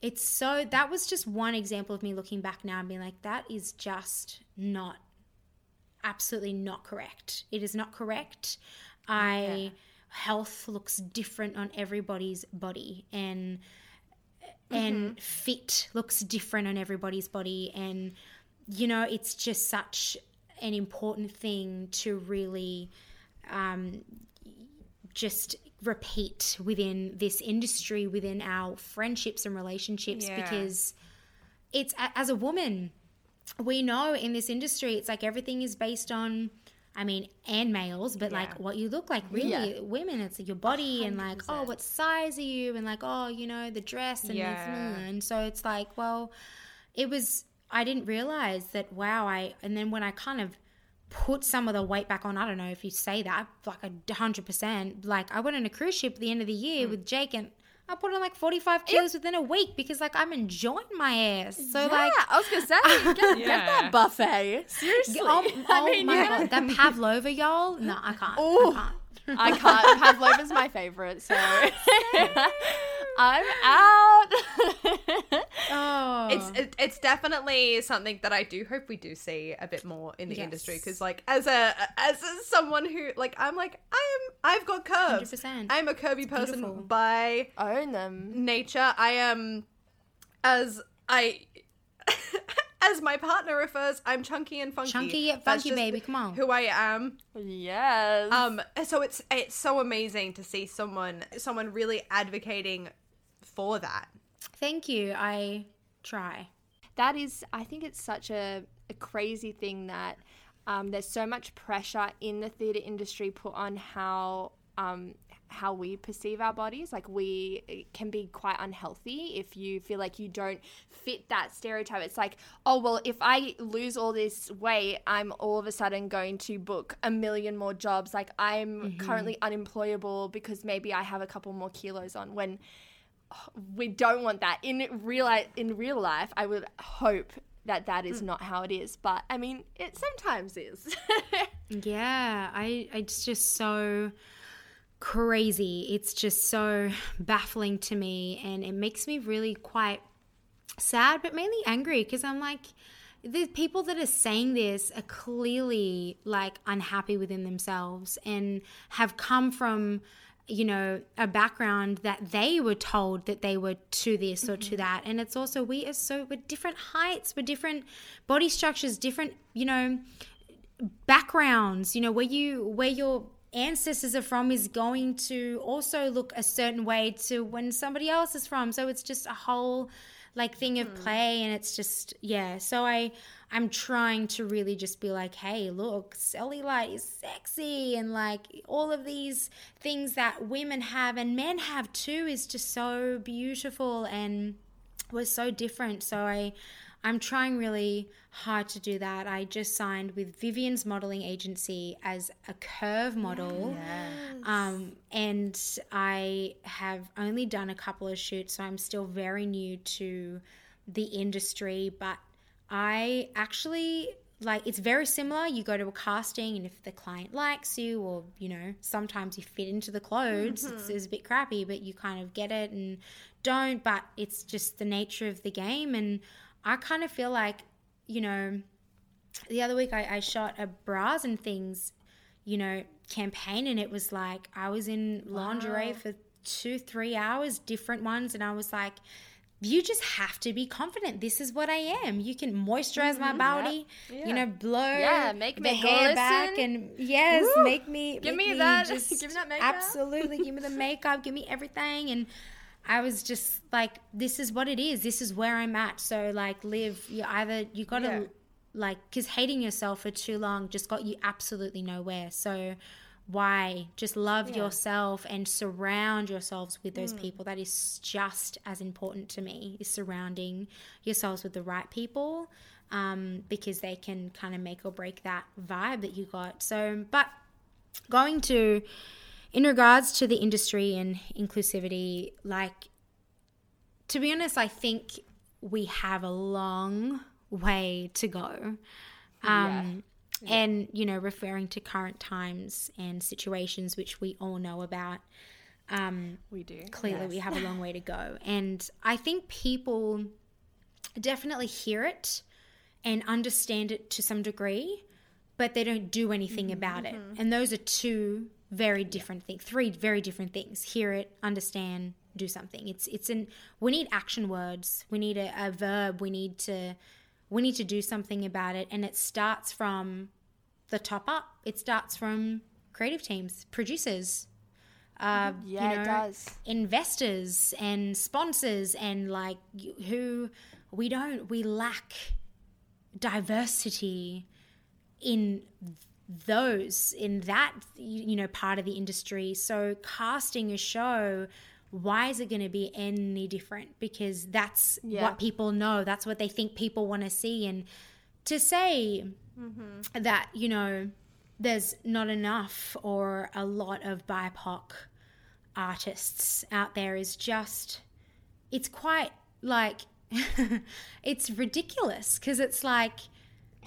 it's 0.02 0.28
so 0.28 0.66
that 0.70 0.90
was 0.90 1.06
just 1.06 1.26
one 1.26 1.54
example 1.54 1.94
of 1.94 2.02
me 2.02 2.12
looking 2.12 2.40
back 2.40 2.64
now 2.64 2.80
and 2.80 2.88
being 2.88 3.00
like 3.00 3.20
that 3.22 3.44
is 3.48 3.72
just 3.72 4.40
not 4.56 4.96
absolutely 6.04 6.52
not 6.52 6.82
correct. 6.82 7.44
It 7.52 7.62
is 7.62 7.74
not 7.74 7.92
correct. 7.92 8.58
I 9.08 9.72
health 10.08 10.68
looks 10.68 10.98
different 10.98 11.56
on 11.56 11.70
everybody's 11.76 12.44
body 12.52 13.06
and 13.12 13.60
and 14.70 15.20
fit 15.20 15.88
looks 15.94 16.20
different 16.20 16.66
on 16.66 16.76
everybody's 16.76 17.28
body. 17.28 17.72
And 17.74 18.12
you 18.66 18.88
know 18.88 19.06
it's 19.08 19.34
just 19.34 19.70
such 19.70 20.16
an 20.60 20.74
important 20.74 21.30
thing 21.32 21.88
to 21.92 22.18
really 22.18 22.90
um, 23.50 24.02
just 25.14 25.56
repeat 25.82 26.56
within 26.64 27.14
this 27.16 27.40
industry 27.40 28.06
within 28.06 28.40
our 28.40 28.76
friendships 28.76 29.44
and 29.46 29.54
relationships 29.56 30.28
Yeah. 30.28 30.36
because 30.36 30.94
it's 31.72 31.94
as 32.14 32.28
a 32.28 32.36
woman 32.36 32.90
we 33.58 33.82
know 33.82 34.14
in 34.14 34.32
this 34.32 34.48
industry 34.48 34.94
it's 34.94 35.08
like 35.08 35.24
everything 35.24 35.62
is 35.62 35.74
based 35.76 36.12
on 36.12 36.50
I 36.94 37.04
mean, 37.04 37.28
and 37.48 37.72
males, 37.72 38.18
but 38.18 38.32
like 38.32 38.60
what 38.60 38.76
you 38.76 38.90
look 38.90 39.08
like, 39.08 39.24
really, 39.30 39.76
Yeah. 39.76 39.80
women, 39.80 40.20
it's 40.20 40.38
your 40.38 40.56
body 40.56 41.06
and 41.06 41.16
like, 41.16 41.40
oh, 41.48 41.62
what 41.62 41.80
size 41.80 42.36
are 42.38 42.42
you? 42.42 42.76
And 42.76 42.84
like, 42.84 42.98
oh, 43.02 43.28
you 43.28 43.46
know, 43.46 43.70
the 43.70 43.80
dress 43.80 44.24
and 44.24 44.36
Yeah. 44.36 44.54
this, 44.54 44.66
and 44.66 45.24
so 45.24 45.38
it's 45.40 45.64
like, 45.64 45.96
well, 45.96 46.32
it 46.92 47.08
was, 47.08 47.46
I 47.70 47.84
didn't 47.84 48.04
realize 48.04 48.66
that, 48.72 48.92
wow, 48.92 49.26
I, 49.26 49.54
and 49.62 49.74
then 49.74 49.90
when 49.90 50.02
I 50.02 50.10
kind 50.10 50.38
of 50.42 50.50
put 51.12 51.44
some 51.44 51.68
of 51.68 51.74
the 51.74 51.82
weight 51.82 52.08
back 52.08 52.24
on, 52.24 52.36
I 52.36 52.46
don't 52.46 52.56
know 52.56 52.68
if 52.68 52.84
you 52.84 52.90
say 52.90 53.22
that, 53.22 53.46
like 53.66 53.78
a 53.84 54.14
hundred 54.14 54.46
percent, 54.46 55.04
like 55.04 55.34
I 55.34 55.40
went 55.40 55.56
on 55.56 55.64
a 55.64 55.70
cruise 55.70 55.94
ship 55.94 56.14
at 56.14 56.20
the 56.20 56.30
end 56.30 56.40
of 56.40 56.46
the 56.46 56.52
year 56.52 56.86
mm. 56.86 56.90
with 56.90 57.06
Jake 57.06 57.34
and 57.34 57.50
I 57.88 57.94
put 57.94 58.14
on 58.14 58.20
like 58.20 58.34
45 58.34 58.86
kilos 58.86 59.12
within 59.12 59.34
a 59.34 59.42
week 59.42 59.76
because 59.76 60.00
like 60.00 60.16
I'm 60.16 60.32
enjoying 60.32 60.86
my 60.96 61.14
ass. 61.14 61.60
So 61.72 61.80
yeah, 61.80 61.86
like, 61.86 62.12
I 62.28 62.38
was 62.38 62.48
gonna 62.48 62.66
say, 62.66 63.04
get, 63.14 63.38
get 63.38 63.46
that 63.46 63.90
buffet. 63.92 64.64
Seriously. 64.68 65.20
Oh, 65.20 65.44
I 65.68 65.80
oh 65.80 65.84
mean, 65.86 66.06
my 66.06 66.22
you- 66.22 66.28
god, 66.28 66.50
that 66.50 66.76
pavlova, 66.76 67.30
y'all. 67.30 67.78
No, 67.78 67.96
I 68.02 68.14
can't. 68.14 68.38
Ooh. 68.38 68.72
I 68.72 68.72
can't. 68.74 69.38
I 69.38 69.56
can't. 69.56 70.02
Pavlova's 70.02 70.50
my 70.50 70.68
favorite, 70.68 71.22
so 71.22 71.34
I'm 73.18 73.44
out. 73.64 74.32
Oh, 75.74 76.28
It's 76.30 76.58
it, 76.58 76.76
it's 76.78 76.98
definitely 76.98 77.80
something 77.82 78.20
that 78.22 78.32
I 78.32 78.42
do 78.42 78.64
hope 78.68 78.88
we 78.88 78.96
do 78.96 79.14
see 79.14 79.54
a 79.58 79.66
bit 79.66 79.84
more 79.84 80.12
in 80.18 80.28
the 80.28 80.36
Yes. 80.36 80.44
industry 80.44 80.76
because 80.76 81.00
like 81.00 81.22
as 81.26 81.46
a 81.46 81.74
as 81.96 82.22
a, 82.22 82.44
someone 82.44 82.84
who 82.86 83.10
like 83.16 83.34
I'm 83.38 83.56
like 83.56 83.80
I 83.92 84.18
am 84.28 84.34
I've 84.44 84.66
got 84.66 84.84
curves. 84.84 85.32
100%. 85.32 85.66
I'm 85.70 85.88
a 85.88 85.94
curvy 85.94 86.28
person 86.28 86.60
beautiful. 86.60 86.82
by 86.84 87.48
Own 87.58 87.92
them. 87.92 88.44
nature. 88.44 88.94
I 88.96 89.10
am 89.12 89.64
as 90.44 90.80
I 91.08 91.40
as 92.82 93.00
my 93.00 93.16
partner 93.16 93.56
refers, 93.56 94.02
I'm 94.04 94.22
chunky 94.22 94.60
and 94.60 94.74
funky. 94.74 94.92
Chunky 94.92 95.18
yet 95.18 95.44
That's 95.44 95.62
funky, 95.62 95.68
just 95.70 95.76
baby, 95.76 96.00
come 96.00 96.16
on. 96.16 96.34
Who 96.34 96.50
I 96.50 96.62
am. 96.70 97.18
Yes. 97.36 98.32
Um 98.32 98.60
so 98.84 99.02
it's 99.02 99.22
it's 99.30 99.54
so 99.54 99.80
amazing 99.80 100.32
to 100.34 100.44
see 100.44 100.66
someone 100.66 101.24
someone 101.38 101.72
really 101.72 102.02
advocating 102.10 102.88
for 103.42 103.78
that. 103.78 104.08
Thank 104.62 104.88
you. 104.88 105.12
I 105.16 105.66
try. 106.04 106.48
that 106.96 107.16
is 107.16 107.44
i 107.52 107.64
think 107.64 107.82
it's 107.84 108.02
such 108.02 108.30
a, 108.30 108.62
a 108.90 108.94
crazy 108.94 109.52
thing 109.52 109.86
that 109.86 110.16
um, 110.66 110.90
there's 110.92 111.08
so 111.08 111.26
much 111.26 111.54
pressure 111.56 112.08
in 112.20 112.40
the 112.40 112.48
theater 112.48 112.80
industry 112.84 113.30
put 113.30 113.54
on 113.54 113.76
how 113.76 114.52
um, 114.78 115.14
how 115.48 115.72
we 115.74 115.96
perceive 115.96 116.40
our 116.40 116.52
bodies 116.52 116.92
like 116.92 117.08
we 117.08 117.86
can 117.92 118.08
be 118.10 118.28
quite 118.32 118.56
unhealthy 118.58 119.34
if 119.36 119.56
you 119.56 119.80
feel 119.80 119.98
like 119.98 120.18
you 120.18 120.28
don't 120.28 120.60
fit 120.88 121.28
that 121.28 121.54
stereotype 121.54 122.02
it's 122.02 122.16
like 122.16 122.36
oh 122.64 122.78
well 122.78 123.00
if 123.04 123.16
i 123.20 123.54
lose 123.58 123.96
all 123.96 124.12
this 124.12 124.50
weight 124.60 124.98
i'm 125.06 125.32
all 125.40 125.58
of 125.58 125.66
a 125.66 125.72
sudden 125.72 126.08
going 126.08 126.38
to 126.38 126.58
book 126.58 126.96
a 127.02 127.10
million 127.10 127.56
more 127.56 127.74
jobs 127.74 128.14
like 128.14 128.30
i'm 128.38 128.96
currently 128.98 129.36
unemployable 129.42 130.28
because 130.28 130.64
maybe 130.64 130.94
i 130.94 131.02
have 131.02 131.20
a 131.20 131.26
couple 131.26 131.52
more 131.52 131.70
kilos 131.70 132.16
on 132.16 132.34
when 132.34 132.58
we 133.74 133.88
don't 133.88 134.22
want 134.22 134.40
that. 134.40 134.58
In 134.62 134.86
real 135.02 135.28
in 135.56 135.76
real 135.76 136.00
life 136.00 136.30
i 136.36 136.46
would 136.46 136.64
hope 136.80 137.32
that 137.64 137.86
that 137.86 138.04
is 138.04 138.20
hmm. 138.20 138.26
not 138.26 138.42
how 138.42 138.62
it 138.62 138.72
is 138.72 138.96
but 138.96 139.22
i 139.30 139.36
mean 139.36 139.64
it 139.76 139.96
sometimes 139.96 140.56
is. 140.56 140.94
Yeah, 141.82 142.50
I 142.52 142.88
it's 142.92 143.24
just 143.24 143.56
so 143.56 144.12
crazy. 145.00 145.88
It's 145.90 146.12
just 146.12 146.48
so 146.48 146.90
baffling 147.18 147.78
to 147.78 147.96
me 147.96 148.40
and 148.44 148.62
it 148.62 148.72
makes 148.72 149.06
me 149.06 149.18
really 149.18 149.54
quite 149.54 150.00
sad 150.78 151.20
but 151.22 151.34
mainly 151.34 151.58
angry 151.66 152.02
because 152.02 152.24
I'm 152.24 152.40
like 152.40 152.60
the 153.22 153.46
people 153.46 153.82
that 153.84 153.98
are 153.98 154.06
saying 154.06 154.54
this 154.54 154.90
are 154.96 155.02
clearly 155.02 156.18
like 156.24 156.58
unhappy 156.66 157.16
within 157.16 157.44
themselves 157.44 158.18
and 158.24 158.62
have 158.90 159.16
come 159.16 159.52
from 159.52 160.00
you 160.48 160.64
know 160.64 161.00
a 161.16 161.26
background 161.26 161.98
that 161.98 162.32
they 162.32 162.60
were 162.60 162.74
told 162.74 163.26
that 163.26 163.42
they 163.42 163.56
were 163.56 163.76
to 163.90 164.16
this 164.16 164.48
or 164.48 164.56
to 164.56 164.70
mm-hmm. 164.70 164.76
that. 164.76 165.02
And 165.04 165.20
it's 165.20 165.36
also 165.36 165.62
we 165.62 165.86
are 165.86 165.92
so 165.92 166.26
we're 166.28 166.40
different 166.48 166.76
heights 166.76 167.34
we're 167.36 167.42
different 167.42 167.84
body 168.26 168.48
structures 168.48 168.98
different 168.98 169.34
you 169.52 169.64
know 169.64 169.98
backgrounds 171.06 171.94
you 171.94 172.00
know 172.00 172.10
where 172.10 172.26
you 172.26 172.64
where 172.64 172.88
your 172.88 173.24
ancestors 173.54 174.14
are 174.14 174.22
from 174.22 174.50
is 174.50 174.68
going 174.68 175.14
to 175.14 175.60
also 175.62 176.08
look 176.08 176.32
a 176.36 176.42
certain 176.42 176.84
way 176.84 177.10
to 177.10 177.44
when 177.44 177.70
somebody 177.70 178.08
else 178.08 178.34
is 178.34 178.46
from. 178.46 178.72
So 178.72 178.88
it's 178.88 179.02
just 179.02 179.26
a 179.26 179.34
whole 179.34 179.90
like 180.34 180.56
thing 180.56 180.78
of 180.78 180.88
mm-hmm. 180.88 181.02
play 181.02 181.42
and 181.42 181.52
it's 181.52 181.76
just 181.76 182.14
yeah 182.20 182.56
so 182.56 182.84
i 182.84 183.10
i'm 183.50 183.68
trying 183.68 184.26
to 184.26 184.44
really 184.46 184.74
just 184.74 185.00
be 185.00 185.10
like 185.10 185.34
hey 185.34 185.70
look 185.70 186.14
cellulite 186.16 186.94
is 186.94 187.02
sexy 187.02 187.96
and 187.96 188.12
like 188.12 188.40
all 188.66 188.90
of 188.90 189.04
these 189.04 189.50
things 189.80 190.14
that 190.14 190.48
women 190.48 190.80
have 190.80 191.16
and 191.16 191.36
men 191.36 191.58
have 191.58 191.92
too 191.92 192.26
is 192.28 192.46
just 192.46 192.72
so 192.72 193.18
beautiful 193.22 194.04
and 194.06 194.54
was 195.12 195.30
so 195.30 195.50
different. 195.50 196.02
So 196.02 196.16
I 196.18 196.52
I'm 197.04 197.18
trying 197.18 197.58
really 197.58 198.08
hard 198.30 198.68
to 198.70 198.80
do 198.80 198.98
that. 198.98 199.26
I 199.26 199.44
just 199.44 199.76
signed 199.76 200.12
with 200.12 200.38
Vivian's 200.40 200.86
modeling 200.86 201.22
agency 201.22 201.96
as 202.02 202.30
a 202.48 202.54
curve 202.54 203.16
model. 203.16 203.76
Um, 204.44 204.92
and 205.10 205.60
I 205.90 206.54
have 206.62 207.10
only 207.18 207.44
done 207.46 207.70
a 207.70 207.74
couple 207.74 208.08
of 208.08 208.18
shoots, 208.18 208.54
so 208.54 208.64
I'm 208.64 208.78
still 208.78 209.04
very 209.04 209.46
new 209.46 209.76
to 209.76 210.40
the 210.88 211.02
industry, 211.02 211.92
but 211.98 212.18
I 212.70 213.28
actually 213.36 214.08
like 214.40 214.66
it's 214.66 214.78
very 214.78 215.06
similar. 215.06 215.46
You 215.46 215.62
go 215.62 215.76
to 215.76 215.86
a 215.86 215.92
casting, 215.92 216.56
and 216.56 216.66
if 216.66 216.82
the 216.82 216.92
client 216.92 217.34
likes 217.34 217.78
you, 217.78 218.00
or 218.00 218.24
you 218.38 218.48
know, 218.48 218.74
sometimes 218.80 219.36
you 219.38 219.44
fit 219.44 219.68
into 219.68 219.90
the 219.90 220.00
clothes, 220.00 220.64
it's, 220.64 220.88
it's 220.88 221.06
a 221.06 221.08
bit 221.08 221.24
crappy, 221.24 221.64
but 221.64 221.82
you 221.82 221.94
kind 221.94 222.22
of 222.22 222.34
get 222.34 222.50
it 222.50 222.70
and 222.72 222.98
don't. 223.42 223.84
But 223.84 224.02
it's 224.16 224.42
just 224.42 224.78
the 224.78 224.84
nature 224.84 225.28
of 225.28 225.42
the 225.42 225.50
game, 225.50 225.94
and 225.94 226.20
I 226.64 226.76
kind 226.76 227.02
of 227.02 227.10
feel 227.10 227.30
like, 227.30 227.60
you 228.06 228.20
know, 228.20 228.60
the 229.48 229.62
other 229.62 229.74
week 229.74 229.92
I, 229.92 230.16
I 230.16 230.20
shot 230.20 230.54
a 230.58 230.66
bras 230.66 231.24
and 231.24 231.40
things, 231.40 231.92
you 232.44 232.58
know, 232.58 232.82
campaign, 233.08 233.66
and 233.66 233.78
it 233.78 233.90
was 233.90 234.12
like 234.12 234.48
I 234.54 234.70
was 234.70 234.88
in 234.88 235.22
lingerie 235.26 235.92
for 235.92 236.14
two, 236.44 236.78
three 236.78 237.16
hours, 237.16 237.58
different 237.58 238.02
ones, 238.02 238.34
and 238.34 238.42
I 238.42 238.52
was 238.52 238.72
like 238.72 238.94
you 239.64 239.80
just 239.80 240.02
have 240.02 240.40
to 240.40 240.52
be 240.52 240.66
confident. 240.66 241.20
This 241.20 241.40
is 241.40 241.52
what 241.52 241.70
I 241.70 241.96
am. 242.04 242.18
You 242.18 242.34
can 242.34 242.52
moisturize 242.52 243.18
my 243.18 243.28
mm-hmm. 243.28 243.38
body, 243.38 243.86
you 244.10 244.32
know, 244.34 244.46
blow 244.46 244.80
Yeah, 244.80 245.32
make 245.36 245.56
the 245.56 245.62
me 245.62 245.76
hair 245.76 246.14
back, 246.14 246.58
and 246.58 246.90
yes, 246.98 247.46
Woo! 247.56 247.62
make 247.62 247.88
me 247.88 248.18
Give 248.18 248.34
make 248.34 248.48
me 248.48 248.54
that- 248.54 248.86
Just, 248.88 249.10
give 249.10 249.30
me 249.30 249.34
that 249.34 249.48
makeup. 249.48 249.74
Absolutely, 249.76 250.38
give 250.38 250.54
me 250.54 250.60
the 250.60 250.70
makeup, 250.70 251.22
give 251.22 251.32
me 251.32 251.46
everything, 251.48 252.10
and 252.10 252.26
I 252.86 253.00
was 253.00 253.22
just 253.22 253.60
like, 253.72 253.92
this 254.12 254.38
is 254.38 254.52
what 254.52 254.68
it 254.68 254.80
is. 254.80 255.02
This 255.02 255.22
is 255.22 255.32
where 255.32 255.56
I'm 255.56 255.76
at. 255.76 256.00
So 256.00 256.30
like, 256.34 256.62
live. 256.64 257.04
You 257.08 257.24
either 257.26 257.66
you 257.72 257.84
got 257.84 258.00
to 258.00 258.08
Yeah. 258.08 258.20
like 258.74 258.98
because 259.10 259.26
hating 259.28 259.62
yourself 259.62 260.00
for 260.00 260.10
too 260.10 260.38
long 260.38 260.68
just 260.68 260.88
got 260.88 261.04
you 261.04 261.16
absolutely 261.22 261.82
nowhere. 261.82 262.30
So 262.30 262.74
why 263.28 263.86
just 263.96 264.16
love 264.16 264.54
yourself 264.56 265.24
and 265.30 265.46
surround 265.46 266.28
yourselves 266.28 266.78
with 266.82 266.94
those 266.94 267.12
people 267.12 267.44
that 267.44 267.58
is 267.58 268.00
just 268.02 268.58
as 268.66 268.80
important 268.80 269.28
to 269.28 269.40
me 269.40 269.76
is 269.78 269.88
surrounding 269.88 270.66
yourselves 271.04 271.44
with 271.44 271.52
the 271.52 271.62
right 271.62 271.88
people 271.90 272.50
um, 272.90 273.44
because 273.48 273.80
they 273.80 273.94
can 273.94 274.30
kind 274.30 274.54
of 274.54 274.60
make 274.60 274.80
or 274.84 274.90
break 274.90 275.22
that 275.22 275.44
vibe 275.68 276.00
that 276.00 276.16
you 276.16 276.26
got 276.26 276.62
so 276.62 277.04
but 277.12 277.26
going 278.10 278.40
to 278.40 278.82
in 279.52 279.64
regards 279.64 280.12
to 280.12 280.26
the 280.26 280.36
industry 280.36 280.94
and 280.96 281.18
inclusivity 281.38 282.32
like 282.44 282.88
to 284.08 284.20
be 284.20 284.32
honest 284.32 284.56
i 284.56 284.68
think 284.68 285.20
we 285.60 285.84
have 285.86 286.24
a 286.24 286.30
long 286.30 287.20
way 287.50 288.10
to 288.14 288.28
go. 288.28 288.76
Um, 289.44 290.02
and 290.48 290.88
you 290.92 291.06
know 291.06 291.18
referring 291.18 291.68
to 291.68 291.80
current 291.80 292.18
times 292.18 292.90
and 292.98 293.22
situations 293.22 293.96
which 293.96 294.20
we 294.20 294.36
all 294.40 294.58
know 294.58 294.82
about 294.82 295.18
um, 295.90 296.38
We 296.50 296.62
do. 296.64 296.80
clearly 296.90 297.26
we 297.26 297.38
have 297.38 297.56
a 297.56 297.60
long 297.60 297.78
way 297.78 297.92
to 297.92 298.00
go. 298.00 298.38
And 298.44 298.88
i 299.02 299.16
think 299.16 299.48
people 299.48 300.24
definitely 301.20 301.66
hear 301.66 302.04
it 302.04 302.42
and 303.04 303.22
understand 303.26 303.92
it 303.92 304.10
to 304.10 304.22
some 304.22 304.42
degree 304.42 305.04
but 305.56 305.74
they 305.74 305.84
don't 305.84 306.10
do 306.10 306.32
anything 306.32 306.72
about 306.72 307.04
it. 307.04 307.14
And 307.36 307.52
those 307.52 307.72
are 307.72 307.76
two 307.76 308.46
very 308.72 309.04
different 309.04 309.44
things 309.44 309.62
three 309.62 309.90
very 309.90 310.20
different 310.20 310.52
things. 310.52 310.82
Hear 310.82 311.12
it 311.12 311.30
understand 311.42 312.14
do 312.36 312.48
something. 312.48 312.88
It's 312.88 313.06
it's 313.08 313.28
an 313.30 313.46
we 313.78 313.90
need 313.92 314.08
action 314.10 314.48
words. 314.48 315.04
We 315.10 315.18
need 315.18 315.36
a, 315.36 315.52
a 315.56 315.70
verb. 315.70 316.20
We 316.20 316.30
need 316.30 316.58
to 316.60 316.96
we 317.50 317.60
need 317.62 317.76
to 317.76 317.84
do 317.84 318.00
something 318.00 318.44
about 318.44 318.74
it. 318.74 318.88
And 318.90 319.04
it 319.04 319.14
starts 319.16 319.70
from 319.70 320.30
the 320.88 320.98
top 320.98 321.24
up. 321.28 321.44
It 321.64 321.78
starts 321.78 322.16
from 322.16 322.62
creative 322.94 323.22
teams 323.22 323.66
producers 323.70 324.46
uh, 325.20 325.52
Yeah, 325.64 325.82
you 325.90 325.96
know, 325.96 326.02
it 326.02 326.04
does. 326.04 326.50
investors 326.64 327.74
and 327.78 328.16
sponsors 328.16 328.94
and 328.94 329.30
like 329.30 329.58
who 330.06 330.50
we 330.90 331.08
don't 331.08 331.48
we 331.50 331.62
lack 331.62 332.12
diversity 333.18 334.46
in 335.20 335.62
those 336.46 337.14
in 337.18 337.40
that 337.40 337.72
you 337.96 338.36
know 338.36 338.46
part 338.48 338.78
of 338.78 338.84
the 338.84 338.92
industry. 338.92 339.54
So 339.54 339.96
casting 340.02 340.72
a 340.72 340.76
show 340.76 341.46
why 341.92 342.28
is 342.28 342.40
it 342.40 342.48
going 342.48 342.62
to 342.62 342.70
be 342.70 342.90
any 342.94 343.46
different? 343.46 344.00
Because 344.00 344.46
that's 344.46 344.98
Yeah. 345.02 345.24
what 345.24 345.38
people 345.38 345.72
know. 345.72 346.04
That's 346.04 346.24
what 346.24 346.38
they 346.38 346.48
think 346.48 346.74
people 346.74 347.06
want 347.06 347.22
to 347.22 347.28
see. 347.28 347.66
And 347.66 347.84
to 348.46 348.58
say 348.58 349.26
mm-hmm. 349.60 350.22
that 350.22 350.48
you 350.54 350.68
know 350.68 351.10
there's 351.60 351.94
not 352.02 352.28
enough 352.28 352.96
or 353.02 353.50
a 353.54 353.64
lot 353.64 354.04
of 354.04 354.26
bipoc 354.26 354.92
artists 355.76 356.64
out 356.72 356.94
there 356.94 357.14
is 357.14 357.36
just 357.36 358.00
it's 358.70 358.88
quite 358.88 359.30
like 359.62 360.00
it's 361.22 361.50
ridiculous 361.50 362.38
because 362.38 362.58
it's 362.58 362.82
like 362.82 363.20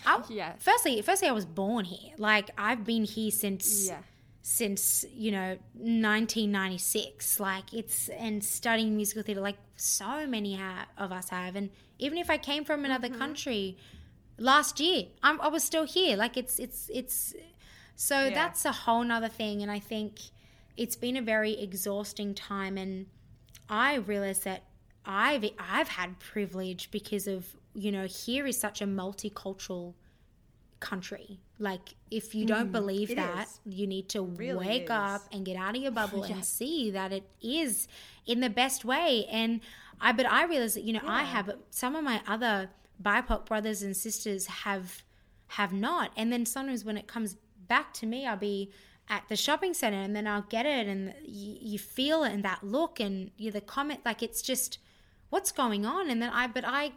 I, 0.06 0.24
Yeah. 0.30 0.54
firstly 0.60 1.02
firstly 1.02 1.28
i 1.28 1.32
was 1.32 1.46
born 1.46 1.86
here. 1.86 2.14
Like 2.18 2.50
i've 2.58 2.84
been 2.84 3.04
here 3.04 3.32
since 3.32 3.88
Yeah. 3.88 4.00
since 4.42 5.06
you 5.14 5.32
know 5.32 5.58
1996 5.74 7.40
like 7.40 7.74
it's 7.74 8.10
and 8.10 8.44
studying 8.44 8.96
musical 8.96 9.24
theater 9.24 9.42
like 9.42 9.58
so 9.76 10.26
many 10.28 10.56
ha- 10.56 10.88
of 10.98 11.12
us 11.12 11.30
have. 11.30 11.56
And 11.56 11.70
even 12.00 12.18
if 12.18 12.30
i 12.30 12.38
came 12.38 12.64
from 12.66 12.86
another 12.86 13.10
mm-hmm. 13.10 13.20
country 13.20 13.78
last 14.38 14.80
year 14.80 15.06
I'm, 15.24 15.40
i 15.42 15.48
was 15.48 15.64
still 15.64 15.86
here. 15.86 16.18
Like 16.18 16.38
it's 16.38 16.60
it's 16.60 16.90
it's 16.94 17.34
so 17.96 18.30
that's 18.30 18.66
a 18.66 18.72
whole 18.72 19.04
nother 19.04 19.30
thing. 19.30 19.62
And 19.62 19.72
i 19.72 19.80
think 19.80 20.20
it's 20.78 20.96
been 20.96 21.16
a 21.18 21.22
very 21.22 21.54
exhausting 21.60 22.34
time. 22.34 22.78
And 22.78 23.08
i 23.70 23.96
realized 23.96 24.44
that 24.44 24.64
i've 25.06 25.46
i've 25.60 25.88
had 25.88 26.20
privilege 26.20 26.90
because 26.92 27.28
of 27.28 27.56
you 27.76 27.92
know 27.92 28.06
here 28.06 28.48
is 28.48 28.58
such 28.58 28.82
a 28.82 28.86
multicultural 28.86 29.94
country. 30.80 31.40
Like 31.60 31.96
if 32.12 32.36
you 32.36 32.46
don't 32.46 32.70
mm, 32.70 32.74
believe 32.74 33.12
it 33.12 33.16
that 33.16 33.48
is. 33.48 33.60
you 33.66 33.88
need 33.88 34.10
to 34.10 34.22
Really 34.22 34.68
wake 34.68 34.84
is. 34.84 34.90
up 34.90 35.22
and 35.32 35.46
get 35.46 35.58
out 35.58 35.76
of 35.76 35.82
your 35.82 35.92
bubble 36.02 36.24
and 36.24 36.46
see 36.46 36.92
that 36.92 37.12
it 37.12 37.24
is 37.42 37.88
in 38.26 38.40
the 38.40 38.50
best 38.50 38.86
way. 38.86 39.26
And 39.32 39.62
i 40.02 40.12
but 40.12 40.26
i 40.26 40.44
realize 40.44 40.74
that 40.74 40.84
you 40.84 40.92
know 40.92 41.00
i 41.06 41.24
have 41.24 41.50
some 41.70 41.96
of 41.96 42.04
my 42.04 42.22
other 42.28 42.70
bipoc 43.02 43.46
brothers 43.46 43.82
and 43.82 43.96
sisters 43.96 44.46
have 44.48 45.04
have 45.48 45.72
not. 45.72 46.12
And 46.18 46.32
then 46.34 46.46
sometimes 46.46 46.84
when 46.84 46.98
it 46.98 47.08
comes 47.08 47.38
back 47.68 47.94
to 47.94 48.06
me 48.06 48.28
i'll 48.28 48.38
be 48.38 48.72
at 49.10 49.24
the 49.30 49.36
shopping 49.36 49.74
center 49.74 49.98
and 49.98 50.16
then 50.16 50.28
i'll 50.28 50.46
get 50.50 50.66
it 50.66 50.88
and 50.88 51.14
you, 51.24 51.58
you 51.62 51.80
feel 51.80 52.24
it 52.24 52.32
and 52.32 52.44
that 52.44 52.64
look 52.64 53.00
and 53.00 53.32
you 53.38 53.52
the 53.52 53.62
comment 53.62 54.00
like 54.06 54.22
it's 54.22 54.42
just 54.42 54.78
what's 55.30 55.52
going 55.52 55.86
on 55.86 56.10
and 56.10 56.22
then 56.22 56.30
i 56.30 56.48
but 56.48 56.64
i 56.66 56.92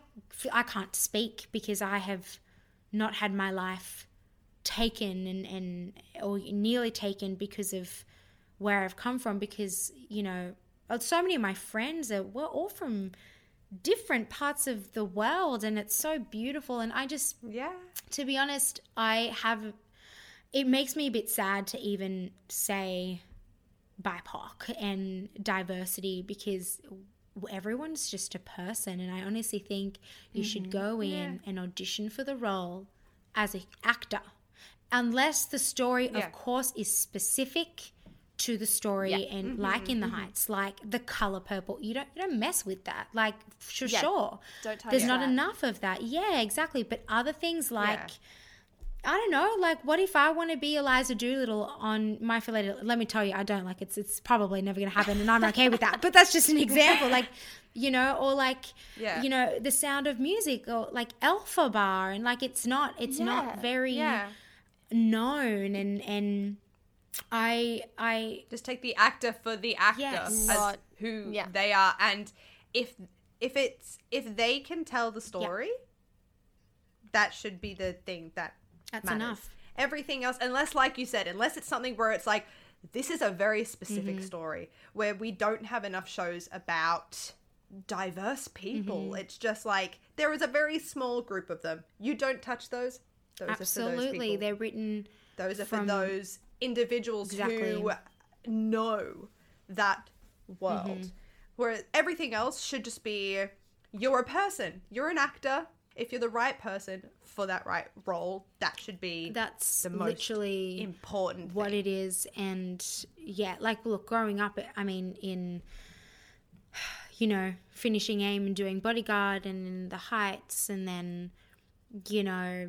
i 0.52 0.62
can't 0.62 0.94
speak 0.94 1.46
because 1.52 1.80
i 1.82 1.98
have 1.98 2.38
not 2.92 3.16
had 3.16 3.34
my 3.34 3.50
life 3.50 4.06
taken 4.64 5.26
and, 5.26 5.46
and 5.46 5.92
or 6.22 6.38
nearly 6.38 6.90
taken 6.90 7.34
because 7.34 7.72
of 7.72 8.04
where 8.58 8.84
I've 8.84 8.96
come 8.96 9.18
from 9.18 9.38
because 9.38 9.92
you 10.08 10.22
know 10.22 10.52
uh, 10.90 10.98
so 10.98 11.22
many 11.22 11.34
of 11.34 11.40
my 11.40 11.54
friends 11.54 12.10
are 12.12 12.22
we're 12.22 12.44
all 12.44 12.68
from 12.68 13.12
different 13.82 14.28
parts 14.28 14.66
of 14.66 14.92
the 14.92 15.04
world 15.04 15.64
and 15.64 15.78
it's 15.78 15.94
so 15.94 16.18
beautiful 16.18 16.80
and 16.80 16.92
I 16.92 17.06
just 17.06 17.36
Yeah. 17.42 17.72
to 18.10 18.24
be 18.24 18.36
honest 18.36 18.80
I 18.96 19.34
have 19.42 19.72
it 20.52 20.66
makes 20.66 20.96
me 20.96 21.06
a 21.06 21.10
bit 21.10 21.30
sad 21.30 21.66
to 21.68 21.78
even 21.80 22.30
say 22.48 23.22
BIPOC 24.02 24.74
and 24.80 25.28
diversity 25.42 26.22
because 26.22 26.80
everyone's 27.50 28.10
just 28.10 28.34
a 28.34 28.38
person 28.38 29.00
and 29.00 29.12
I 29.12 29.22
honestly 29.22 29.58
think 29.58 29.98
you 30.32 30.42
should 30.44 30.64
mm-hmm. 30.64 30.78
go 30.78 31.02
in 31.02 31.40
and 31.46 31.58
audition 31.58 32.10
for 32.10 32.24
the 32.24 32.36
role 32.36 32.86
as 33.34 33.54
an 33.54 33.62
actor 33.84 34.20
unless 34.90 35.44
the 35.44 35.58
story 35.58 36.10
Yeah. 36.12 36.26
of 36.26 36.32
course 36.32 36.72
is 36.76 36.96
specific 36.96 37.92
to 38.38 38.56
the 38.56 38.66
story 38.66 39.26
and 39.26 39.52
mm-hmm, 39.52 39.62
like 39.62 39.88
in 39.88 40.00
the 40.00 40.06
mm-hmm. 40.06 40.14
heights 40.14 40.48
like 40.48 40.76
the 40.88 41.00
color 41.00 41.40
purple. 41.40 41.78
You 41.80 41.94
don't 41.94 42.08
you 42.14 42.22
don't 42.22 42.38
mess 42.38 42.64
with 42.64 42.84
that 42.84 43.08
like 43.12 43.34
for 43.58 43.86
Yeah. 43.86 44.00
sure. 44.00 44.38
Don't 44.62 44.80
there's 44.90 45.04
not 45.04 45.20
that. 45.20 45.28
enough 45.28 45.62
of 45.62 45.80
that. 45.80 46.02
Yeah 46.02 46.40
exactly. 46.40 46.82
But 46.84 47.02
other 47.08 47.32
things 47.32 47.70
like 47.70 47.98
Yeah. 47.98 48.14
I 49.04 49.12
don't 49.12 49.30
know. 49.30 49.54
Like, 49.60 49.82
what 49.84 50.00
if 50.00 50.16
I 50.16 50.30
want 50.32 50.50
to 50.50 50.56
be 50.56 50.76
Eliza 50.76 51.14
Doolittle 51.14 51.72
on 51.78 52.18
My 52.20 52.40
Fair 52.40 52.52
Lady? 52.54 52.72
Let 52.82 52.98
me 52.98 53.04
tell 53.06 53.24
you, 53.24 53.32
I 53.32 53.42
don't. 53.42 53.64
Like, 53.64 53.80
it's 53.80 53.96
it's 53.96 54.20
probably 54.20 54.60
never 54.60 54.80
going 54.80 54.90
to 54.90 54.96
happen, 54.96 55.20
and 55.20 55.30
I'm 55.30 55.44
okay 55.44 55.68
with 55.68 55.80
that. 55.80 56.02
But 56.02 56.12
that's 56.12 56.32
just 56.32 56.48
an 56.48 56.58
example. 56.58 57.08
Like, 57.08 57.26
you 57.74 57.90
know, 57.90 58.16
or 58.20 58.34
like, 58.34 58.64
Yeah. 58.96 59.22
you 59.22 59.28
know, 59.30 59.58
The 59.60 59.70
Sound 59.70 60.06
of 60.08 60.18
Music, 60.18 60.64
or 60.68 60.88
like 60.92 61.18
Elphaba, 61.20 62.14
and 62.14 62.24
like, 62.24 62.42
it's 62.42 62.66
not 62.66 62.94
it's 62.98 63.18
not 63.20 63.62
very 63.62 63.92
Yeah. 63.92 64.28
known, 64.90 65.76
and 65.76 66.02
and 66.02 66.56
I 67.30 67.82
I 67.96 68.44
Just 68.50 68.64
take 68.64 68.82
the 68.82 68.96
actor 68.96 69.32
for 69.32 69.56
the 69.56 69.76
actor 69.76 70.00
Yes. 70.02 70.48
as 70.50 70.76
who 70.98 71.28
yeah. 71.30 71.46
they 71.52 71.72
are, 71.72 71.94
and 72.00 72.32
if 72.74 72.94
if 73.40 73.56
it's 73.56 73.98
if 74.10 74.36
they 74.36 74.58
can 74.58 74.84
tell 74.84 75.12
the 75.12 75.20
story, 75.20 75.70
that 77.12 77.32
should 77.32 77.60
be 77.60 77.74
the 77.74 77.92
thing 77.92 78.32
that 78.34 78.54
That's 78.92 79.04
matters. 79.06 79.16
enough. 79.22 79.50
Everything 79.76 80.24
else, 80.24 80.36
unless 80.40 80.74
like 80.74 80.98
you 80.98 81.06
said, 81.06 81.26
unless 81.28 81.56
it's 81.56 81.68
something 81.68 81.94
where 81.96 82.12
it's 82.12 82.26
like 82.26 82.46
this 82.92 83.10
is 83.10 83.22
a 83.22 83.30
very 83.30 83.64
specific 83.64 84.16
Mm-hmm. 84.16 84.24
story 84.24 84.70
where 84.92 85.14
we 85.14 85.30
don't 85.32 85.66
have 85.66 85.84
enough 85.84 86.08
shows 86.08 86.48
about 86.52 87.32
diverse 87.86 88.48
people. 88.48 89.04
Mm-hmm. 89.06 89.16
It's 89.16 89.36
just 89.38 89.66
like 89.66 89.98
there 90.16 90.32
is 90.32 90.42
a 90.42 90.46
very 90.46 90.78
small 90.78 91.20
group 91.22 91.50
of 91.50 91.62
them. 91.62 91.84
You 91.98 92.14
don't 92.14 92.40
touch 92.42 92.70
those. 92.70 93.00
Those 93.38 93.50
Absolutely. 93.50 94.06
are 94.08 94.12
for 94.12 94.18
those. 94.18 94.40
They're 94.40 94.54
written 94.54 95.06
Those 95.36 95.60
are 95.60 95.64
for 95.64 95.84
those 95.84 96.38
individuals 96.60 97.30
Exactly. 97.32 97.72
who 97.80 97.90
know 98.46 99.28
that 99.68 100.08
world. 100.60 100.86
Mm-hmm. 101.00 101.08
Whereas 101.56 101.84
everything 101.94 102.34
else 102.34 102.64
should 102.64 102.84
just 102.84 103.04
be 103.04 103.44
you're 103.92 104.20
a 104.20 104.24
person, 104.24 104.82
you're 104.90 105.08
an 105.08 105.18
actor. 105.18 105.66
If 105.98 106.12
you're 106.12 106.20
the 106.20 106.28
right 106.28 106.58
person 106.58 107.02
for 107.24 107.46
that 107.46 107.66
right 107.66 107.88
role, 108.06 108.46
that 108.60 108.78
should 108.80 109.00
be 109.00 109.30
that's 109.30 109.82
the 109.82 109.90
most 109.90 110.08
literally 110.08 110.80
important. 110.80 111.54
what 111.54 111.70
thing. 111.70 111.80
it 111.80 111.86
is 111.86 112.26
and 112.36 112.84
yeah 113.16 113.56
like 113.60 113.84
look 113.84 114.06
growing 114.06 114.40
up 114.40 114.58
i 114.76 114.84
mean 114.84 115.16
in 115.22 115.60
you 117.18 117.26
know 117.26 117.52
finishing 117.70 118.20
aim 118.20 118.46
and 118.46 118.56
doing 118.56 118.80
bodyguard 118.80 119.44
and 119.44 119.66
in 119.66 119.88
the 119.88 119.96
heights 119.96 120.70
and 120.70 120.86
then 120.86 121.30
you 122.08 122.22
know 122.22 122.68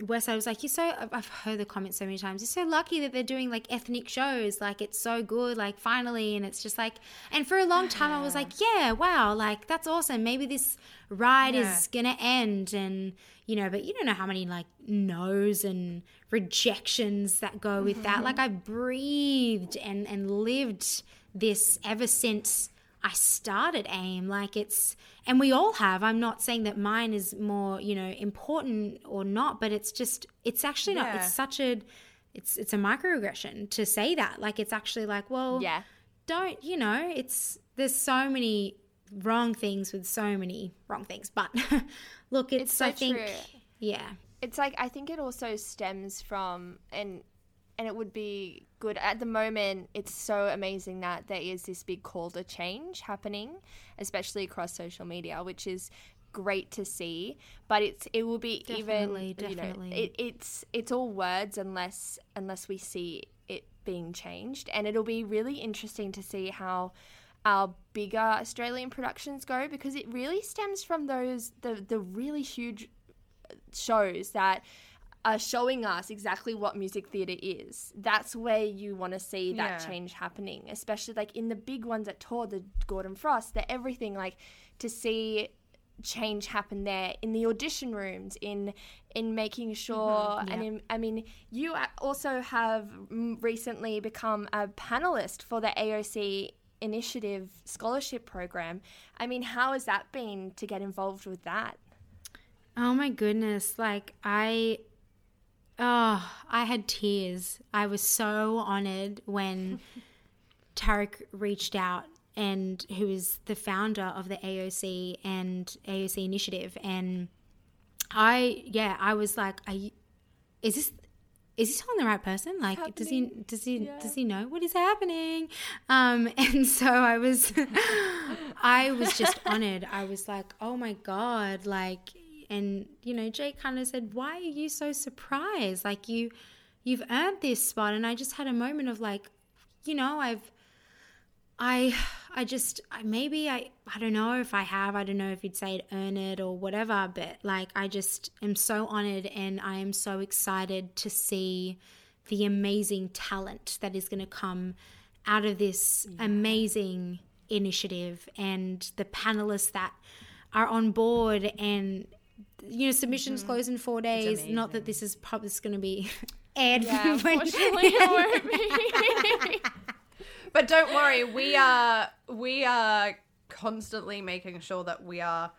Wes, 0.00 0.28
I 0.28 0.34
was 0.34 0.46
like, 0.46 0.62
you're 0.62 0.68
so. 0.68 0.82
I've- 0.98 1.08
I've 1.12 1.26
heard 1.28 1.58
the 1.58 1.64
comments 1.64 1.96
so 1.96 2.04
many 2.04 2.18
times. 2.18 2.42
You're 2.42 2.64
so 2.64 2.68
lucky 2.68 3.00
that 3.00 3.12
they're 3.12 3.22
doing 3.22 3.48
like 3.50 3.66
ethnic 3.70 4.08
shows. 4.08 4.60
Like 4.60 4.82
it's 4.82 4.98
so 4.98 5.22
good. 5.22 5.56
Like 5.56 5.78
finally, 5.78 6.36
and 6.36 6.44
it's 6.44 6.62
just 6.62 6.76
like. 6.76 6.94
And 7.32 7.46
for 7.46 7.56
a 7.58 7.64
long 7.64 7.88
time, 7.88 8.12
I 8.12 8.20
was 8.20 8.34
like, 8.34 8.60
yeah, 8.60 8.92
wow, 8.92 9.32
like 9.34 9.66
that's 9.66 9.86
awesome. 9.86 10.22
Maybe 10.22 10.44
this 10.44 10.76
ride 11.08 11.54
is 11.54 11.88
gonna 11.90 12.16
end, 12.20 12.74
and 12.74 13.14
you 13.46 13.56
know, 13.56 13.70
but 13.70 13.84
you 13.84 13.94
don't 13.94 14.04
know 14.06 14.12
how 14.12 14.26
many 14.26 14.44
like 14.44 14.66
no's 14.86 15.64
and 15.64 16.02
rejections 16.30 17.40
that 17.40 17.60
go 17.60 17.82
with 17.82 18.02
that. 18.02 18.16
Mm-hmm. 18.16 18.24
Like 18.24 18.38
I 18.38 18.48
breathed 18.48 19.76
and 19.76 20.06
and 20.06 20.30
lived 20.30 21.02
this 21.34 21.78
ever 21.84 22.06
since 22.06 22.70
I 23.06 23.12
started 23.12 23.86
AIM. 23.88 24.26
Like 24.28 24.56
it's, 24.56 24.96
and 25.26 25.38
we 25.38 25.52
all 25.52 25.72
have. 25.74 26.02
I'm 26.02 26.18
not 26.20 26.42
saying 26.42 26.64
that 26.64 26.76
mine 26.76 27.12
is 27.14 27.34
more, 27.38 27.80
you 27.80 27.94
know, 27.94 28.08
important 28.08 29.00
or 29.06 29.22
not, 29.24 29.60
but 29.60 29.70
it's 29.72 29.92
just, 29.92 30.26
it's 30.44 30.64
actually 30.64 30.94
not. 30.96 31.06
Yeah. 31.06 31.16
It's 31.18 31.32
such 31.34 31.60
a, 31.60 31.80
it's 32.34 32.56
it's 32.56 32.72
a 32.72 32.76
microaggression 32.76 33.70
to 33.70 33.86
say 33.86 34.14
that. 34.16 34.40
Like 34.40 34.58
it's 34.58 34.72
actually 34.72 35.06
like, 35.06 35.30
well, 35.30 35.60
Yeah. 35.62 35.82
don't 36.26 36.62
you 36.64 36.76
know? 36.76 37.12
It's 37.14 37.58
there's 37.76 37.94
so 37.94 38.28
many 38.28 38.76
wrong 39.22 39.54
things 39.54 39.92
with 39.92 40.04
so 40.06 40.36
many 40.36 40.74
wrong 40.88 41.04
things. 41.04 41.30
But 41.30 41.50
look, 42.30 42.52
it's, 42.52 42.62
It's 42.64 42.72
so 42.74 42.86
I 42.86 42.92
think, 42.92 43.16
true. 43.18 43.26
yeah, 43.78 44.06
it's 44.42 44.58
like 44.58 44.74
I 44.78 44.88
think 44.88 45.10
it 45.10 45.18
also 45.18 45.56
stems 45.56 46.20
from 46.22 46.78
and 46.92 47.22
and 47.78 47.86
it 47.86 47.94
would 47.94 48.12
be 48.12 48.66
good. 48.78 48.98
At 48.98 49.20
the 49.20 49.26
moment 49.26 49.90
it's 49.94 50.14
so 50.14 50.46
amazing 50.46 51.00
that 51.00 51.26
there 51.28 51.40
is 51.40 51.62
this 51.62 51.82
big 51.82 52.02
call 52.02 52.30
to 52.30 52.44
change 52.44 53.00
happening 53.00 53.56
especially 53.98 54.44
across 54.44 54.74
social 54.74 55.06
media 55.06 55.42
which 55.42 55.66
is 55.66 55.90
great 56.32 56.70
to 56.70 56.84
see 56.84 57.38
but 57.66 57.82
it's 57.82 58.06
it 58.12 58.24
will 58.24 58.38
be 58.38 58.62
Definitely, 58.66 59.30
even 59.30 59.50
you 59.50 59.56
know, 59.56 59.74
it, 59.90 60.14
it's 60.18 60.64
it's 60.72 60.92
all 60.92 61.10
words 61.10 61.56
unless 61.56 62.18
unless 62.34 62.68
we 62.68 62.76
see 62.76 63.22
it 63.48 63.64
being 63.84 64.12
changed. 64.12 64.68
And 64.72 64.86
it'll 64.86 65.02
be 65.02 65.24
really 65.24 65.54
interesting 65.54 66.12
to 66.12 66.22
see 66.22 66.48
how 66.50 66.92
our 67.46 67.72
bigger 67.92 68.18
Australian 68.18 68.90
productions 68.90 69.44
go 69.44 69.68
because 69.68 69.94
it 69.94 70.12
really 70.12 70.42
stems 70.42 70.82
from 70.82 71.06
those 71.06 71.52
the 71.62 71.74
the 71.88 71.98
really 71.98 72.42
huge 72.42 72.90
shows 73.72 74.30
that 74.32 74.62
are 75.26 75.40
showing 75.40 75.84
us 75.84 76.08
exactly 76.08 76.54
what 76.54 76.76
music 76.76 77.08
theatre 77.08 77.34
is. 77.42 77.92
That's 77.96 78.36
where 78.36 78.64
you 78.64 78.94
want 78.94 79.12
to 79.12 79.18
see 79.18 79.52
that 79.54 79.80
Yeah. 79.80 79.86
change 79.88 80.12
happening, 80.12 80.68
especially 80.70 81.14
like 81.14 81.34
in 81.34 81.48
the 81.48 81.56
big 81.56 81.84
ones 81.84 82.06
at 82.06 82.20
Tour, 82.20 82.46
the 82.46 82.62
Gordon 82.86 83.16
Frost, 83.16 83.52
the 83.52 83.70
everything, 83.70 84.14
like 84.14 84.36
to 84.78 84.88
see 84.88 85.48
change 86.02 86.46
happen 86.46 86.84
there 86.84 87.14
in 87.22 87.32
the 87.32 87.46
audition 87.46 87.94
rooms 87.94 88.36
in 88.42 88.72
in 89.14 89.34
making 89.34 89.70
mm-hmm. 89.70 89.74
sure 89.74 90.44
and 90.46 90.62
in, 90.62 90.82
i 90.90 90.98
mean 90.98 91.24
you 91.48 91.74
also 92.02 92.42
have 92.42 92.86
recently 93.40 93.98
become 93.98 94.46
a 94.52 94.68
panelist 94.68 95.42
for 95.42 95.58
the 95.58 95.68
aoc 95.68 96.50
initiative 96.82 97.48
scholarship 97.64 98.26
program 98.26 98.82
i 99.16 99.26
mean 99.26 99.40
how 99.40 99.72
has 99.72 99.86
that 99.86 100.04
been 100.12 100.52
to 100.54 100.66
get 100.66 100.82
involved 100.82 101.24
with 101.24 101.42
that 101.44 101.78
Oh 102.76 102.92
my 102.94 103.08
goodness. 103.08 103.78
Like 103.78 104.14
I 104.22 104.78
oh, 105.78 106.32
I 106.50 106.64
had 106.64 106.88
tears. 106.88 107.58
I 107.72 107.86
was 107.86 108.00
so 108.00 108.58
honored 108.58 109.20
when 109.26 109.80
Tarik 110.74 111.26
reached 111.32 111.74
out 111.74 112.04
and 112.36 112.84
who 112.96 113.08
is 113.08 113.38
the 113.46 113.54
founder 113.54 114.12
of 114.14 114.28
the 114.28 114.36
AOC 114.36 115.16
and 115.24 115.74
AOC 115.88 116.24
initiative 116.24 116.76
and 116.82 117.28
I 118.10 118.62
yeah, 118.66 118.96
I 119.00 119.14
was 119.14 119.36
like, 119.36 119.60
you, 119.70 119.90
is 120.62 120.74
this 120.74 120.92
is 121.56 121.68
this 121.68 121.82
on 121.88 121.96
the 121.98 122.04
right 122.04 122.22
person? 122.22 122.56
Like, 122.60 122.94
does 122.94 123.08
he 123.08 123.30
does 123.46 123.64
he 123.64 123.90
does 124.00 124.14
he 124.14 124.24
know 124.24 124.46
what 124.48 124.62
is 124.62 124.74
happening? 124.74 125.48
Um, 125.88 126.28
and 126.36 126.66
so 126.66 126.86
I 126.86 127.18
was, 127.18 127.52
I 128.62 128.92
was 128.92 129.16
just 129.16 129.40
honored. 129.46 129.86
I 129.90 130.04
was 130.04 130.28
like, 130.28 130.54
oh 130.60 130.76
my 130.76 130.92
god, 130.92 131.64
like, 131.64 132.10
and 132.50 132.86
you 133.02 133.14
know, 133.14 133.30
Jake 133.30 133.58
kind 133.58 133.78
of 133.78 133.86
said, 133.86 134.14
why 134.14 134.36
are 134.36 134.40
you 134.40 134.68
so 134.68 134.92
surprised? 134.92 135.84
Like 135.84 136.08
you, 136.08 136.30
you've 136.84 137.02
earned 137.10 137.38
this 137.40 137.66
spot, 137.66 137.94
and 137.94 138.06
I 138.06 138.14
just 138.14 138.32
had 138.34 138.46
a 138.46 138.52
moment 138.52 138.88
of 138.88 139.00
like, 139.00 139.30
you 139.84 139.94
know, 139.94 140.20
I've 140.20 140.50
I 141.58 141.94
I 142.34 142.44
just 142.44 142.80
I- 142.90 143.02
maybe 143.02 143.48
I 143.48 143.70
I 143.92 143.98
don't 143.98 144.12
know 144.12 144.40
if 144.40 144.52
I 144.52 144.62
have 144.62 144.94
I 144.94 145.04
don't 145.04 145.16
know 145.16 145.30
if 145.30 145.42
you'd 145.42 145.56
say 145.56 145.76
it 145.76 145.86
earn 145.92 146.16
it 146.16 146.40
or 146.40 146.56
whatever 146.56 147.10
but 147.14 147.38
like 147.42 147.68
I 147.74 147.88
just 147.88 148.30
am 148.42 148.54
so 148.56 148.86
honored 148.86 149.26
and 149.26 149.60
I 149.60 149.76
am 149.76 149.92
so 149.92 150.20
excited 150.20 150.96
to 150.96 151.10
see 151.10 151.78
the 152.28 152.44
amazing 152.44 153.10
talent 153.10 153.78
that 153.80 153.94
is 153.96 154.08
going 154.08 154.20
to 154.20 154.26
come 154.26 154.74
out 155.26 155.44
of 155.44 155.58
this 155.58 156.06
amazing 156.18 157.20
initiative 157.48 158.28
and 158.36 158.90
the 158.96 159.04
panelists 159.04 159.72
that 159.72 159.92
are 160.52 160.66
on 160.66 160.90
board 160.90 161.52
and 161.58 162.06
you 162.68 162.86
know 162.86 162.92
submissions 162.92 163.40
mm-hmm. 163.40 163.52
close 163.52 163.68
in 163.68 163.78
4 163.78 164.00
days 164.00 164.46
not 164.46 164.72
that 164.72 164.84
this 164.84 165.02
is 165.02 165.16
probably 165.16 165.50
going 165.62 165.74
to 165.74 165.78
be 165.78 166.10
aired 166.56 166.84
yeah 166.84 167.12
unfortunately 167.12 167.82
it 167.86 168.10
won't 168.10 169.72
But 170.56 170.68
don't 170.68 170.94
worry, 170.94 171.22
we 171.22 171.54
are 171.54 172.08
we 172.30 172.64
are 172.64 173.18
constantly 173.50 174.22
making 174.22 174.60
sure 174.60 174.84
that 174.84 175.04
we 175.04 175.20
are 175.20 175.52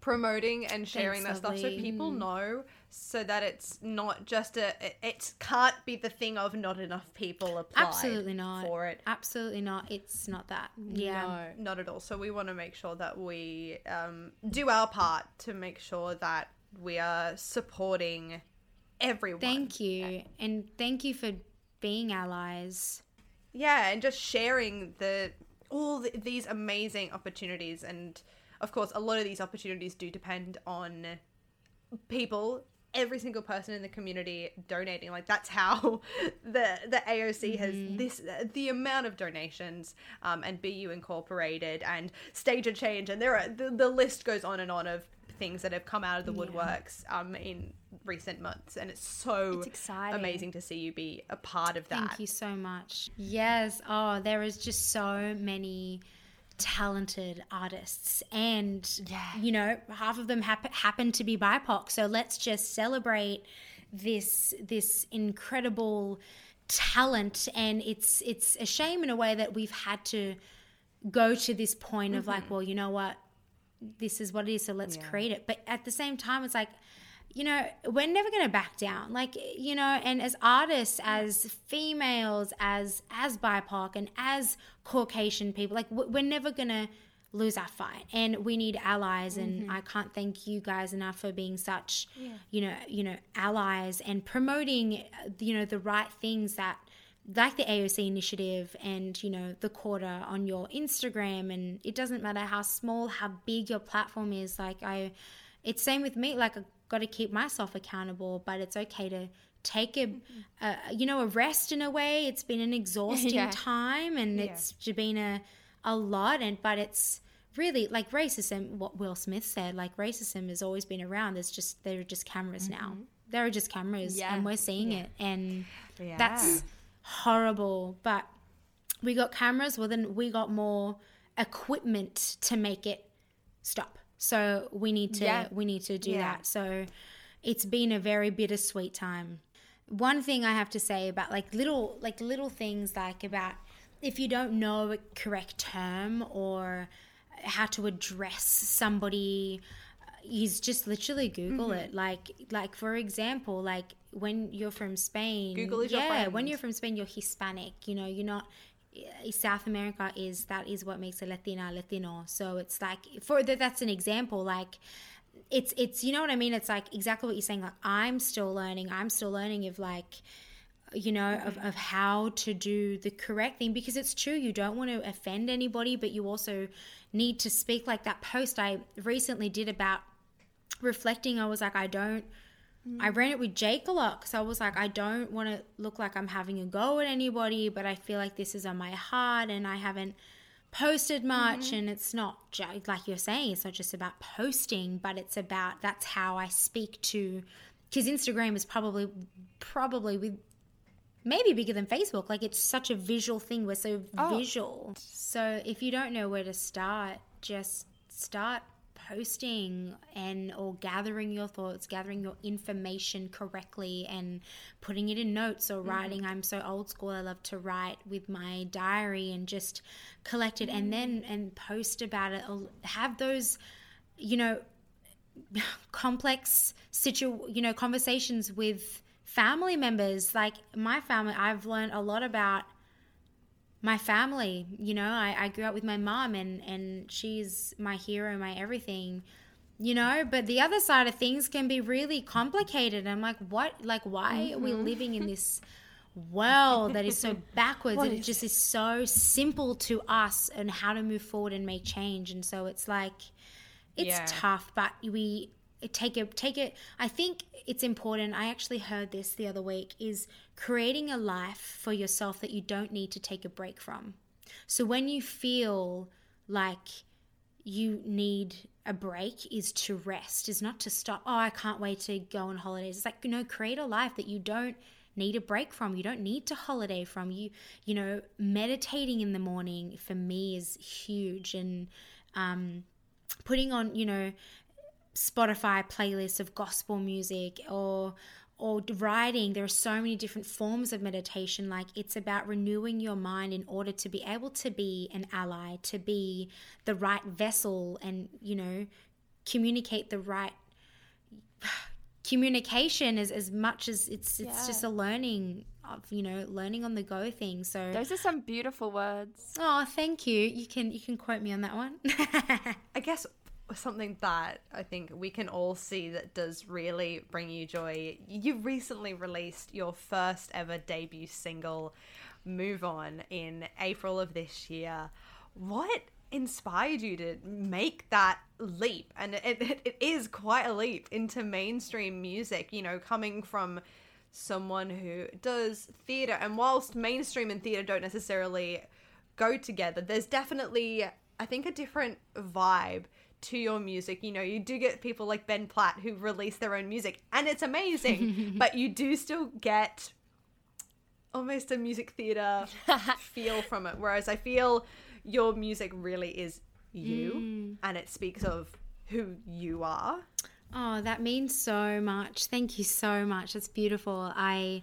promoting 0.00 0.66
and 0.66 0.86
sharing 0.86 1.24
Thanks, 1.24 1.40
that 1.40 1.58
stuff 1.58 1.58
so 1.58 1.76
people 1.76 2.12
know 2.12 2.62
so 2.96 3.24
that 3.24 3.42
it's 3.42 3.78
not 3.82 4.24
just 4.24 4.56
a 4.56 4.68
it, 4.84 4.96
it 5.02 5.32
can't 5.40 5.74
be 5.84 5.96
the 5.96 6.08
thing 6.08 6.38
of 6.38 6.54
not 6.54 6.78
enough 6.78 7.12
people 7.14 7.58
applied 7.58 7.86
absolutely 7.88 8.34
not. 8.34 8.66
for 8.66 8.86
it. 8.86 9.00
Absolutely 9.06 9.60
not. 9.60 9.90
It's 9.90 10.28
not 10.28 10.48
that. 10.48 10.70
Yeah. 10.92 11.48
Not 11.58 11.80
at 11.80 11.88
all. 11.88 11.98
So 11.98 12.16
we 12.16 12.30
want 12.30 12.48
to 12.48 12.54
make 12.54 12.74
sure 12.74 12.94
that 12.94 13.18
we 13.18 13.78
um, 13.86 14.30
do 14.48 14.68
our 14.68 14.86
part 14.86 15.24
to 15.40 15.54
make 15.54 15.80
sure 15.80 16.14
that 16.14 16.48
we 16.80 16.98
are 17.00 17.36
supporting 17.36 18.40
everyone. 19.00 19.40
Thank 19.40 19.80
you. 19.80 20.22
And 20.38 20.64
thank 20.78 21.02
you 21.02 21.14
for 21.14 21.32
being 21.80 22.12
allies. 22.12 23.02
yeah 23.52 23.88
and 23.90 24.00
just 24.02 24.18
sharing 24.18 24.94
the 24.98 25.32
all 25.68 25.98
the, 25.98 26.12
these 26.14 26.46
amazing 26.46 27.10
opportunities. 27.12 27.82
And 27.82 28.22
of 28.60 28.70
course 28.70 28.92
a 28.94 29.00
lot 29.00 29.18
of 29.18 29.24
these 29.24 29.40
opportunities 29.40 29.94
do 29.96 30.10
depend 30.10 30.58
on 30.64 31.06
people 32.08 32.64
every 32.94 33.18
single 33.18 33.42
person 33.42 33.74
in 33.74 33.82
the 33.82 33.88
community 33.88 34.50
donating 34.68 35.10
like 35.10 35.26
that's 35.26 35.48
how 35.48 36.00
the 36.44 36.78
the 36.88 37.02
AOC 37.08 37.58
has 37.58 37.74
this 37.98 38.22
the 38.52 38.68
amount 38.68 39.06
of 39.06 39.16
donations 39.16 39.94
um, 40.22 40.42
and 40.44 40.60
BU 40.62 40.90
incorporated 40.92 41.82
and 41.82 42.12
stage 42.32 42.66
of 42.66 42.74
change 42.74 43.10
and 43.10 43.20
there 43.20 43.36
are 43.36 43.48
the, 43.48 43.70
the 43.70 43.88
list 43.88 44.24
goes 44.24 44.44
on 44.44 44.60
and 44.60 44.70
on 44.70 44.86
of 44.86 45.04
things 45.38 45.62
that 45.62 45.72
have 45.72 45.84
come 45.84 46.04
out 46.04 46.20
of 46.20 46.26
the 46.26 46.32
woodworks 46.32 47.02
um, 47.12 47.34
in 47.34 47.72
recent 48.04 48.40
months 48.40 48.76
and 48.76 48.88
it's 48.90 49.06
so 49.06 49.54
It's 49.58 49.66
exciting. 49.66 50.18
amazing 50.20 50.52
to 50.52 50.60
see 50.60 50.76
you 50.76 50.92
be 50.92 51.22
a 51.30 51.36
part 51.36 51.76
of 51.76 51.88
that 51.88 51.98
Thank 52.08 52.20
you 52.20 52.26
so 52.28 52.54
much. 52.54 53.10
Yes. 53.16 53.80
Oh, 53.88 54.20
there 54.20 54.42
is 54.44 54.58
just 54.58 54.92
so 54.92 55.34
many 55.38 56.00
talented 56.58 57.44
artists. 57.50 58.22
And 58.32 58.88
you 59.40 59.52
know 59.52 59.78
half 59.88 60.18
of 60.18 60.26
them 60.26 60.42
hap- 60.42 60.72
happen 60.72 61.12
to 61.12 61.24
be 61.24 61.36
bipoc. 61.36 61.90
So 61.90 62.06
let's 62.06 62.38
just 62.38 62.74
celebrate 62.74 63.44
this 63.92 64.54
this 64.60 65.06
incredible 65.10 66.20
talent. 66.68 67.48
And 67.54 67.82
it's 67.82 68.22
it's 68.24 68.56
a 68.60 68.66
shame 68.66 69.02
in 69.02 69.10
a 69.10 69.16
way 69.16 69.34
that 69.34 69.54
we've 69.54 69.70
had 69.70 70.04
to 70.06 70.34
go 71.10 71.34
to 71.34 71.52
this 71.52 71.74
point 71.74 72.14
of 72.14 72.26
like 72.26 72.44
mm-hmm. 72.44 72.54
well 72.54 72.62
you 72.62 72.74
know 72.74 72.90
what? 72.90 73.16
This 73.98 74.20
is 74.20 74.32
what 74.32 74.48
it 74.48 74.54
is 74.54 74.64
so 74.64 74.72
let's 74.72 74.96
create 74.96 75.32
it. 75.32 75.46
But 75.46 75.58
at 75.66 75.84
the 75.84 75.90
same 75.90 76.16
time 76.16 76.44
it's 76.44 76.54
like 76.54 76.70
you 77.34 77.44
know 77.44 77.66
we're 77.86 78.06
never 78.06 78.30
going 78.30 78.44
to 78.44 78.48
back 78.48 78.76
down. 78.76 79.12
Like 79.12 79.36
you 79.56 79.74
know 79.74 80.00
and 80.02 80.22
as 80.22 80.36
artists 80.40 81.00
as 81.02 81.46
females 81.66 82.52
as 82.58 83.02
as 83.10 83.36
bipoc 83.36 83.96
and 83.96 84.10
as 84.16 84.56
caucasian 84.84 85.52
people 85.52 85.74
like 85.74 85.86
we're 85.90 86.22
never 86.22 86.50
going 86.50 86.68
to 86.68 86.88
lose 87.32 87.56
our 87.56 87.68
fight. 87.68 88.04
And 88.12 88.44
we 88.44 88.56
need 88.56 88.78
allies 88.82 89.36
and 89.36 89.62
mm-hmm. 89.62 89.70
i 89.70 89.80
can't 89.80 90.14
thank 90.14 90.46
you 90.46 90.60
guys 90.60 90.92
enough 90.92 91.18
for 91.18 91.32
being 91.32 91.56
such 91.56 92.06
you 92.50 92.60
know 92.60 92.74
you 92.88 93.02
know 93.02 93.16
allies 93.34 94.00
and 94.06 94.24
promoting 94.24 95.04
you 95.40 95.54
know 95.54 95.64
the 95.64 95.80
right 95.80 96.10
things 96.20 96.54
that 96.54 96.78
like 97.34 97.56
the 97.56 97.64
AOC 97.64 98.06
initiative 98.06 98.76
and 98.82 99.20
you 99.22 99.30
know 99.30 99.54
the 99.60 99.68
quarter 99.68 100.22
on 100.26 100.46
your 100.46 100.68
Instagram. 100.68 101.52
And 101.52 101.80
it 101.82 101.94
doesn't 101.94 102.22
matter 102.22 102.40
how 102.40 102.62
small 102.62 103.08
how 103.08 103.32
big 103.46 103.70
your 103.70 103.78
platform 103.78 104.32
is 104.32 104.58
like 104.58 104.82
I 104.82 105.12
it's 105.62 105.82
same 105.82 106.02
with 106.02 106.16
me. 106.16 106.34
Like 106.36 106.56
got 106.94 107.00
to 107.00 107.06
keep 107.18 107.30
myself 107.42 107.70
accountable 107.80 108.34
but 108.48 108.56
it's 108.64 108.76
okay 108.84 109.08
to 109.16 109.28
take 109.62 109.96
a, 110.04 110.06
a 110.60 110.68
you 111.00 111.06
know 111.10 111.18
a 111.20 111.26
rest 111.42 111.72
in 111.72 111.80
a 111.82 111.90
way. 111.98 112.26
It's 112.30 112.44
been 112.52 112.60
an 112.68 112.74
exhausting 112.82 113.34
Yeah. 113.42 113.50
time 113.50 114.16
and 114.22 114.32
it's 114.46 114.72
been 115.02 115.18
a 115.30 115.32
a 115.92 115.94
lot 115.96 116.38
and 116.46 116.54
but 116.62 116.76
it's 116.84 117.20
really 117.56 117.84
like 117.96 118.06
racism 118.10 118.62
what 118.82 118.92
Will 119.00 119.14
Smith 119.26 119.44
said 119.56 119.70
like 119.74 119.92
racism 120.06 120.48
has 120.50 120.60
always 120.66 120.84
been 120.92 121.02
around. 121.08 121.30
There's 121.36 121.50
just 121.50 121.82
there 121.84 121.98
are 122.00 122.04
just 122.14 122.24
cameras 122.34 122.68
now. 122.68 122.88
Mm-hmm. 122.92 123.02
There 123.32 123.44
are 123.46 123.50
just 123.58 123.68
cameras 123.70 124.12
Yeah. 124.18 124.34
and 124.34 124.44
we're 124.44 124.56
seeing 124.68 124.92
it 124.92 125.08
and 125.18 125.64
Yeah. 125.98 126.16
that's 126.18 126.62
horrible. 127.02 127.96
But 128.02 128.24
we 129.02 129.14
got 129.14 129.32
cameras 129.32 129.78
well 129.78 129.88
then 129.88 130.14
we 130.14 130.30
got 130.30 130.50
more 130.50 130.96
equipment 131.38 132.36
to 132.42 132.56
make 132.56 132.86
it 132.86 133.00
stop 133.62 133.98
so 134.30 134.68
we 134.72 134.90
need 134.98 135.10
to 135.14 135.24
Yeah. 135.24 135.48
we 135.58 135.64
need 135.72 135.82
to 135.90 135.98
do 135.98 136.12
Yeah. 136.12 136.22
that 136.28 136.46
so 136.46 136.86
it's 137.42 137.64
been 137.76 137.90
a 137.92 137.98
very 138.12 138.30
bittersweet 138.30 138.94
time 138.94 139.28
one 139.86 140.22
thing 140.22 140.40
i 140.44 140.52
have 140.60 140.70
to 140.76 140.80
say 140.90 141.00
about 141.14 141.30
like 141.30 141.46
little 141.60 141.98
like 142.06 142.18
little 142.32 142.48
things 142.62 142.96
like 142.96 143.22
about 143.30 143.54
if 144.00 144.18
you 144.20 144.28
don't 144.36 144.52
know 144.64 144.92
a 144.92 144.98
correct 145.22 145.58
term 145.58 146.24
or 146.30 146.88
how 147.56 147.66
to 147.66 147.86
address 147.86 148.44
somebody 148.44 149.60
is 150.44 150.58
just 150.68 150.86
literally 150.86 151.28
google 151.28 151.68
Mm-hmm. 151.68 151.84
it 151.84 151.94
like 151.94 152.24
like 152.50 152.74
for 152.74 152.94
example 152.96 153.56
like 153.62 153.88
when 154.10 154.36
you're 154.58 154.70
from 154.80 154.96
spain 154.96 155.54
Google 155.54 155.80
is 155.82 155.90
your 155.92 156.00
yeah 156.00 156.08
friend. 156.08 156.32
when 156.32 156.46
you're 156.46 156.56
from 156.64 156.72
spain 156.72 156.96
you're 156.96 157.04
hispanic 157.20 157.74
you 157.88 157.94
know 157.94 158.06
you're 158.06 158.24
not 158.36 158.46
Eh, 158.96 159.30
South 159.30 159.66
America 159.66 160.12
is 160.16 160.44
that 160.44 160.68
is 160.68 160.84
what 160.84 161.00
makes 161.00 161.22
a 161.22 161.26
Latina 161.26 161.70
Latino. 161.72 162.24
So 162.26 162.58
it's 162.58 162.80
like 162.80 162.98
for 163.22 163.42
that 163.42 163.58
that's 163.58 163.82
an 163.82 163.88
example. 163.88 164.42
Like 164.44 164.78
it's 165.50 165.74
it's 165.76 166.04
you 166.04 166.12
know 166.12 166.20
what 166.20 166.30
I 166.30 166.36
mean. 166.36 166.54
It's 166.54 166.68
like 166.68 166.94
exactly 166.94 167.28
what 167.28 167.36
you're 167.36 167.42
saying. 167.42 167.62
Like 167.62 167.72
I'm 167.82 168.18
still 168.18 168.52
learning. 168.52 168.90
I'm 168.90 169.10
still 169.10 169.30
learning 169.30 169.66
of 169.66 169.78
like 169.78 170.22
you 170.94 171.12
know 171.12 171.34
of, 171.44 171.54
mm-hmm. 171.54 171.66
of 171.66 171.74
how 171.74 172.30
to 172.30 172.54
do 172.54 172.98
the 172.98 173.10
correct 173.10 173.58
thing 173.58 173.72
because 173.72 173.96
it's 173.96 174.14
true 174.14 174.34
you 174.34 174.52
don't 174.52 174.76
want 174.76 174.90
to 174.90 175.06
offend 175.08 175.50
anybody 175.50 175.96
but 175.96 176.12
you 176.12 176.26
also 176.28 176.68
need 177.12 177.38
to 177.40 177.50
speak 177.50 177.86
like 177.86 178.04
that 178.04 178.20
post 178.20 178.58
i 178.58 178.78
recently 179.02 179.48
did 179.48 179.68
about 179.68 180.00
reflecting 180.80 181.40
i 181.40 181.46
was 181.46 181.60
like 181.60 181.74
i 181.74 181.86
don't 181.86 182.24
I 183.00 183.08
ran 183.08 183.30
it 183.30 183.38
with 183.38 183.54
Jake 183.54 183.88
a 183.88 183.92
lot 183.92 184.20
because 184.20 184.34
I 184.34 184.42
was 184.42 184.60
like, 184.60 184.76
I 184.76 184.88
don't 184.88 185.32
want 185.32 185.48
to 185.48 185.62
look 185.78 185.98
like 185.98 186.18
I'm 186.18 186.28
having 186.28 186.58
a 186.60 186.66
go 186.66 187.00
at 187.00 187.06
anybody, 187.06 187.70
but 187.70 187.86
I 187.86 187.94
feel 187.94 188.18
like 188.18 188.36
this 188.36 188.54
is 188.54 188.66
on 188.66 188.76
my 188.76 188.90
heart 188.90 189.48
and 189.48 189.66
I 189.66 189.76
haven't 189.76 190.14
posted 190.70 191.24
much. 191.24 191.68
Mm-hmm. 191.68 191.76
And 191.76 191.90
it's 191.90 192.12
not, 192.12 192.38
like 192.86 193.08
you're 193.08 193.16
saying, 193.16 193.52
it's 193.52 193.64
not 193.64 193.72
just 193.72 193.94
about 193.94 194.20
posting, 194.20 194.98
but 194.98 195.16
it's 195.16 195.38
about 195.38 195.80
that's 195.80 196.04
how 196.04 196.36
I 196.36 196.48
speak 196.48 197.00
to, 197.02 197.42
because 197.88 198.06
Instagram 198.06 198.54
is 198.54 198.66
probably, 198.66 199.08
probably 199.60 200.18
with 200.18 200.38
maybe 201.24 201.54
bigger 201.54 201.72
than 201.72 201.86
Facebook. 201.86 202.28
Like 202.28 202.42
it's 202.42 202.60
such 202.60 202.90
a 202.90 202.94
visual 202.94 203.40
thing. 203.40 203.66
We're 203.66 203.76
so 203.76 204.02
oh. 204.18 204.36
visual. 204.36 204.94
So 204.98 205.62
if 205.64 205.82
you 205.82 205.90
don't 205.90 206.12
know 206.12 206.28
where 206.28 206.44
to 206.44 206.52
start, 206.52 207.16
just 207.40 207.86
start 208.10 208.62
posting 209.08 209.94
and 210.14 210.52
or 210.54 210.74
gathering 210.74 211.32
your 211.32 211.48
thoughts, 211.48 211.86
gathering 211.86 212.22
your 212.22 212.36
information 212.42 213.28
correctly 213.28 214.06
and 214.08 214.40
putting 214.80 215.08
it 215.08 215.18
in 215.18 215.34
notes 215.34 215.70
or 215.70 215.78
mm-hmm. 215.78 215.90
writing. 215.90 216.24
I'm 216.24 216.42
so 216.42 216.62
old 216.64 216.88
school. 216.88 217.10
I 217.10 217.20
love 217.20 217.42
to 217.44 217.58
write 217.58 217.98
with 218.08 218.28
my 218.28 218.66
diary 218.70 219.32
and 219.32 219.46
just 219.46 219.82
collect 220.22 220.60
it 220.60 220.68
and 220.68 220.84
mm-hmm. 220.84 220.90
then 220.90 221.24
and 221.28 221.54
post 221.54 222.02
about 222.02 222.32
it. 222.32 222.42
Or 222.48 222.62
have 222.82 223.18
those, 223.18 223.58
you 224.16 224.36
know, 224.36 224.58
complex 225.92 226.74
situ 226.90 227.40
you 227.48 227.60
know 227.60 227.72
conversations 227.72 228.52
with 228.52 229.02
family 229.24 229.76
members 229.76 230.34
like 230.34 230.54
my 230.76 231.00
family 231.00 231.34
i've 231.36 231.66
learned 231.66 231.92
a 231.92 232.00
lot 232.00 232.22
about 232.22 232.62
my 233.84 233.98
family 233.98 234.66
you 234.78 234.94
know 234.94 235.10
i, 235.10 235.36
I 235.38 235.48
grew 235.48 235.64
up 235.64 235.74
with 235.74 235.84
my 235.84 235.98
mom 235.98 236.34
and 236.34 236.62
and 236.64 237.10
she's 237.12 237.74
my 237.78 237.96
hero 237.96 238.36
my 238.38 238.54
everything 238.54 239.22
you 239.78 239.94
know 239.94 240.24
but 240.28 240.46
the 240.46 240.60
other 240.60 240.80
side 240.80 241.06
of 241.06 241.14
things 241.16 241.48
can 241.48 241.68
be 241.68 241.80
really 241.80 242.20
complicated. 242.22 243.06
I'm 243.06 243.20
like 243.20 243.36
what 243.48 243.72
like 243.84 244.02
why 244.04 244.52
are 244.54 244.58
we 244.58 244.70
mm-hmm. 244.70 244.84
living 244.84 245.14
in 245.14 245.26
this 245.26 245.60
world 246.30 246.94
that 246.94 247.04
is 247.04 247.18
so 247.18 247.36
backwards 247.54 248.00
and 248.00 248.12
it 248.12 248.20
just 248.20 248.44
is 248.44 248.56
so 248.56 249.04
simple 249.04 249.74
to 249.74 250.00
us 250.06 250.48
and 250.54 250.70
how 250.70 250.92
to 250.92 251.02
move 251.02 251.22
forward 251.22 251.52
and 251.52 251.66
make 251.66 251.84
change? 251.84 252.30
And 252.30 252.44
so 252.44 252.66
it's 252.66 252.86
like 252.86 253.12
it's 253.96 254.08
Yeah. 254.08 254.24
tough 254.28 254.70
but 254.74 254.92
we 255.02 255.50
take 255.92 256.16
it 256.16 256.36
take 256.36 256.58
it. 256.58 256.74
I 256.98 257.08
think 257.08 257.44
it's 257.66 257.82
important 257.82 258.34
i 258.34 258.50
actually 258.50 258.78
heard 258.78 259.10
this 259.10 259.34
the 259.34 259.46
other 259.46 259.62
week 259.62 259.94
is 259.98 260.26
creating 260.56 261.10
a 261.10 261.16
life 261.16 261.78
for 261.80 261.92
yourself 261.92 262.40
that 262.40 262.50
you 262.50 262.60
don't 262.60 262.92
need 262.92 263.10
to 263.10 263.20
take 263.20 263.44
a 263.44 263.48
break 263.48 263.80
from. 263.80 264.14
So 264.66 264.84
when 264.84 265.08
you 265.08 265.22
feel 265.22 266.08
like 266.48 266.88
you 267.64 268.00
need 268.04 268.54
a 268.86 268.92
break 268.92 269.50
is 269.50 269.72
to 269.72 269.96
rest 270.04 270.50
is 270.50 270.60
not 270.60 270.78
to 270.78 270.90
stop 270.90 271.22
oh 271.24 271.34
i 271.34 271.48
can't 271.48 271.80
wait 271.80 272.00
to 272.00 272.18
go 272.18 272.46
on 272.46 272.56
holidays. 272.56 272.98
It's 272.98 273.04
like 273.06 273.16
you 273.22 273.30
know 273.30 273.44
create 273.44 273.78
a 273.78 273.86
life 273.86 274.12
that 274.16 274.28
you 274.28 274.38
don't 274.38 274.76
need 275.16 275.36
a 275.36 275.40
break 275.40 275.72
from 275.72 275.96
you 275.96 276.02
don't 276.02 276.20
need 276.20 276.46
to 276.46 276.54
holiday 276.54 277.04
from. 277.04 277.30
You 277.30 277.50
you 277.84 277.94
know 277.94 278.20
meditating 278.38 279.20
in 279.20 279.32
the 279.32 279.38
morning 279.38 279.98
for 279.98 280.14
me 280.14 280.56
is 280.56 280.76
huge 280.76 281.54
and 281.54 281.88
um 282.34 282.84
putting 283.44 283.72
on 283.72 283.94
you 283.94 284.06
know 284.06 284.32
spotify 285.14 285.88
playlists 285.88 286.40
of 286.40 286.54
gospel 286.54 286.98
music 286.98 287.60
or 287.70 288.14
or 288.56 288.80
writing. 288.98 289.52
There 289.52 289.64
are 289.64 289.68
so 289.68 289.94
many 289.96 290.14
different 290.16 290.46
forms 290.46 290.92
of 290.92 291.02
meditation. 291.02 291.68
Like 291.68 291.86
it's 291.96 292.14
about 292.16 292.46
renewing 292.46 293.00
your 293.00 293.16
mind 293.16 293.52
in 293.52 293.64
order 293.66 293.90
to 293.92 294.08
be 294.08 294.22
able 294.26 294.50
to 294.50 294.70
be 294.70 295.10
an 295.12 295.26
ally 295.32 295.76
to 295.82 295.98
be 295.98 296.50
the 296.84 296.94
right 296.94 297.24
vessel 297.24 297.98
and 298.02 298.28
you 298.40 298.54
know 298.54 298.86
communicate 299.44 300.10
the 300.10 300.18
right 300.20 300.52
communication 302.24 303.18
as, 303.18 303.30
as 303.30 303.50
much 303.50 303.88
as 303.88 304.08
it's 304.08 304.40
it's 304.40 304.48
Yeah. 304.60 304.66
just 304.66 304.84
a 304.84 304.88
learning 304.88 305.64
of 305.88 306.00
you 306.10 306.22
know 306.22 306.46
learning 306.48 306.84
on 306.84 306.94
the 306.94 307.02
go 307.02 307.30
thing. 307.30 307.64
So 307.64 307.92
Those 307.92 308.10
are 308.12 308.16
some 308.16 308.40
beautiful 308.40 308.90
words. 308.90 309.54
oh 309.58 309.84
thank 309.84 310.26
you. 310.26 310.40
You 310.40 310.66
can 310.66 310.90
you 310.90 311.00
can 311.00 311.16
quote 311.16 311.42
me 311.42 311.52
on 311.52 311.60
that 311.62 311.74
one. 311.76 311.96
I 312.94 313.00
guess 313.02 313.26
something 313.72 314.16
that 314.20 314.60
I 314.72 314.82
think 314.82 315.10
we 315.14 315.30
can 315.30 315.48
all 315.48 315.74
see 315.74 316.10
that 316.10 316.34
does 316.34 316.68
really 316.68 317.24
bring 317.30 317.48
you 317.48 317.66
joy. 317.66 318.18
You 318.28 318.58
recently 318.58 319.14
released 319.14 319.74
your 319.74 319.92
first 319.92 320.50
ever 320.52 320.78
debut 320.78 321.26
single, 321.26 321.94
Move 322.44 322.84
On, 322.84 323.22
in 323.30 323.66
April 323.80 324.20
of 324.20 324.34
this 324.34 324.68
year. 324.68 325.10
What 325.54 326.02
inspired 326.30 327.00
you 327.00 327.16
to 327.16 327.36
make 327.44 328.10
that 328.10 328.38
leap? 328.58 329.14
And 329.16 329.34
it, 329.36 329.62
it, 329.62 329.80
it 329.84 329.96
is 330.00 330.28
quite 330.28 330.66
a 330.66 330.72
leap 330.72 331.08
into 331.10 331.42
mainstream 331.42 332.20
music, 332.20 332.72
you 332.72 332.82
know, 332.82 332.98
coming 332.98 333.42
from 333.42 333.80
someone 334.30 334.90
who 334.90 335.26
does 335.40 335.88
theatre. 336.06 336.36
And 336.38 336.58
whilst 336.58 336.94
mainstream 336.94 337.50
and 337.50 337.62
theatre 337.62 337.84
don't 337.84 338.02
necessarily 338.02 338.82
go 339.36 339.56
together, 339.56 340.00
there's 340.00 340.26
definitely, 340.26 341.04
I 341.40 341.46
think, 341.46 341.66
a 341.66 341.72
different 341.72 342.18
vibe 342.36 343.04
to 343.44 343.58
your 343.58 343.78
music. 343.78 344.22
You 344.22 344.32
know, 344.32 344.42
you 344.42 344.60
do 344.60 344.78
get 344.78 345.00
people 345.00 345.26
like 345.26 345.46
Ben 345.46 345.66
Platt 345.66 346.00
who 346.02 346.14
release 346.14 346.56
their 346.56 346.74
own 346.74 346.88
music, 346.88 347.22
and 347.32 347.46
it's 347.46 347.62
amazing, 347.62 348.54
but 348.58 348.74
you 348.74 348.88
do 348.88 349.16
still 349.16 349.46
get 349.60 350.12
almost 351.32 351.72
a 351.72 351.76
music 351.76 352.10
theater 352.10 352.66
feel 353.18 353.62
from 353.62 353.86
it. 353.86 353.96
Whereas 353.98 354.28
I 354.28 354.36
feel 354.36 354.86
your 355.24 355.52
music 355.54 355.92
really 355.94 356.30
is 356.30 356.60
you, 356.92 357.32
mm. 357.34 357.76
and 357.82 357.96
it 357.96 358.08
speaks 358.08 358.44
of 358.44 358.70
who 359.06 359.34
you 359.46 359.82
are. 359.82 360.20
Oh, 360.74 361.00
that 361.02 361.22
means 361.22 361.56
so 361.56 362.00
much. 362.00 362.46
Thank 362.46 362.78
you 362.78 362.84
so 362.84 363.24
much. 363.24 363.52
That's 363.52 363.68
beautiful. 363.68 364.32
I 364.34 364.82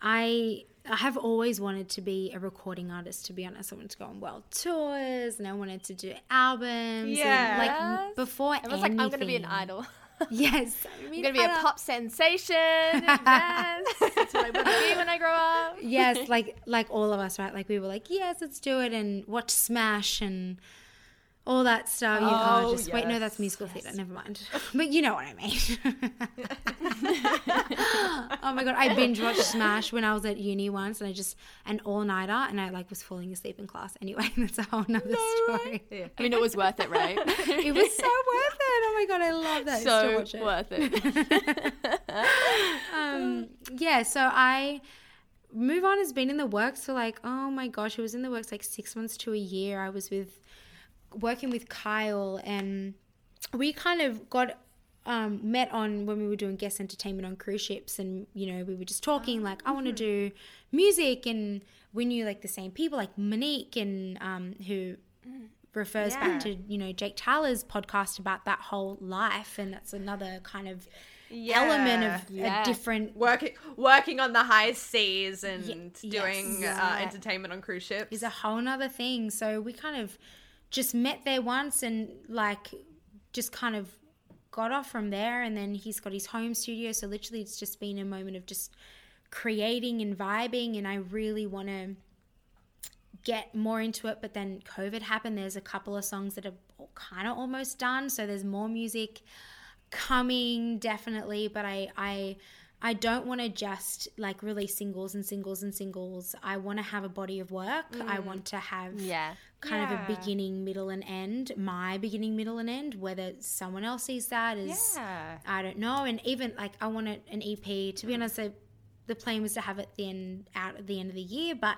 I 0.00 0.64
I 0.88 0.96
have 0.96 1.16
always 1.16 1.60
wanted 1.60 1.88
to 1.90 2.00
be 2.00 2.32
a 2.34 2.38
recording 2.38 2.90
artist 2.90 3.26
to 3.26 3.32
be 3.32 3.44
honest. 3.46 3.72
I 3.72 3.76
wanted 3.76 3.90
to 3.90 3.98
go 3.98 4.04
on 4.06 4.20
world 4.20 4.42
tours 4.50 5.38
and 5.38 5.46
I 5.48 5.52
wanted 5.52 5.82
to 5.84 5.94
do 5.94 6.12
albums. 6.30 7.16
Yeah. 7.18 7.56
Like 8.06 8.16
before 8.16 8.56
Everyone's 8.56 8.82
like, 8.82 8.92
I'm 8.92 8.96
going 8.96 9.20
to 9.20 9.26
be 9.26 9.36
an 9.36 9.44
idol. 9.44 9.84
Yes. 10.30 10.86
I 10.86 11.04
I'm 11.04 11.10
mean, 11.10 11.22
going 11.22 11.34
to 11.34 11.40
be 11.40 11.44
a 11.44 11.50
I- 11.52 11.60
pop 11.60 11.78
sensation. 11.78 12.56
yes. 12.56 13.84
That's 14.00 14.32
what 14.32 14.46
I 14.46 14.50
want 14.50 14.66
to 14.66 14.88
be 14.88 14.96
when 14.96 15.08
I 15.10 15.18
grow 15.18 15.30
up. 15.30 15.76
yes, 15.82 16.26
like 16.30 16.56
like 16.64 16.86
all 16.90 17.12
of 17.12 17.20
us, 17.20 17.38
right? 17.38 17.52
Like 17.52 17.68
we 17.68 17.78
were 17.78 17.86
like, 17.86 18.08
yes, 18.08 18.36
let's 18.40 18.58
do 18.58 18.80
it, 18.80 18.94
and 18.94 19.26
watch 19.26 19.50
Smash 19.50 20.22
and 20.22 20.56
all 21.46 21.64
that 21.64 21.88
stuff. 21.88 22.20
You 22.20 22.28
can't 22.28 22.66
Oh, 22.66 22.76
just 22.76 22.92
wait. 22.92 23.06
No, 23.06 23.18
that's 23.18 23.38
musical 23.38 23.66
theatre. 23.68 23.90
Never 23.94 24.12
mind. 24.12 24.40
But 24.74 24.92
you 24.92 25.00
know 25.00 25.14
what 25.14 25.24
I 25.26 25.32
mean. 25.34 25.58
oh 28.42 28.52
my 28.52 28.64
god, 28.64 28.74
I 28.76 28.92
binge 28.94 29.20
watched 29.20 29.44
Smash 29.44 29.92
when 29.92 30.02
I 30.04 30.12
was 30.12 30.24
at 30.24 30.36
uni 30.38 30.68
once, 30.70 31.00
and 31.00 31.08
I 31.08 31.12
just 31.12 31.36
an 31.64 31.80
all 31.84 32.02
nighter, 32.02 32.32
and 32.32 32.60
I 32.60 32.70
like 32.70 32.90
was 32.90 33.02
falling 33.02 33.32
asleep 33.32 33.58
in 33.58 33.66
class. 33.66 33.96
Anyway, 34.02 34.30
that's 34.36 34.58
a 34.58 34.62
whole 34.64 34.84
nother 34.88 35.14
story. 35.44 35.82
I 35.92 36.10
mean, 36.22 36.32
it 36.32 36.40
was 36.40 36.56
worth 36.56 36.80
it, 36.80 36.90
right? 36.90 37.16
It 37.16 37.74
was 37.74 37.96
so 37.96 38.04
worth 38.04 38.58
it. 38.60 38.82
Oh 38.88 38.92
my 38.94 39.06
god, 39.08 39.20
I 39.22 39.30
love 39.32 39.64
that. 39.66 39.82
So 39.82 40.20
it. 40.20 40.34
worth 40.42 40.68
it. 40.70 41.72
um, 42.92 43.48
yeah, 43.70 44.02
so 44.02 44.28
I 44.32 44.80
move 45.52 45.84
on 45.84 45.98
has 45.98 46.12
been 46.12 46.28
in 46.28 46.36
the 46.36 46.46
works 46.46 46.84
for 46.84 46.92
like 46.92 47.18
oh 47.24 47.50
my 47.50 47.68
gosh, 47.68 47.98
it 47.98 48.02
was 48.02 48.14
in 48.14 48.22
the 48.22 48.30
works 48.30 48.50
like 48.50 48.64
six 48.64 48.96
months 48.96 49.16
to 49.18 49.32
a 49.32 49.36
year. 49.38 49.80
I 49.80 49.90
was 49.90 50.10
with 50.10 50.40
working 51.20 51.50
with 51.50 51.68
Kyle, 51.68 52.40
and 52.44 52.94
we 53.52 53.72
kind 53.72 54.00
of 54.02 54.28
got 54.30 54.58
um, 55.04 55.40
met 55.42 55.70
on 55.72 56.04
when 56.06 56.18
we 56.18 56.26
were 56.28 56.36
doing 56.36 56.56
guest 56.56 56.80
entertainment 56.80 57.26
on 57.26 57.36
cruise 57.36 57.60
ships, 57.60 57.98
and 57.98 58.26
you 58.34 58.52
know 58.52 58.64
we 58.64 58.74
were 58.74 58.84
just 58.84 59.02
talking 59.02 59.42
like 59.42 59.60
I 59.64 59.72
want 59.72 59.86
to 59.86 59.92
do 59.92 60.30
music, 60.72 61.26
and 61.26 61.62
we 61.92 62.04
knew 62.04 62.24
like 62.24 62.42
the 62.42 62.48
same 62.48 62.70
people 62.70 62.98
like 62.98 63.16
Monique 63.16 63.76
and 63.76 64.18
um, 64.20 64.54
who 64.66 64.96
refers 65.74 66.14
back 66.14 66.40
to 66.40 66.54
you 66.68 66.78
know 66.78 66.92
Jake 66.92 67.14
Tyler's 67.16 67.62
podcast 67.64 68.18
about 68.18 68.44
that 68.46 68.58
whole 68.58 68.98
life, 69.00 69.58
and 69.58 69.72
that's 69.72 69.92
another 69.92 70.40
kind 70.42 70.68
of 70.68 70.86
element 71.52 72.04
of 72.04 72.30
Yeah. 72.30 72.62
a 72.62 72.64
different 72.64 73.16
working 73.16 73.50
working 73.76 74.20
on 74.20 74.32
the 74.32 74.44
high 74.44 74.72
seas 74.72 75.42
and 75.44 75.92
doing 76.08 76.64
uh, 76.64 76.98
entertainment 77.00 77.52
on 77.52 77.60
cruise 77.60 77.82
ships. 77.82 78.08
is 78.12 78.22
a 78.22 78.28
whole 78.30 78.60
nother 78.60 78.88
thing. 78.88 79.30
So 79.30 79.60
we 79.60 79.72
kind 79.72 79.96
of 80.00 80.18
just 80.70 80.94
met 80.94 81.20
there 81.24 81.42
once 81.42 81.82
and 81.82 82.10
like 82.28 82.68
just 83.32 83.52
kind 83.52 83.76
of 83.76 83.90
got 84.50 84.72
off 84.72 84.90
from 84.90 85.10
there. 85.10 85.42
And 85.42 85.56
then 85.56 85.74
he's 85.74 86.00
got 86.00 86.12
his 86.12 86.26
home 86.26 86.54
studio. 86.54 86.92
So 86.92 87.06
literally, 87.06 87.42
it's 87.42 87.58
just 87.58 87.80
been 87.80 87.98
a 87.98 88.04
moment 88.04 88.36
of 88.36 88.46
just 88.46 88.74
creating 89.30 90.00
and 90.02 90.16
vibing. 90.16 90.78
And 90.78 90.86
I 90.86 90.96
really 90.96 91.46
want 91.46 91.68
to 91.68 91.96
get 93.24 93.54
more 93.54 93.80
into 93.80 94.08
it. 94.08 94.18
But 94.20 94.34
then 94.34 94.62
COVID 94.76 95.02
happened. 95.02 95.36
There's 95.36 95.56
a 95.56 95.60
couple 95.60 95.96
of 95.96 96.04
songs 96.04 96.34
that 96.34 96.46
are 96.46 96.54
kind 96.94 97.26
of 97.28 97.36
almost 97.36 97.78
done. 97.78 98.10
So 98.10 98.26
there's 98.26 98.44
more 98.44 98.68
music 98.68 99.22
coming 99.90 100.78
definitely 100.78 101.48
but 101.48 101.64
i 101.64 101.88
i 101.96 102.36
i 102.82 102.92
don't 102.92 103.26
want 103.26 103.40
to 103.40 103.48
just 103.48 104.08
like 104.18 104.42
release 104.42 104.76
singles 104.76 105.14
and 105.14 105.24
singles 105.24 105.62
and 105.62 105.74
singles 105.74 106.34
i 106.42 106.56
want 106.56 106.78
to 106.78 106.82
have 106.82 107.04
a 107.04 107.08
body 107.08 107.40
of 107.40 107.50
work 107.50 107.86
i 108.06 108.16
mm. 108.16 108.24
want 108.24 108.44
to 108.44 108.56
have 108.56 109.00
Yeah. 109.00 109.34
Kind 109.68 109.82
of 109.84 109.90
a 109.98 110.04
beginning 110.16 110.64
middle 110.64 110.88
and 110.90 111.04
end. 111.06 111.52
My 111.56 111.98
beginning 111.98 112.36
middle 112.36 112.58
and 112.58 112.68
end 112.70 112.94
whether 112.94 113.32
someone 113.40 113.84
else 113.84 114.04
sees 114.04 114.26
that 114.28 114.56
is 114.58 114.92
Yeah. 114.96 115.38
i 115.46 115.62
don't 115.62 115.78
know. 115.78 116.04
And 116.04 116.20
even 116.24 116.52
like 116.56 116.72
i 116.80 116.86
want 116.86 117.08
an 117.08 117.42
ep 117.42 117.64
to 117.96 118.06
be 118.06 118.14
honest 118.14 118.38
I, 118.38 118.50
the 119.06 119.14
plan 119.14 119.42
was 119.42 119.54
to 119.54 119.60
have 119.60 119.78
it 119.78 119.88
then 119.96 120.46
out 120.54 120.76
at 120.76 120.86
the 120.86 120.98
end 121.00 121.10
of 121.10 121.14
the 121.14 121.22
year 121.22 121.54
but 121.54 121.76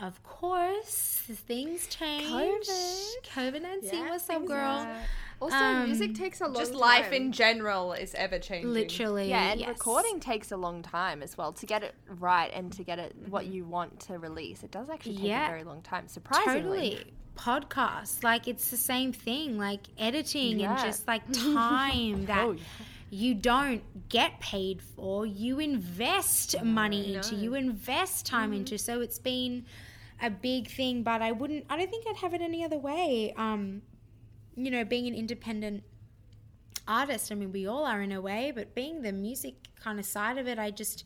of 0.00 0.22
course 0.22 1.22
things 1.46 1.86
change. 1.86 2.26
COVID. 2.26 3.28
covid-19 3.34 3.92
Yeah, 3.92 4.10
what's 4.10 4.28
up 4.28 4.44
girl. 4.46 4.58
are- 4.80 4.96
Also, 5.40 5.54
Um, 5.54 5.84
music 5.84 6.14
takes 6.14 6.40
a 6.40 6.44
long 6.44 6.54
time. 6.54 6.60
Just 6.62 6.72
time. 6.72 6.80
life 6.80 7.12
in 7.12 7.30
general 7.32 7.92
is 7.92 8.14
ever 8.14 8.38
changing. 8.38 8.72
literally 8.72 9.28
Yeah, 9.28 9.52
and 9.52 9.60
yes. 9.60 9.68
recording 9.68 10.18
takes 10.18 10.50
a 10.50 10.56
long 10.56 10.82
time 10.82 11.22
as 11.22 11.36
well 11.36 11.52
to 11.52 11.66
get 11.66 11.82
it 11.82 11.94
right 12.08 12.50
and 12.54 12.72
to 12.72 12.82
get 12.82 12.98
it 12.98 13.14
what 13.28 13.46
you 13.46 13.64
want 13.66 14.00
to 14.00 14.18
release. 14.18 14.62
It 14.62 14.70
does 14.70 14.88
actually 14.88 15.16
take 15.16 15.26
Yeah. 15.26 15.44
a 15.46 15.50
very 15.50 15.64
long 15.64 15.82
time. 15.82 16.08
Surprisingly, 16.08 16.90
Totally. 16.96 17.12
Podcasts, 17.36 18.22
like 18.24 18.48
it's 18.48 18.70
the 18.70 18.78
same 18.78 19.12
thing, 19.12 19.58
like 19.58 19.82
editing 19.98 20.62
and 20.62 20.78
just 20.78 21.06
like 21.06 21.22
time 21.32 22.24
that 22.26 22.44
Oh, 22.44 22.52
yeah. 22.52 22.62
you 23.10 23.34
don't 23.34 23.82
get 24.08 24.40
paid 24.40 24.80
for. 24.80 25.26
You 25.26 25.58
invest 25.58 26.62
money 26.64 27.14
into, 27.14 27.34
you 27.34 27.54
invest 27.54 28.24
time 28.24 28.54
into. 28.54 28.78
So 28.78 29.02
it's 29.02 29.18
been 29.18 29.66
a 30.22 30.30
big 30.30 30.68
thing, 30.68 31.02
but 31.02 31.20
I 31.20 31.32
wouldn't, 31.32 31.66
I 31.68 31.76
don't 31.76 31.90
think 31.90 32.06
I'd 32.08 32.16
have 32.16 32.32
it 32.32 32.40
any 32.40 32.64
other 32.64 32.78
way. 32.78 33.34
Um, 33.36 33.82
you 34.56 34.70
know, 34.70 34.84
being 34.84 35.06
an 35.06 35.14
independent 35.14 35.84
artist, 36.88 37.30
I 37.32 37.34
mean, 37.34 37.52
we 37.52 37.66
all 37.66 37.84
are 37.84 38.00
in 38.02 38.12
a 38.12 38.20
way, 38.20 38.52
but 38.54 38.74
being 38.74 39.02
the 39.02 39.12
music 39.12 39.54
kind 39.80 39.98
of 39.98 40.04
side 40.06 40.38
of 40.38 40.46
it, 40.46 40.58
I 40.58 40.70
just, 40.70 41.04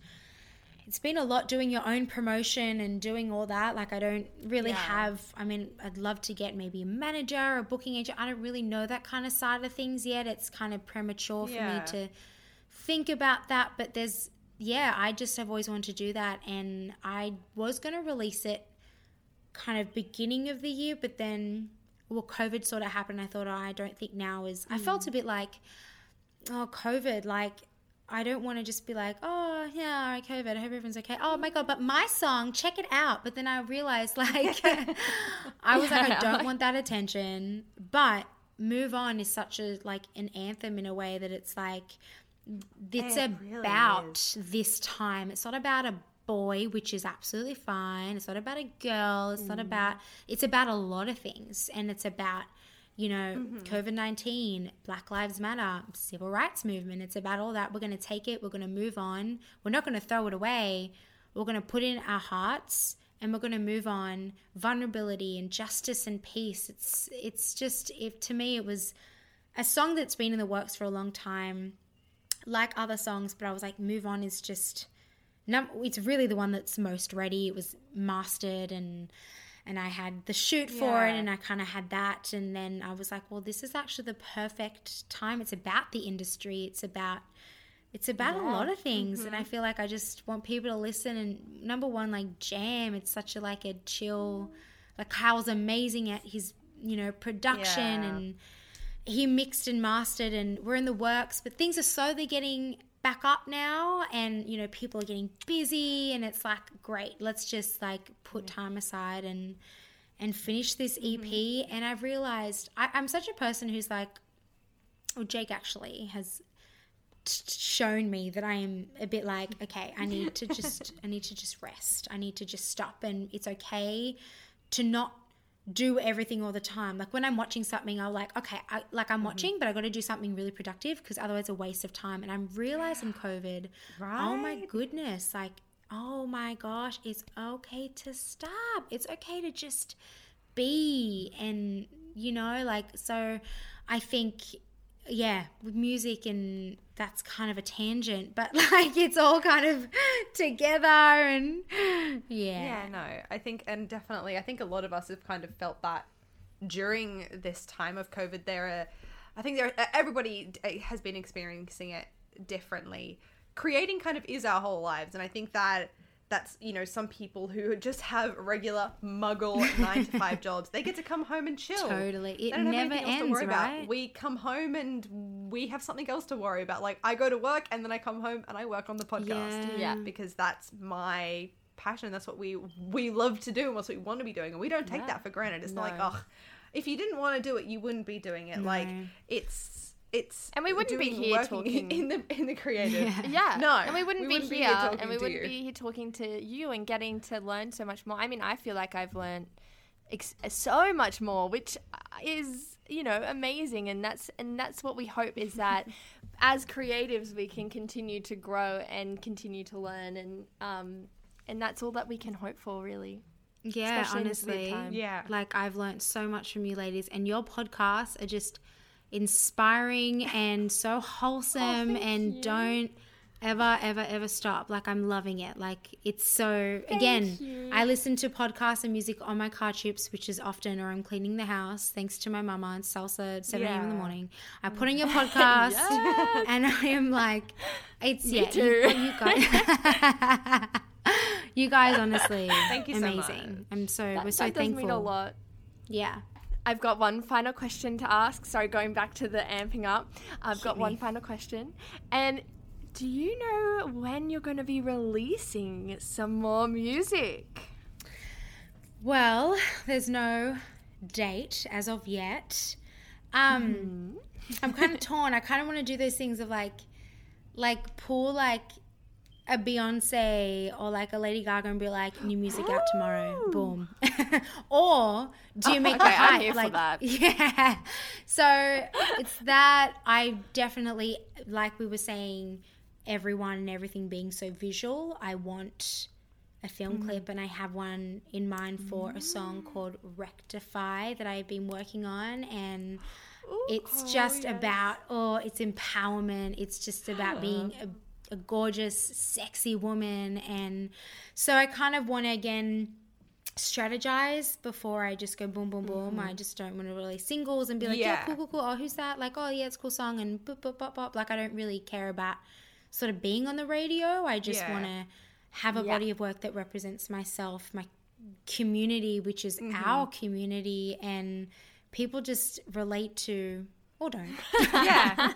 it's 0.86 0.98
been 0.98 1.16
a 1.16 1.24
lot 1.24 1.48
doing 1.48 1.70
your 1.70 1.86
own 1.86 2.06
promotion 2.06 2.80
and 2.80 3.00
doing 3.00 3.30
all 3.32 3.46
that. 3.46 3.74
Like, 3.74 3.92
I 3.92 3.98
don't 3.98 4.26
really 4.44 4.72
have, 4.72 5.20
I 5.36 5.44
mean, 5.44 5.70
I'd 5.82 5.96
love 5.96 6.20
to 6.22 6.34
get 6.34 6.54
maybe 6.56 6.82
a 6.82 6.86
manager 6.86 7.36
or 7.36 7.58
a 7.58 7.62
booking 7.62 7.96
agent. 7.96 8.20
I 8.20 8.26
don't 8.30 8.40
really 8.40 8.62
know 8.62 8.86
that 8.86 9.04
kind 9.04 9.24
of 9.26 9.32
side 9.32 9.64
of 9.64 9.72
things 9.72 10.04
yet. 10.06 10.26
It's 10.26 10.50
kind 10.50 10.74
of 10.74 10.84
premature 10.86 11.46
for 11.46 11.52
Yeah. 11.52 11.74
me 11.74 11.80
to 11.86 12.08
think 12.70 13.08
about 13.08 13.48
that. 13.48 13.72
But 13.76 13.94
there's, 13.94 14.30
yeah, 14.58 14.94
I 14.96 15.12
just 15.12 15.36
have 15.36 15.48
always 15.48 15.68
wanted 15.68 15.84
to 15.84 15.92
do 15.92 16.12
that. 16.12 16.40
And 16.46 16.92
I 17.02 17.34
was 17.54 17.78
going 17.78 17.94
to 17.94 18.00
release 18.02 18.44
it 18.44 18.66
kind 19.52 19.80
of 19.80 19.94
beginning 19.94 20.48
of 20.48 20.60
the 20.60 20.68
year, 20.70 20.96
but 21.00 21.18
then, 21.18 21.70
well, 22.10 22.22
COVID 22.22 22.64
sort 22.64 22.82
of 22.82 22.90
happened. 22.90 23.20
I 23.20 23.26
thought, 23.26 23.46
oh, 23.46 23.52
I 23.52 23.72
don't 23.72 23.96
think 23.96 24.12
now 24.12 24.44
is, 24.44 24.66
I 24.68 24.78
felt 24.78 25.04
hmm. 25.04 25.10
a 25.10 25.12
bit 25.12 25.24
like, 25.24 25.50
oh, 26.50 26.68
COVID, 26.72 27.24
like, 27.24 27.52
I 28.08 28.24
don't 28.24 28.42
want 28.42 28.58
to 28.58 28.64
just 28.64 28.86
be 28.86 28.92
like, 28.92 29.16
oh, 29.22 29.68
yeah, 29.72 30.04
all 30.04 30.12
right, 30.12 30.26
COVID, 30.26 30.56
I 30.56 30.60
hope 30.60 30.66
everyone's 30.66 30.96
okay. 30.96 31.16
Oh 31.22 31.36
my 31.36 31.48
God, 31.48 31.68
but 31.68 31.80
my 31.80 32.06
song, 32.10 32.52
check 32.52 32.78
it 32.78 32.86
out. 32.90 33.22
But 33.22 33.36
then 33.36 33.46
I 33.46 33.60
realized, 33.60 34.16
like, 34.16 34.60
I 35.62 35.78
was 35.78 35.90
like, 35.90 36.10
I 36.10 36.18
don't 36.18 36.44
want 36.44 36.58
that 36.58 36.74
attention. 36.74 37.64
But 37.90 38.26
Move 38.58 38.94
On 38.94 39.20
is 39.20 39.30
such 39.30 39.60
a, 39.60 39.78
like, 39.84 40.02
an 40.16 40.28
anthem 40.34 40.78
in 40.78 40.86
a 40.86 40.94
way 40.94 41.18
that 41.18 41.30
it's 41.30 41.56
like, 41.56 41.84
it's 42.92 43.16
about 43.16 44.36
this 44.36 44.80
time. 44.80 45.30
It's 45.30 45.44
not 45.44 45.54
about 45.54 45.86
a 45.86 45.94
boy, 46.30 46.66
which 46.66 46.94
is 46.94 47.04
absolutely 47.04 47.54
fine. 47.54 48.16
It's 48.16 48.28
not 48.28 48.36
about 48.36 48.56
a 48.56 48.70
girl. 48.78 49.30
It's 49.32 49.42
not 49.42 49.58
mm. 49.58 49.62
about, 49.62 49.96
it's 50.28 50.44
about 50.44 50.68
a 50.68 50.74
lot 50.76 51.08
of 51.08 51.18
things. 51.18 51.68
And 51.74 51.90
it's 51.90 52.04
about, 52.04 52.44
you 52.94 53.08
know, 53.08 53.34
mm-hmm. 53.36 53.56
COVID 53.64 53.92
19, 53.92 54.70
Black 54.86 55.10
Lives 55.10 55.40
Matter, 55.40 55.84
civil 55.92 56.30
rights 56.30 56.64
movement. 56.64 57.02
It's 57.02 57.16
about 57.16 57.40
all 57.40 57.52
that. 57.54 57.74
We're 57.74 57.80
going 57.80 57.90
to 57.90 57.98
take 57.98 58.28
it, 58.28 58.44
we're 58.44 58.48
going 58.48 58.60
to 58.60 58.68
move 58.68 58.96
on. 58.96 59.40
We're 59.64 59.72
not 59.72 59.84
going 59.84 59.98
to 59.98 60.06
throw 60.06 60.28
it 60.28 60.32
away. 60.32 60.92
We're 61.34 61.42
going 61.42 61.56
to 61.56 61.66
put 61.66 61.82
in 61.82 61.98
our 62.06 62.20
hearts 62.20 62.96
and 63.20 63.32
we're 63.32 63.40
going 63.40 63.50
to 63.50 63.58
move 63.58 63.88
on. 63.88 64.32
Vulnerability 64.54 65.36
and 65.36 65.50
justice 65.50 66.06
and 66.06 66.22
peace. 66.22 66.68
It's, 66.68 67.08
it's 67.10 67.54
just, 67.54 67.90
if 67.98 68.20
to 68.20 68.34
me, 68.34 68.54
it 68.54 68.64
was 68.64 68.94
a 69.58 69.64
song 69.64 69.96
that's 69.96 70.14
been 70.14 70.32
in 70.32 70.38
the 70.38 70.46
works 70.46 70.76
for 70.76 70.84
a 70.84 70.90
long 70.90 71.10
time 71.10 71.72
like 72.46 72.72
other 72.76 72.96
songs, 72.96 73.34
but 73.34 73.48
I 73.48 73.52
was 73.52 73.62
like, 73.64 73.80
Move 73.80 74.06
On 74.06 74.22
is 74.22 74.40
just 74.40 74.86
num- 75.50 75.68
it's 75.82 75.98
really 75.98 76.26
the 76.26 76.36
one 76.36 76.52
that's 76.52 76.78
most 76.78 77.12
ready. 77.12 77.48
It 77.48 77.54
was 77.54 77.76
mastered 77.94 78.72
and 78.72 79.12
and 79.66 79.78
I 79.78 79.88
had 79.88 80.24
the 80.26 80.32
shoot 80.32 80.70
for 80.70 81.06
it 81.06 81.12
and 81.12 81.28
I 81.28 81.36
kind 81.36 81.60
of 81.60 81.68
had 81.68 81.90
that 81.90 82.32
and 82.32 82.56
then 82.56 82.82
I 82.84 82.94
was 82.94 83.12
like, 83.12 83.22
well, 83.28 83.42
this 83.42 83.62
is 83.62 83.74
actually 83.74 84.06
the 84.06 84.16
perfect 84.34 85.08
time. 85.10 85.40
It's 85.40 85.52
about 85.52 85.92
the 85.92 86.00
industry. 86.00 86.64
It's 86.64 86.82
about 86.82 87.20
it's 87.92 88.08
about 88.08 88.36
a 88.36 88.42
lot 88.42 88.68
of 88.68 88.78
things 88.78 89.24
and 89.24 89.34
I 89.34 89.40
mm-hmm. 89.40 89.48
feel 89.48 89.62
like 89.62 89.80
I 89.80 89.86
just 89.86 90.26
want 90.26 90.44
people 90.44 90.70
to 90.70 90.76
listen 90.76 91.16
and 91.16 91.62
number 91.62 91.88
one 91.88 92.12
like 92.12 92.38
jam 92.38 92.94
it's 92.94 93.10
such 93.10 93.34
a 93.34 93.40
like 93.40 93.64
a 93.64 93.74
chill 93.84 94.52
like 94.96 95.08
Kyle's 95.08 95.48
amazing 95.48 96.08
at 96.08 96.24
his 96.24 96.54
you 96.84 96.96
know 96.96 97.10
production 97.10 98.02
Yeah. 98.02 98.16
and 98.16 98.34
he 99.04 99.26
mixed 99.26 99.66
and 99.66 99.82
mastered 99.82 100.32
and 100.32 100.60
we're 100.60 100.76
in 100.76 100.84
the 100.84 100.92
works 100.92 101.40
but 101.40 101.58
things 101.58 101.76
are 101.78 101.82
slowly 101.82 102.26
getting 102.26 102.76
back 103.02 103.20
up 103.24 103.46
now 103.46 104.04
and 104.12 104.48
you 104.48 104.58
know 104.58 104.68
people 104.68 105.00
are 105.00 105.04
getting 105.04 105.30
busy 105.46 106.12
and 106.12 106.24
it's 106.24 106.44
like 106.44 106.60
great 106.82 107.14
let's 107.18 107.44
just 107.44 107.80
like 107.80 108.10
put 108.24 108.46
time 108.46 108.76
aside 108.76 109.24
and 109.24 109.56
and 110.18 110.36
finish 110.36 110.74
this 110.74 110.98
mm-hmm. 110.98 111.24
ep 111.24 111.66
and 111.70 111.84
i've 111.84 112.02
realized 112.02 112.68
I, 112.76 112.88
i'm 112.92 113.08
such 113.08 113.28
a 113.28 113.32
person 113.34 113.68
who's 113.68 113.88
like 113.88 114.08
well 115.16 115.24
jake 115.24 115.50
actually 115.50 116.10
has 116.12 116.42
t- 117.24 117.42
shown 117.46 118.10
me 118.10 118.28
that 118.30 118.44
i 118.44 118.54
am 118.54 118.86
a 119.00 119.06
bit 119.06 119.24
like 119.24 119.50
okay 119.62 119.94
i 119.98 120.04
need 120.04 120.34
to 120.34 120.46
just 120.46 120.92
i 121.02 121.06
need 121.06 121.22
to 121.24 121.34
just 121.34 121.62
rest. 121.62 122.08
I 122.10 122.16
need 122.18 122.36
to 122.36 122.44
just 122.44 122.70
stop 122.70 123.02
and 123.02 123.28
it's 123.32 123.46
okay 123.46 124.16
to 124.72 124.82
not 124.82 125.12
do 125.70 125.98
everything 125.98 126.42
all 126.42 126.52
the 126.52 126.60
time. 126.60 126.98
Like 126.98 127.12
when 127.12 127.24
I'm 127.24 127.36
watching 127.36 127.64
something, 127.64 128.00
I'm 128.00 128.12
like, 128.12 128.36
okay, 128.36 128.58
I, 128.68 128.82
like 128.92 129.10
I'm 129.10 129.18
mm-hmm. 129.18 129.26
watching, 129.26 129.56
but 129.58 129.68
I 129.68 129.72
got 129.72 129.82
to 129.82 129.90
do 129.90 130.02
something 130.02 130.34
really 130.34 130.50
productive 130.50 131.02
because 131.02 131.18
otherwise, 131.18 131.40
it's 131.40 131.48
a 131.48 131.54
waste 131.54 131.84
of 131.84 131.92
time. 131.92 132.22
And 132.22 132.32
I'm 132.32 132.48
realizing 132.54 133.12
COVID. 133.12 133.68
Right. 133.98 134.20
Oh 134.20 134.36
my 134.36 134.64
goodness! 134.66 135.34
Like, 135.34 135.52
oh 135.90 136.26
my 136.26 136.54
gosh, 136.54 136.98
it's 137.04 137.24
okay 137.38 137.88
to 137.96 138.14
stop. 138.14 138.84
It's 138.90 139.06
okay 139.10 139.40
to 139.40 139.50
just 139.50 139.96
be, 140.54 141.32
and 141.38 141.86
you 142.14 142.32
know, 142.32 142.62
like 142.64 142.86
so. 142.94 143.40
I 143.92 143.98
think, 143.98 144.42
yeah, 145.10 145.44
with 145.62 145.74
music 145.74 146.26
and 146.26 146.76
that's 146.96 147.22
kind 147.22 147.50
of 147.50 147.58
a 147.58 147.62
tangent, 147.62 148.34
but 148.34 148.54
like 148.72 148.96
it's 148.96 149.16
all 149.16 149.40
kind 149.40 149.66
of 149.66 149.88
together 150.34 150.86
and 150.86 151.62
yeah. 152.28 152.64
Yeah, 152.64 152.88
no, 152.90 153.04
I 153.30 153.38
think, 153.38 153.64
and 153.66 153.88
definitely, 153.88 154.36
I 154.36 154.42
think 154.42 154.60
a 154.60 154.64
lot 154.64 154.84
of 154.84 154.92
us 154.92 155.08
have 155.08 155.26
kind 155.26 155.44
of 155.44 155.54
felt 155.54 155.80
that 155.82 156.06
during 156.66 157.26
this 157.32 157.64
time 157.66 157.96
of 157.96 158.10
COVID, 158.10 158.44
there 158.44 158.66
are, 158.66 158.86
I 159.36 159.42
think 159.42 159.56
there, 159.56 159.66
are, 159.66 159.86
everybody 159.94 160.52
has 160.82 161.00
been 161.00 161.16
experiencing 161.16 161.90
it 161.90 162.06
differently. 162.46 163.18
Creating 163.54 163.98
kind 163.98 164.16
of 164.16 164.24
is 164.28 164.44
our 164.44 164.60
whole 164.60 164.80
lives, 164.80 165.14
and 165.14 165.22
I 165.22 165.28
think 165.28 165.52
that 165.52 165.90
that's 166.30 166.56
you 166.60 166.72
know 166.72 166.84
some 166.84 167.08
people 167.08 167.48
who 167.48 167.76
just 167.76 168.00
have 168.00 168.36
regular 168.38 168.90
muggle 169.04 169.58
nine 169.78 170.06
to 170.06 170.18
five 170.18 170.40
jobs. 170.48 170.70
They 170.70 170.82
get 170.82 170.96
to 170.96 171.02
come 171.02 171.24
home 171.24 171.46
and 171.48 171.58
chill. 171.58 171.88
Totally. 171.88 172.32
It 172.32 172.38
They 172.38 172.50
don't 172.52 172.66
have 172.66 172.74
never 172.88 172.94
anything 172.94 173.04
to 173.06 173.10
ends, 173.24 173.30
worry 173.32 173.46
right? 173.46 173.74
about 173.80 173.88
we 173.88 174.08
come 174.08 174.36
home 174.36 174.74
and 174.76 175.06
we 175.50 175.66
have 175.66 175.82
something 175.82 176.08
else 176.08 176.24
to 176.26 176.36
worry 176.36 176.62
about. 176.62 176.80
Like 176.82 176.98
i 177.04 177.14
go 177.14 177.28
to 177.28 177.36
work 177.36 177.66
and 177.72 177.84
then 177.84 177.92
i 177.92 177.98
come 177.98 178.20
home 178.22 178.44
and 178.48 178.56
i 178.56 178.64
work 178.64 178.88
on 178.88 178.96
the 178.96 179.04
podcast. 179.04 179.28
Yeah. 179.76 179.76
Yeah. 179.78 179.94
because 179.96 180.34
that's 180.34 180.70
my 180.80 181.50
passion. 181.76 182.12
That's 182.12 182.26
what 182.26 182.38
we 182.38 182.56
we 182.90 183.10
love 183.10 183.40
to 183.40 183.52
do 183.52 183.68
and 183.68 183.76
that's 183.76 183.88
what 183.88 183.98
we 183.98 184.02
want 184.04 184.20
to 184.20 184.24
be 184.24 184.32
doing. 184.32 184.52
And 184.52 184.60
we 184.60 184.68
don't 184.68 184.86
take 184.86 185.00
Yeah. 185.02 185.06
that 185.08 185.22
for 185.22 185.30
granted. 185.30 185.64
It's 185.64 185.72
not 185.72 185.82
like 185.82 185.98
oh 186.00 186.24
if 186.72 186.86
you 186.86 186.96
didn't 186.96 187.18
want 187.18 187.36
to 187.36 187.42
do 187.42 187.56
it 187.56 187.64
you 187.66 187.80
wouldn't 187.80 188.06
be 188.06 188.18
doing 188.20 188.48
it. 188.48 188.62
Like 188.62 188.86
it's 189.26 189.94
it's 190.12 190.50
And 190.54 190.64
we 190.64 190.72
wouldn't 190.72 190.98
be 190.98 191.10
here 191.10 191.44
talking- 191.44 191.90
in 191.98 192.08
the 192.08 192.22
in 192.30 192.46
the 192.46 192.54
creative 192.54 193.26
Yeah. 193.28 193.56
No, 193.60 193.70
And 193.76 193.94
we 193.94 194.02
wouldn't, 194.02 194.26
we 194.26 194.28
be, 194.28 194.34
wouldn't 194.34 194.50
be 194.50 194.56
here, 194.58 194.68
here 194.76 194.90
and 194.98 195.08
we 195.10 195.16
to 195.16 195.22
wouldn't 195.22 195.42
you. 195.42 195.48
be 195.48 195.62
here 195.62 195.72
talking 195.72 196.12
to 196.12 196.42
you 196.44 196.70
and 196.72 196.86
getting 196.86 197.20
to 197.20 197.38
learn 197.40 197.70
so 197.72 197.84
much 197.84 198.04
more. 198.06 198.18
I 198.18 198.26
mean, 198.26 198.40
I 198.42 198.56
feel 198.56 198.74
like 198.74 198.94
I've 198.94 199.14
learned 199.14 199.46
ex- 200.10 200.34
so 200.48 200.92
much 200.92 201.20
more, 201.20 201.48
which 201.48 201.78
is, 202.24 202.76
you 202.88 203.04
know, 203.04 203.22
amazing. 203.26 203.88
And 203.88 204.04
that's 204.04 204.30
and 204.38 204.58
that's 204.58 204.82
what 204.82 204.96
we 204.96 205.06
hope 205.06 205.36
is 205.36 205.54
that 205.54 205.86
as 206.40 206.64
creatives 206.66 207.34
we 207.34 207.46
can 207.46 207.68
continue 207.70 208.18
to 208.20 208.34
grow 208.34 208.82
and 208.88 209.20
continue 209.22 209.62
to 209.64 209.78
learn 209.78 210.16
and 210.16 210.44
um 210.60 211.04
and 211.46 211.60
that's 211.60 211.82
all 211.82 211.92
that 211.92 212.08
we 212.08 212.16
can 212.16 212.34
hope 212.34 212.58
for 212.58 212.82
really. 212.82 213.22
Yeah, 213.62 214.00
Especially 214.00 214.22
in 214.22 214.28
this 214.28 214.44
weird 214.44 214.72
honestly. 214.72 214.98
Yeah. 214.98 215.22
Like 215.28 215.54
I've 215.54 215.76
learned 215.76 216.00
so 216.02 216.26
much 216.26 216.52
from 216.52 216.64
you 216.64 216.74
ladies 216.76 217.08
and 217.08 217.28
your 217.28 217.44
podcasts 217.44 218.20
are 218.22 218.26
just 218.26 218.58
inspiring 219.12 220.24
and 220.26 220.70
so 220.70 220.96
Oh, 220.96 221.00
wholesome 221.00 221.96
and 221.96 222.42
don't 222.42 222.90
ever 223.42 223.78
ever 223.80 224.04
ever 224.08 224.28
stop. 224.28 224.68
Like 224.68 224.86
I'm 224.86 225.08
loving 225.08 225.38
it. 225.40 225.56
Like 225.56 225.96
it's 226.04 226.30
so 226.30 226.82
again, 226.90 227.70
I 227.72 227.84
listen 227.86 228.16
to 228.16 228.28
podcasts 228.28 228.84
and 228.84 228.92
music 228.92 229.16
on 229.22 229.38
my 229.38 229.48
car 229.48 229.72
trips, 229.72 230.12
which 230.12 230.28
is 230.28 230.38
often 230.38 230.78
or 230.80 230.90
I'm 230.90 231.02
cleaning 231.02 231.36
the 231.38 231.46
house 231.46 231.88
thanks 231.88 232.18
to 232.18 232.30
my 232.30 232.42
mama 232.42 232.72
and 232.74 232.84
salsa 232.84 233.38
at 233.38 233.46
7 233.46 233.66
a.m. 233.66 233.82
in 233.84 233.88
the 233.90 233.94
morning. 233.94 234.30
I 234.62 234.68
put 234.68 234.88
on 234.88 234.98
your 234.98 235.08
podcast 235.18 235.72
and 236.48 236.66
I 236.66 236.86
am 236.88 237.10
like 237.10 237.52
it's 238.02 238.26
yeah, 238.26 238.44
too. 238.50 238.62
You, 238.62 238.88
you 238.88 239.12
guys 239.18 240.68
You 241.54 241.68
guys 241.68 241.98
honestly 241.98 242.48
Thank 242.68 242.88
you 242.88 242.94
so 242.94 243.06
amazing. 243.06 243.48
much. 243.48 243.64
I'm 243.72 243.88
so 243.88 244.02
That, 244.04 244.24
we're 244.24 244.30
so 244.30 244.44
that 244.44 244.54
does 244.54 244.60
thankful. 244.62 244.82
mean 244.82 244.90
a 244.90 244.98
lot. 245.00 245.34
Yeah. 245.88 246.16
I've 246.66 246.80
got 246.80 246.98
one 246.98 247.22
final 247.22 247.52
question 247.52 247.96
to 247.98 248.12
ask. 248.12 248.44
Sorry, 248.44 248.68
going 248.68 248.92
back 248.92 249.14
to 249.14 249.28
the 249.28 249.38
amping 249.38 249.86
up. 249.86 250.12
I've 250.42 250.60
got 250.60 250.76
one 250.76 250.96
final 250.96 251.20
question. 251.20 251.72
And 252.12 252.42
do 252.94 253.06
you 253.06 253.38
know 253.38 253.88
when 253.88 254.30
you're 254.30 254.40
going 254.40 254.56
to 254.58 254.64
be 254.64 254.80
releasing 254.80 255.96
some 255.98 256.32
more 256.34 256.68
music? 256.68 257.60
Well, 259.02 259.56
there's 259.86 260.08
no 260.08 260.58
date 261.12 261.66
as 261.70 261.88
of 261.88 262.06
yet. 262.06 262.76
Um, 263.32 263.74
Mm-hmm. 263.74 264.64
I'm 264.64 264.72
kind 264.72 264.92
of 264.92 264.98
torn. 265.00 265.32
I 265.32 265.38
kind 265.40 265.60
of 265.60 265.68
want 265.68 265.78
to 265.78 265.84
do 265.84 265.96
those 265.96 266.16
things 266.16 266.40
of 266.40 266.48
like, 266.48 266.74
like 267.54 267.96
pull 267.96 268.32
like 268.32 268.72
a 269.48 269.58
Beyonce 269.58 270.72
or 270.78 270.90
like 270.90 271.12
a 271.12 271.18
Lady 271.18 271.42
Gaga 271.44 271.68
and 271.68 271.80
be 271.80 271.88
like, 271.88 272.22
new 272.22 272.36
music 272.36 272.68
out 272.70 272.86
tomorrow, 272.86 273.36
boom. 273.50 273.88
or 274.70 275.30
do 275.58 275.72
you 275.72 275.80
make 275.86 276.02
the 276.02 276.04
Okay, 276.06 276.16
I'm 276.16 276.40
hype 276.40 276.54
like 276.54 276.72
that. 276.72 277.02
yeah? 277.02 277.76
So 278.26 278.44
it's 279.18 279.36
that 279.38 279.94
I 280.06 280.36
definitely 280.52 281.18
like 281.46 281.78
we 281.78 281.86
were 281.86 281.96
saying, 281.98 282.62
everyone 283.06 283.58
and 283.58 283.70
everything 283.70 284.08
being 284.08 284.30
so 284.30 284.50
visual. 284.50 285.16
I 285.20 285.34
want 285.34 286.08
a 286.62 286.68
film 286.68 286.98
Mm. 286.98 287.06
clip, 287.06 287.28
and 287.28 287.40
I 287.40 287.46
have 287.46 287.74
one 287.74 288.20
in 288.32 288.48
mind 288.48 288.80
for 288.80 289.10
a 289.16 289.20
song 289.20 289.62
called 289.62 289.96
Rectify 290.16 291.14
that 291.14 291.26
I've 291.26 291.48
been 291.48 291.66
working 291.66 292.04
on, 292.04 292.44
and 292.44 292.98
it's 293.68 294.12
just 294.12 294.44
about 294.44 294.96
oh, 295.08 295.36
it's 295.36 295.60
empowerment. 295.60 296.54
It's 296.58 296.78
just 296.78 297.08
about 297.08 297.40
being 297.40 297.72
a, 297.82 297.88
a 298.30 298.36
gorgeous, 298.36 298.98
sexy 298.98 299.74
woman, 299.74 300.38
and 300.38 300.90
so 301.34 301.54
I 301.54 301.66
kind 301.66 301.94
of 301.94 302.08
want 302.08 302.26
to 302.26 302.32
again 302.32 302.88
strategize 303.56 304.60
before 304.62 305.04
I 305.04 305.14
just 305.14 305.36
go 305.36 305.46
boom, 305.46 305.70
boom, 305.70 305.84
boom. 305.84 306.12
Mm-hmm. 306.12 306.20
I 306.20 306.32
just 306.32 306.56
don't 306.56 306.76
want 306.76 306.88
to 306.88 306.94
release 306.94 307.26
singles 307.26 307.70
and 307.70 307.80
be 307.80 307.88
like, 307.88 307.98
yeah. 307.98 308.12
Yeah. 308.12 308.24
cool, 308.24 308.36
cool, 308.36 308.46
cool. 308.46 308.60
Oh, 308.60 308.76
who's 308.76 308.94
that? 308.94 309.18
Like, 309.18 309.32
oh, 309.36 309.50
yeah, 309.50 309.66
it's 309.66 309.76
a 309.76 309.78
cool 309.78 309.90
song, 309.90 310.20
and 310.20 310.42
boop, 310.44 310.58
boop, 310.58 310.76
boop, 310.76 310.94
boop. 310.94 311.14
Like, 311.14 311.30
I 311.30 311.36
don't 311.36 311.54
really 311.54 311.80
care 311.80 312.08
about 312.08 312.36
sort 312.90 313.10
of 313.10 313.20
being 313.20 313.46
on 313.46 313.56
the 313.56 313.66
radio. 313.66 314.24
I 314.24 314.38
just 314.38 314.60
Yeah. 314.60 314.72
want 314.72 314.84
to 314.84 315.06
have 315.50 315.76
a 315.76 315.82
body 315.82 316.10
of 316.10 316.20
work 316.20 316.40
that 316.42 316.54
represents 316.54 317.10
myself, 317.10 317.70
my 317.74 317.84
community, 318.46 319.20
which 319.20 319.44
is 319.44 319.58
mm-hmm. 319.58 319.82
our 319.84 320.06
community, 320.06 320.96
and 321.02 321.48
people 321.90 322.20
just 322.20 322.60
relate 322.72 323.16
to 323.16 323.66
or 324.00 324.10
don't. 324.10 324.26
Yeah. 324.72 325.32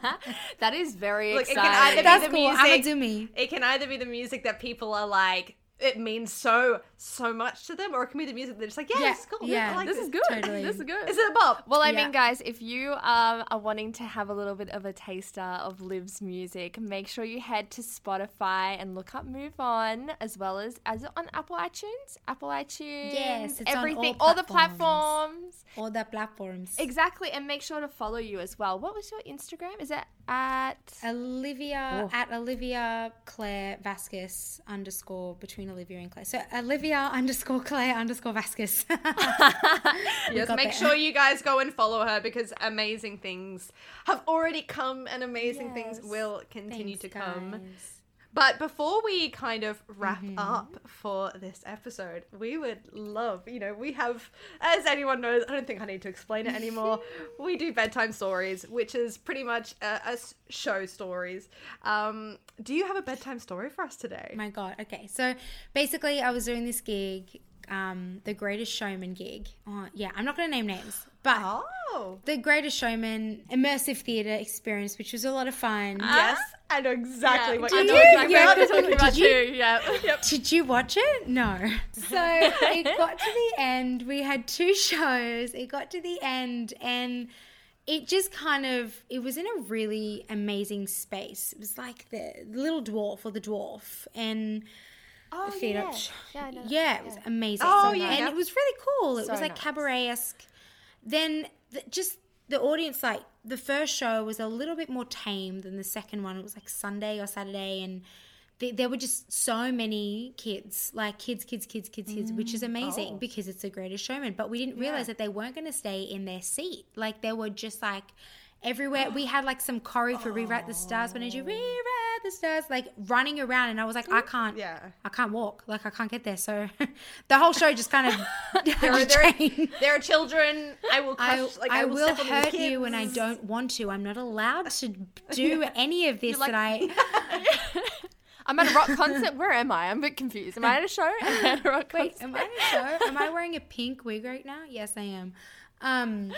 That 0.59 0.75
is 0.75 0.95
very 0.97 1.35
Look, 1.35 1.43
it 1.43 1.49
exciting. 1.51 1.71
can 1.71 1.93
either 1.93 2.03
That's 2.03 2.25
be 2.25 2.31
the 2.31 2.37
cool. 2.37 2.49
music. 2.49 2.65
I'ma 2.65 2.83
do 2.83 2.97
me. 2.97 3.29
It 3.37 3.51
can 3.51 3.63
either 3.63 3.87
be 3.87 3.97
the 3.97 4.07
music 4.07 4.43
that 4.45 4.59
people 4.59 4.93
are 4.95 5.07
like, 5.07 5.57
it 5.81 5.99
means 5.99 6.33
so 6.33 6.81
so 6.97 7.33
much 7.33 7.67
to 7.67 7.75
them, 7.75 7.93
or 7.95 8.03
it 8.05 8.07
can 8.07 8.19
be 8.19 8.25
the 8.27 8.33
music 8.33 8.57
they're 8.59 8.67
just 8.67 8.79
like, 8.79 8.89
yeah, 8.91 9.01
Yeah, 9.01 9.11
this 9.11 9.21
is 9.21 9.27
cool. 9.27 9.49
yeah. 9.49 9.77
Like 9.77 9.87
this 9.87 9.97
this. 9.99 10.05
is 10.05 10.11
good. 10.11 10.23
Totally. 10.31 10.63
This 10.63 10.77
is 10.77 10.83
good. 10.85 11.09
Is 11.11 11.19
it 11.19 11.31
a 11.31 11.35
bop? 11.35 11.65
Well, 11.67 11.81
I 11.83 11.91
Yeah. 11.91 12.05
mean, 12.05 12.13
guys, 12.13 12.41
if 12.45 12.63
you 12.63 12.93
um, 12.93 13.45
are 13.51 13.59
wanting 13.59 13.93
to 13.95 14.05
have 14.05 14.31
a 14.31 14.35
little 14.35 14.55
bit 14.55 14.71
of 14.71 14.85
a 14.87 14.93
taster 14.93 15.41
of 15.43 15.81
Liv's 15.81 16.23
music, 16.23 16.79
make 16.81 17.09
sure 17.09 17.25
you 17.25 17.41
head 17.41 17.71
to 17.73 17.83
Spotify 17.83 18.77
and 18.81 18.95
look 18.95 19.15
up 19.15 19.27
Move 19.27 19.59
On, 19.59 20.13
as 20.21 20.39
well 20.39 20.59
as 20.59 20.81
as 20.87 21.05
on 21.17 21.27
Apple 21.35 21.57
iTunes, 21.57 22.17
Apple 22.29 22.49
iTunes, 22.49 23.13
Yes, 23.13 23.61
it's 23.61 23.71
on 23.71 23.77
everything, 23.79 24.17
all 24.21 24.35
the 24.35 24.43
platforms. 24.45 24.79
platforms. 24.79 25.65
All 25.77 25.91
the 25.91 26.05
platforms. 26.11 26.77
Exactly, 26.79 27.31
and 27.33 27.47
make 27.47 27.63
sure 27.63 27.81
to 27.81 27.89
follow 27.89 28.19
you 28.19 28.39
as 28.41 28.59
well. 28.59 28.79
What 28.79 28.95
was 28.95 29.11
your 29.11 29.21
Instagram? 29.23 29.81
Is 29.81 29.91
it 29.91 30.05
at? 30.29 30.77
Olivia 31.05 32.09
oh. 32.13 32.17
at 32.17 32.33
Olivia 32.33 33.13
Clare 33.25 33.79
Vasquez 33.83 34.61
underscore 34.67 35.35
between 35.35 35.71
Olivia 35.71 35.99
and 35.99 36.11
Clare. 36.11 36.25
So 36.25 36.41
Olivia 36.55 37.11
underscore 37.13 37.61
Clare 37.61 37.95
underscore 37.97 38.33
Vasquez. 38.33 38.87
Yes, 40.33 40.49
make 40.49 40.65
there. 40.65 40.73
sure 40.73 40.95
you 40.95 41.13
guys 41.13 41.43
go 41.43 41.61
and 41.61 41.73
follow 41.73 42.05
her 42.05 42.21
because 42.21 42.53
amazing 42.61 43.19
things 43.19 43.71
have 44.07 44.23
already 44.27 44.63
come 44.63 45.07
and 45.07 45.23
amazing 45.23 45.73
things 45.75 46.01
will 46.03 46.43
continue 46.51 46.97
Thanks, 46.97 47.01
to 47.01 47.09
come. 47.09 47.51
guys. 47.53 48.01
But 48.35 48.59
before 48.59 49.01
we 49.05 49.29
kind 49.31 49.63
of 49.65 49.81
wrap 49.87 50.23
Mm-hmm. 50.23 50.39
up 50.39 50.77
for 50.87 51.31
this 51.41 51.63
episode, 51.67 52.25
we 52.37 52.59
would 52.59 52.81
love, 52.93 53.47
you 53.47 53.61
know, 53.61 53.75
we 53.75 53.93
have, 53.93 54.29
as 54.61 54.87
anyone 54.87 55.21
knows, 55.21 55.45
I 55.49 55.53
don't 55.53 55.67
think 55.67 55.81
I 55.81 55.85
need 55.87 56.03
to 56.03 56.09
explain 56.09 56.47
it 56.47 56.55
anymore. 56.55 57.01
we 57.39 57.57
do 57.57 57.73
bedtime 57.73 58.13
stories, 58.13 58.65
which 58.69 58.95
is 58.95 59.17
pretty 59.19 59.45
much 59.45 59.75
a, 59.83 60.09
us 60.09 60.35
show 60.49 60.85
stories. 60.87 61.49
Um, 61.83 62.39
do 62.63 62.75
you 62.75 62.87
have 62.87 62.97
a 62.97 63.03
bedtime 63.03 63.39
story 63.39 63.71
for 63.71 63.85
us 63.85 63.97
today? 63.97 64.35
My 64.37 64.51
God. 64.51 64.77
Okay. 64.81 65.07
So 65.07 65.35
basically, 65.75 66.21
I 66.21 66.31
was 66.31 66.45
doing 66.45 66.65
this 66.65 66.81
gig, 66.81 67.41
um, 67.71 68.21
the 68.25 68.35
Greatest 68.35 68.73
Showman 68.73 69.15
gig. 69.15 69.49
Oh, 69.67 69.87
yeah, 69.95 70.11
I'm 70.17 70.25
not 70.25 70.37
going 70.37 70.51
to 70.51 70.57
name 70.57 70.67
names, 70.67 71.07
but 71.23 71.37
oh, 71.41 72.19
the 72.25 72.37
Greatest 72.37 72.77
Showman 72.77 73.43
immersive 73.51 73.99
theatre 73.99 74.35
experience, 74.35 74.99
which 74.99 75.13
was 75.13 75.25
a 75.25 75.31
lot 75.33 75.49
of 75.49 75.55
fun. 75.55 75.99
yes, 76.01 76.39
I 76.77 76.81
know 76.81 76.91
exactly 76.91 77.59
what 77.59 77.73
I 77.73 77.77
you're 77.83 77.87
know 77.87 77.95
you? 77.95 78.01
exactly 78.01 78.33
Yeah, 78.35 78.47
what 78.47 78.57
you're 78.59 78.67
did 78.67 78.75
talking 78.83 78.95
about 78.95 79.17
you? 79.17 79.27
too. 79.27 79.53
Yeah. 79.55 80.17
Did 80.29 80.53
you 80.53 80.65
watch 80.65 80.97
it? 80.97 81.29
No. 81.29 81.59
So 81.93 82.17
it 82.19 82.97
got 82.99 83.19
to 83.19 83.25
the 83.57 83.63
end. 83.63 84.03
We 84.03 84.23
had 84.23 84.47
two 84.47 84.75
shows. 84.91 85.55
It 85.55 85.69
got 85.69 85.91
to 85.93 86.01
the 86.01 86.19
end 86.23 86.75
and 86.81 87.29
it 87.87 88.07
just 88.09 88.33
kind 88.33 88.65
of 88.65 88.95
it 89.11 89.23
was 89.23 89.37
in 89.37 89.47
a 89.47 89.61
really 89.63 90.25
amazing 90.31 90.87
space. 90.87 91.53
It 91.53 91.59
was 91.61 91.77
like 91.77 92.09
the 92.11 92.33
little 92.51 92.83
dwarf 92.83 93.25
or 93.25 93.31
the 93.31 93.41
dwarf 93.41 94.07
and 94.15 94.65
Oh, 95.37 95.47
the 95.47 95.53
theatre. 95.59 95.81
yeah. 95.91 95.99
Yeah, 96.35 96.45
I 96.45 96.51
know. 96.53 96.63
Yeah, 96.67 96.99
it 96.99 97.05
was 97.05 97.17
amazing. 97.27 97.67
Oh, 97.69 97.91
and 97.91 98.01
yeah. 98.01 98.11
And 98.13 98.29
it 98.29 98.35
was 98.37 98.55
really 98.55 98.79
cool. 99.01 99.19
It 99.19 99.27
So 99.27 99.33
was 99.33 99.41
like 99.41 99.51
nice. 99.53 99.61
cabaret 99.61 100.07
esque. 100.09 100.45
Then 101.05 101.47
the, 101.73 101.83
just 101.91 102.19
the 102.49 102.61
audience, 102.61 103.03
like 103.03 103.23
the 103.45 103.57
first 103.57 103.95
show 103.95 104.25
was 104.25 104.41
a 104.41 104.47
little 104.47 104.77
bit 104.77 104.89
more 104.89 105.05
tame 105.05 105.63
than 105.63 105.77
the 105.77 105.85
second 105.85 106.23
one. 106.23 106.37
It 106.37 106.43
was 106.43 106.57
like 106.57 106.69
Sunday 106.69 107.21
or 107.21 107.27
Saturday, 107.27 107.83
and 107.83 108.03
th- 108.59 108.77
there 108.77 108.89
were 108.89 108.97
just 108.97 109.33
so 109.33 109.73
many 109.73 110.35
kids, 110.37 110.91
like 110.95 111.19
kids, 111.19 111.45
kids, 111.45 111.67
kids, 111.67 111.89
kids, 111.89 112.13
kids, 112.13 112.33
which 112.33 112.55
is 112.55 112.63
mm, 112.63 112.67
amazing 112.67 113.15
oh. 113.15 113.17
because 113.17 113.49
it's 113.49 113.63
the 113.63 113.71
greatest 113.71 114.05
showman. 114.05 114.35
But 114.37 114.51
we 114.51 114.59
didn't 114.59 114.79
realize 114.79 115.07
that 115.07 115.19
they 115.19 115.29
weren't 115.29 115.55
going 115.55 115.67
to 115.67 115.73
stay 115.73 116.03
in 116.03 116.25
their 116.25 116.43
seat. 116.43 116.87
Like 116.97 117.23
they 117.23 117.33
were 117.33 117.51
just 117.51 117.83
like 117.83 118.05
everywhere. 118.63 119.11
We 119.11 119.27
had 119.27 119.45
like 119.45 119.61
some 119.61 119.81
choreo 119.81 120.21
for 120.21 120.33
Rewrite 120.33 120.67
the 120.67 120.75
Stars 120.75 121.13
when 121.13 121.23
I 121.23 121.29
do 121.29 121.45
Rewrite 121.45 121.94
the 122.23 122.31
stairs, 122.31 122.65
like 122.71 122.89
running 123.07 123.41
around, 123.41 123.71
and 123.71 123.81
I 123.81 123.85
was 123.85 123.95
like, 123.95 124.11
I 124.13 124.21
can't, 124.21 124.57
Yeah. 124.57 124.79
I 125.05 125.09
can't 125.09 125.33
walk, 125.33 125.65
like 125.67 125.85
I 125.87 125.91
can't 125.91 126.11
get 126.11 126.25
there. 126.25 126.37
So 126.37 126.69
the 127.29 127.39
whole 127.39 127.53
show 127.53 127.73
just 127.73 127.91
kind 127.91 128.09
of 128.09 128.15
There 128.65 128.93
are, 128.93 129.05
there, 129.05 129.27
are, 129.27 129.67
there 129.81 129.97
are 129.97 129.99
children. 129.99 130.75
I 130.93 131.01
will 131.01 131.17
crush. 131.17 131.39
I, 131.39 131.61
like, 131.61 131.71
I, 131.73 131.81
I, 131.83 131.85
will 131.85 132.15
step 132.15 132.21
on 132.21 132.27
these 132.27 132.45
hurt 132.45 132.55
you 132.55 132.81
when 132.81 132.95
I 132.95 133.07
don't 133.07 133.45
want 133.45 133.73
to. 133.73 133.91
I'm 133.91 134.03
not 134.03 134.17
allowed 134.17 134.71
to 134.71 134.89
do 135.33 135.65
any 135.75 136.09
of 136.09 136.21
this 136.21 136.39
like- 136.39 136.53
that 136.53 136.59
I. 136.59 136.89
I'm 138.47 138.59
at 138.59 138.71
a 138.71 138.75
rock 138.75 138.89
concert. 138.95 139.37
Where 139.37 139.53
am 139.53 139.73
I? 139.73 139.91
I'm 139.91 139.99
a 139.99 140.03
bit 140.03 140.17
confused. 140.19 140.59
Am 140.59 140.65
I 140.67 140.77
at 140.77 140.85
a 140.85 140.89
show? 140.89 141.11
Am 141.23 141.47
I 141.47 141.49
at 141.51 141.65
a 141.65 141.71
rock 141.71 141.91
Wait, 141.95 142.19
concert? 142.19 142.25
am 142.25 142.37
I 142.37 142.43
in 142.43 142.47
a 142.47 142.99
show? 142.99 143.07
Am 143.07 143.17
I 143.17 143.31
wearing 143.31 143.57
a 143.57 143.61
pink 143.61 144.05
wig 144.05 144.25
right 144.25 144.45
now? 144.45 144.61
Yes, 144.69 144.93
I 144.97 145.03
am. 145.03 145.33
Um, 145.81 146.33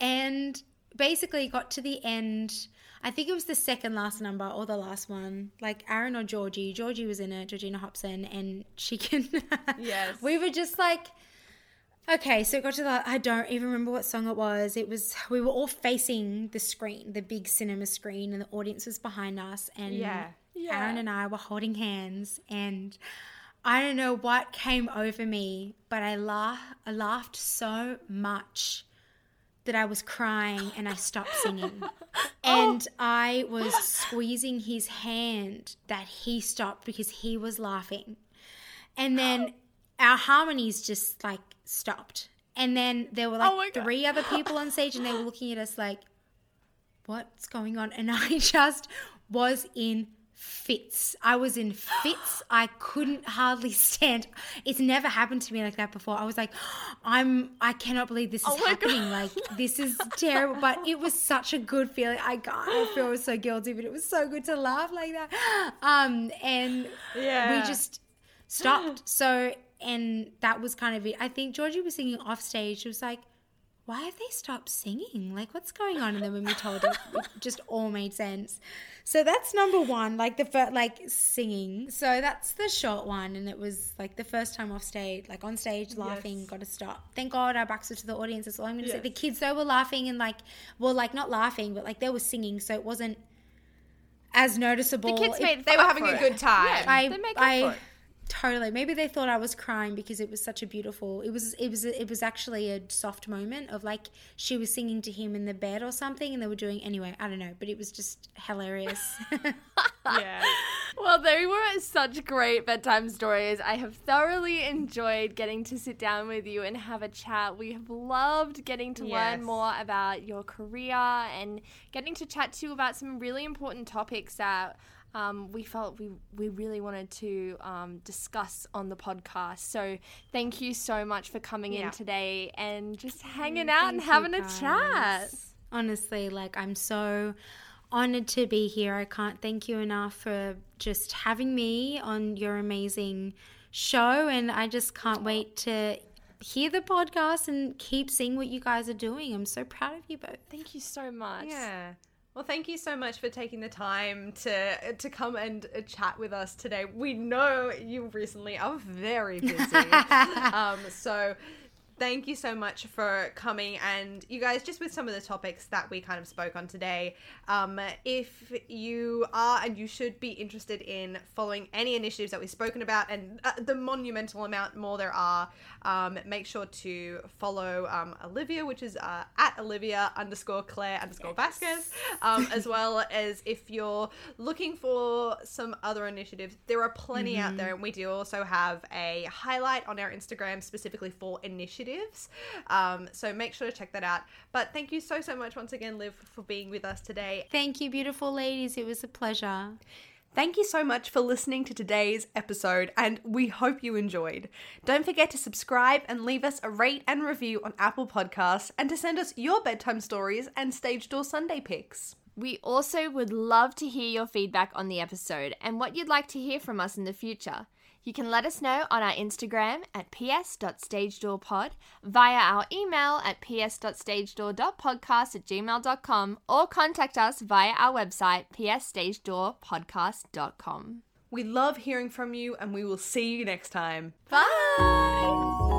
and 0.00 0.62
basically 0.96 1.48
got 1.48 1.70
to 1.72 1.80
the 1.80 2.04
end. 2.04 2.66
I 3.04 3.10
think 3.10 3.28
it 3.28 3.32
was 3.32 3.44
the 3.44 3.54
second 3.54 3.94
last 3.94 4.20
number 4.20 4.46
or 4.46 4.64
the 4.64 4.76
last 4.76 5.08
one. 5.08 5.50
Like 5.60 5.84
Aaron 5.88 6.14
or 6.14 6.22
Georgie. 6.22 6.72
Georgie 6.72 7.06
was 7.06 7.18
in 7.20 7.32
it, 7.32 7.46
Georgina 7.46 7.78
Hobson, 7.78 8.24
and 8.24 8.64
she 8.76 8.96
can. 8.96 9.28
Yes. 9.78 10.20
We 10.22 10.38
were 10.38 10.50
just 10.50 10.78
like. 10.78 11.08
Okay, 12.08 12.42
so 12.42 12.56
it 12.58 12.64
got 12.64 12.74
to 12.74 12.82
the. 12.82 13.02
I 13.08 13.18
don't 13.18 13.48
even 13.48 13.68
remember 13.68 13.92
what 13.92 14.04
song 14.04 14.26
it 14.28 14.36
was. 14.36 14.76
It 14.76 14.88
was. 14.88 15.14
We 15.30 15.40
were 15.40 15.50
all 15.50 15.66
facing 15.68 16.48
the 16.48 16.58
screen, 16.58 17.12
the 17.12 17.22
big 17.22 17.46
cinema 17.48 17.86
screen, 17.86 18.32
and 18.32 18.42
the 18.42 18.48
audience 18.50 18.86
was 18.86 18.98
behind 18.98 19.38
us. 19.38 19.70
And 19.76 19.94
Yeah. 19.94 20.28
Yeah. 20.54 20.80
Aaron 20.80 20.98
and 20.98 21.08
I 21.08 21.26
were 21.28 21.38
holding 21.38 21.74
hands, 21.76 22.40
and 22.48 22.96
I 23.64 23.82
don't 23.82 23.96
know 23.96 24.16
what 24.16 24.52
came 24.52 24.88
over 24.94 25.24
me, 25.24 25.74
but 25.88 26.02
I 26.02 26.16
laugh. 26.16 26.60
I 26.86 26.92
laughed 26.92 27.36
so 27.36 27.98
much 28.08 28.84
that 29.64 29.74
I 29.74 29.84
was 29.84 30.02
crying, 30.02 30.72
and 30.76 30.88
I 30.88 30.94
stopped 30.94 31.34
singing. 31.36 31.82
Oh. 32.44 32.70
And 32.72 32.86
I 32.98 33.46
was 33.48 33.72
squeezing 33.74 34.60
his 34.60 34.88
hand 34.88 35.76
that 35.86 36.06
he 36.08 36.40
stopped 36.40 36.84
because 36.84 37.08
he 37.08 37.36
was 37.36 37.60
laughing. 37.60 38.16
And 38.96 39.16
then 39.16 39.54
our 40.00 40.16
harmonies 40.16 40.82
just 40.82 41.22
like 41.22 41.38
stopped. 41.64 42.28
And 42.56 42.76
then 42.76 43.06
there 43.12 43.30
were 43.30 43.36
Oh 43.40 43.56
like 43.56 43.74
God. 43.74 43.84
three 43.84 44.04
other 44.04 44.24
people 44.24 44.58
on 44.58 44.72
stage 44.72 44.96
and 44.96 45.06
they 45.06 45.12
were 45.12 45.20
looking 45.20 45.52
at 45.52 45.58
us 45.58 45.78
like, 45.78 46.00
what's 47.06 47.46
going 47.46 47.78
on? 47.78 47.92
And 47.92 48.10
I 48.12 48.38
just 48.38 48.88
was 49.30 49.66
in 49.76 50.08
fits. 50.42 51.14
I 51.22 51.36
was 51.36 51.56
in 51.56 51.72
fits. 51.72 52.42
I 52.50 52.66
couldn't 52.78 53.28
hardly 53.28 53.70
stand. 53.88 54.26
It's 54.64 54.80
never 54.80 55.06
happened 55.08 55.42
to 55.42 55.52
me 55.54 55.62
like 55.62 55.76
that 55.76 55.92
before. 55.92 56.18
I 56.18 56.24
was 56.24 56.36
like, 56.36 56.50
I'm, 57.04 57.50
I 57.60 57.72
cannot 57.74 58.08
believe 58.08 58.30
this 58.32 58.42
is 58.42 58.48
Oh 58.48 58.56
my 58.58 58.64
God. 58.64 58.68
happening. 58.70 59.10
Like, 59.10 59.30
this 59.56 59.78
is 59.78 59.96
terrible. 60.16 60.60
But 60.60 60.86
it 60.86 60.98
was 60.98 61.14
such 61.14 61.52
a 61.52 61.58
good 61.58 61.90
feeling. 61.90 62.18
I, 62.22 62.36
God, 62.36 62.68
I 62.68 62.90
feel 62.94 63.16
so 63.28 63.36
guilty, 63.36 63.72
but 63.72 63.84
it 63.84 63.92
was 63.92 64.04
so 64.04 64.28
good 64.28 64.44
to 64.46 64.56
laugh 64.56 64.92
like 64.92 65.12
that. 65.12 65.74
Um, 65.82 66.30
and 66.42 66.88
Yeah. 67.14 67.50
we 67.50 67.62
just 67.66 68.00
stopped. 68.48 69.08
So, 69.08 69.54
and 69.80 70.30
that 70.40 70.60
was 70.60 70.74
kind 70.74 70.96
of 70.96 71.06
it. 71.06 71.14
I 71.20 71.28
think 71.28 71.54
Georgie 71.54 71.80
was 71.80 71.94
singing 71.94 72.18
off 72.18 72.40
stage. 72.40 72.80
She 72.80 72.88
was 72.88 73.00
like, 73.00 73.20
why 73.84 74.02
have 74.02 74.14
they 74.16 74.30
stopped 74.30 74.68
singing? 74.68 75.34
Like, 75.34 75.52
what's 75.54 75.72
going 75.72 75.98
on? 76.00 76.14
And 76.14 76.22
then 76.24 76.32
when 76.32 76.44
we 76.44 76.54
told 76.54 76.82
her, 76.82 76.92
it 77.14 77.26
just 77.40 77.60
all 77.66 77.90
made 77.90 78.14
sense. 78.14 78.60
So 79.04 79.24
that's 79.24 79.52
number 79.54 79.80
one, 79.80 80.16
like 80.16 80.36
the 80.36 80.44
first, 80.44 80.72
like 80.72 81.00
singing. 81.08 81.90
So 81.90 82.20
that's 82.20 82.52
the 82.52 82.68
short 82.68 83.06
one, 83.06 83.34
and 83.34 83.48
it 83.48 83.58
was 83.58 83.92
like 83.98 84.14
the 84.14 84.22
first 84.22 84.54
time 84.54 84.70
off 84.70 84.84
stage, 84.84 85.28
like 85.28 85.42
on 85.42 85.56
stage, 85.56 85.96
laughing, 85.96 86.40
Yes. 86.40 86.48
got 86.48 86.60
to 86.60 86.66
stop. 86.66 87.08
Thank 87.16 87.32
God 87.32 87.56
our 87.56 87.66
backs 87.66 87.90
were 87.90 87.96
to 87.96 88.06
the 88.06 88.14
audience. 88.16 88.44
That's 88.44 88.60
all 88.60 88.66
I'm 88.66 88.74
going 88.76 88.84
to 88.84 88.90
say. 88.92 89.00
The 89.00 89.10
kids 89.10 89.40
though 89.40 89.54
were 89.54 89.64
laughing 89.64 90.08
and 90.08 90.16
like, 90.18 90.36
well, 90.78 90.94
like 90.94 91.12
not 91.14 91.28
laughing, 91.30 91.74
but 91.74 91.82
like 91.84 91.98
they 91.98 92.08
were 92.10 92.20
singing, 92.20 92.60
so 92.60 92.74
it 92.74 92.84
wasn't 92.84 93.18
as 94.32 94.56
noticeable. 94.58 95.14
The 95.16 95.20
kids 95.26 95.38
It- 95.38 95.42
made 95.42 95.64
They 95.64 95.76
were 95.76 95.82
having 95.82 96.06
a 96.06 96.16
good 96.18 96.38
time. 96.38 96.84
I, 96.86 97.08
They 97.08 97.18
make 97.18 97.34
I. 97.36 97.74
totally. 98.40 98.70
Maybe 98.70 98.94
they 98.94 99.08
thought 99.08 99.28
I 99.28 99.36
was 99.36 99.54
crying 99.54 99.94
because 99.94 100.18
it 100.18 100.30
was 100.30 100.42
such 100.42 100.62
a 100.62 100.66
beautiful. 100.66 101.20
It 101.20 101.30
was. 101.30 101.54
It 101.54 101.68
was. 101.68 101.84
It 101.84 102.08
was 102.08 102.22
actually 102.22 102.70
a 102.70 102.80
soft 102.88 103.28
moment 103.28 103.70
of 103.70 103.84
like 103.84 104.08
she 104.36 104.56
was 104.56 104.72
singing 104.72 105.02
to 105.02 105.12
him 105.12 105.34
in 105.36 105.44
the 105.44 105.54
bed 105.54 105.82
or 105.82 105.92
something, 105.92 106.32
and 106.32 106.42
they 106.42 106.46
were 106.46 106.54
doing 106.56 106.82
anyway. 106.82 107.14
I 107.20 107.28
don't 107.28 107.38
know, 107.38 107.54
but 107.58 107.68
it 107.68 107.76
was 107.78 107.92
just 107.92 108.28
hilarious. 108.34 109.00
yeah. 110.06 110.42
Well, 110.96 111.20
they 111.20 111.46
were 111.46 111.80
such 111.80 112.24
great 112.24 112.66
bedtime 112.66 113.08
stories. 113.10 113.60
I 113.60 113.76
have 113.76 113.94
thoroughly 113.96 114.64
enjoyed 114.64 115.34
getting 115.34 115.64
to 115.64 115.78
sit 115.78 115.98
down 115.98 116.28
with 116.28 116.46
you 116.46 116.62
and 116.62 116.76
have 116.76 117.02
a 117.02 117.08
chat. 117.08 117.56
We 117.56 117.72
have 117.72 117.88
loved 117.90 118.64
getting 118.64 118.94
to 118.94 119.06
Yes. 119.06 119.12
learn 119.38 119.42
more 119.44 119.72
about 119.80 120.26
your 120.26 120.42
career 120.42 120.94
and 120.94 121.60
getting 121.92 122.14
to 122.16 122.26
chat 122.26 122.52
to 122.54 122.66
you 122.66 122.72
about 122.72 122.96
some 122.96 123.18
really 123.18 123.44
important 123.44 123.88
topics 123.88 124.34
that 124.36 124.76
um, 125.14 125.50
we 125.52 125.62
felt 125.62 125.98
we, 125.98 126.10
we 126.36 126.48
really 126.48 126.80
wanted 126.80 127.10
to 127.12 127.56
um, 127.60 127.98
discuss 128.04 128.66
on 128.72 128.88
the 128.88 128.96
podcast. 128.96 129.58
So, 129.60 129.98
thank 130.32 130.60
you 130.60 130.72
so 130.74 131.04
much 131.04 131.28
for 131.30 131.38
coming 131.40 131.72
Yeah. 131.74 131.86
in 131.86 131.90
today 131.90 132.50
and 132.54 132.96
just 132.98 133.22
hanging 133.22 133.68
out 133.68 133.88
and 133.92 134.00
Thank 134.02 134.06
you, 134.06 134.12
having 134.12 134.34
a 134.34 134.48
chat. 134.60 135.34
Honestly, 135.70 136.28
like 136.30 136.56
I'm 136.56 136.74
so 136.74 137.34
honored 137.90 138.26
to 138.28 138.46
be 138.46 138.68
here. 138.68 138.94
I 138.94 139.04
can't 139.04 139.40
thank 139.40 139.68
you 139.68 139.78
enough 139.78 140.14
for 140.14 140.56
just 140.78 141.12
having 141.12 141.54
me 141.54 141.98
on 142.00 142.36
your 142.36 142.56
amazing 142.56 143.34
show, 143.70 144.28
and 144.28 144.50
I 144.50 144.66
just 144.68 144.94
can't 144.94 145.22
wait 145.22 145.56
to 145.58 145.98
hear 146.40 146.68
the 146.70 146.80
podcast 146.80 147.48
and 147.48 147.78
keep 147.78 148.10
seeing 148.10 148.36
what 148.36 148.48
you 148.48 148.60
guys 148.60 148.88
are 148.88 148.94
doing. 148.94 149.32
I'm 149.34 149.46
so 149.46 149.64
proud 149.64 149.96
of 149.98 150.02
you 150.08 150.18
both. 150.18 150.38
Thank 150.50 150.74
you 150.74 150.80
so 150.80 151.10
much. 151.12 151.46
Yeah. 151.48 151.92
Well, 152.34 152.44
thank 152.44 152.66
you 152.66 152.78
so 152.78 152.96
much 152.96 153.20
for 153.20 153.28
taking 153.28 153.60
the 153.60 153.68
time 153.68 154.32
to 154.42 154.94
to 154.94 155.10
come 155.10 155.36
and 155.36 155.66
uh, 155.76 155.82
chat 155.82 156.18
with 156.18 156.32
us 156.32 156.54
today. 156.54 156.86
We 156.86 157.12
know 157.12 157.70
you 157.70 158.08
recently 158.12 158.56
are 158.56 158.78
very 158.78 159.38
busy, 159.40 159.76
um, 160.54 160.78
so 160.88 161.36
thank 161.98 162.26
you 162.26 162.34
so 162.34 162.54
much 162.54 162.86
for 162.86 163.30
coming. 163.34 163.78
And 163.78 164.24
you 164.28 164.40
guys, 164.40 164.62
just 164.62 164.80
with 164.80 164.92
some 164.92 165.08
of 165.08 165.14
the 165.14 165.20
topics 165.20 165.66
that 165.66 165.88
we 165.90 166.00
kind 166.00 166.18
of 166.18 166.26
spoke 166.26 166.56
on 166.56 166.66
today, 166.66 167.16
um, 167.48 167.80
if 168.04 168.52
you 168.68 169.26
are 169.32 169.60
and 169.64 169.76
you 169.76 169.86
should 169.86 170.18
be 170.20 170.30
interested 170.30 170.80
in 170.82 171.18
following 171.34 171.68
any 171.72 171.94
initiatives 171.94 172.30
that 172.30 172.40
we've 172.40 172.50
spoken 172.50 172.82
about, 172.82 173.10
and 173.10 173.40
uh, 173.44 173.52
the 173.58 173.74
monumental 173.74 174.44
amount 174.44 174.76
more 174.76 174.98
there 174.98 175.12
are, 175.12 175.48
um, 175.82 176.18
make 176.24 176.46
sure 176.46 176.66
to 176.66 177.20
follow 177.38 177.86
um, 177.90 178.14
Olivia, 178.24 178.64
which 178.64 178.82
is 178.82 178.96
uh, 178.96 179.24
at 179.38 179.58
Olivia 179.58 180.12
underscore 180.16 180.62
Clare 180.62 180.98
underscore 181.00 181.34
Vasquez, 181.34 181.90
um, 182.22 182.48
as 182.52 182.66
well 182.66 183.04
as 183.10 183.42
if 183.44 183.70
you're 183.70 184.08
looking 184.38 184.76
for 184.76 185.36
some 185.44 185.76
other 185.82 186.06
initiatives, 186.06 186.56
there 186.66 186.82
are 186.82 186.90
plenty 186.90 187.36
out 187.36 187.56
there, 187.56 187.74
and 187.74 187.82
we 187.82 187.90
do 187.90 188.10
also 188.10 188.44
have 188.44 188.84
a 188.92 189.28
highlight 189.30 189.86
on 189.88 189.98
our 189.98 190.10
Instagram 190.10 190.62
specifically 190.62 191.10
for 191.10 191.38
initiatives. 191.42 191.81
Um, 192.68 193.08
so 193.12 193.32
make 193.32 193.54
sure 193.54 193.70
to 193.70 193.76
check 193.76 193.92
that 193.92 194.04
out. 194.04 194.22
But 194.52 194.72
thank 194.72 194.92
you 194.92 195.00
so 195.00 195.20
so 195.20 195.36
much 195.36 195.56
once 195.56 195.72
again, 195.72 195.98
Liv, 195.98 196.14
for 196.32 196.42
being 196.42 196.70
with 196.70 196.84
us 196.84 197.00
today. 197.00 197.46
Thank 197.50 197.80
you, 197.80 197.90
beautiful 197.90 198.32
ladies. 198.32 198.76
It 198.76 198.86
was 198.86 199.02
a 199.04 199.08
pleasure. 199.08 199.70
Thank 200.34 200.56
you 200.56 200.64
so 200.64 200.82
much 200.82 201.10
for 201.10 201.20
listening 201.20 201.62
to 201.66 201.74
today's 201.74 202.26
episode, 202.34 202.90
and 202.96 203.20
we 203.22 203.48
hope 203.48 203.82
you 203.82 203.96
enjoyed. 203.96 204.48
Don't 204.82 205.04
forget 205.04 205.30
to 205.32 205.38
subscribe 205.38 206.00
and 206.08 206.24
leave 206.24 206.42
us 206.42 206.58
a 206.62 206.70
rate 206.70 207.04
and 207.06 207.22
review 207.22 207.60
on 207.62 207.74
Apple 207.78 208.06
Podcasts, 208.06 208.70
and 208.78 208.88
to 208.88 208.96
send 208.96 209.18
us 209.18 209.34
your 209.36 209.62
bedtime 209.62 210.00
stories 210.00 210.48
and 210.56 210.72
stage 210.72 211.10
door 211.10 211.22
Sunday 211.22 211.60
pics. 211.60 212.16
We 212.34 212.58
also 212.62 213.10
would 213.10 213.30
love 213.30 213.74
to 213.74 213.88
hear 213.88 214.08
your 214.08 214.26
feedback 214.26 214.72
on 214.74 214.88
the 214.88 215.00
episode 215.00 215.54
and 215.60 215.78
what 215.78 215.96
you'd 215.96 216.08
like 216.08 216.28
to 216.28 216.40
hear 216.40 216.58
from 216.58 216.80
us 216.80 216.96
in 216.96 217.04
the 217.04 217.12
future. 217.12 217.66
You 218.04 218.12
can 218.12 218.30
let 218.30 218.44
us 218.44 218.60
know 218.60 218.84
on 218.90 219.02
our 219.02 219.12
Instagram 219.12 219.84
at 219.94 220.10
ps.stagedoorpod, 220.10 221.70
via 222.02 222.36
our 222.36 222.66
email 222.72 223.20
at 223.24 223.40
ps.stagedoor.podcast 223.40 225.36
at 225.36 225.46
gmail.com, 225.46 226.38
or 226.48 226.66
contact 226.66 227.16
us 227.16 227.40
via 227.40 227.74
our 227.78 228.04
website 228.04 228.46
psstagedoorpodcast.com. 228.56 231.02
We 231.30 231.44
love 231.44 231.76
hearing 231.78 232.10
from 232.10 232.34
you, 232.34 232.56
and 232.56 232.74
we 232.74 232.84
will 232.84 232.98
see 232.98 233.36
you 233.36 233.44
next 233.44 233.68
time. 233.70 234.14
Bye! 234.28 235.78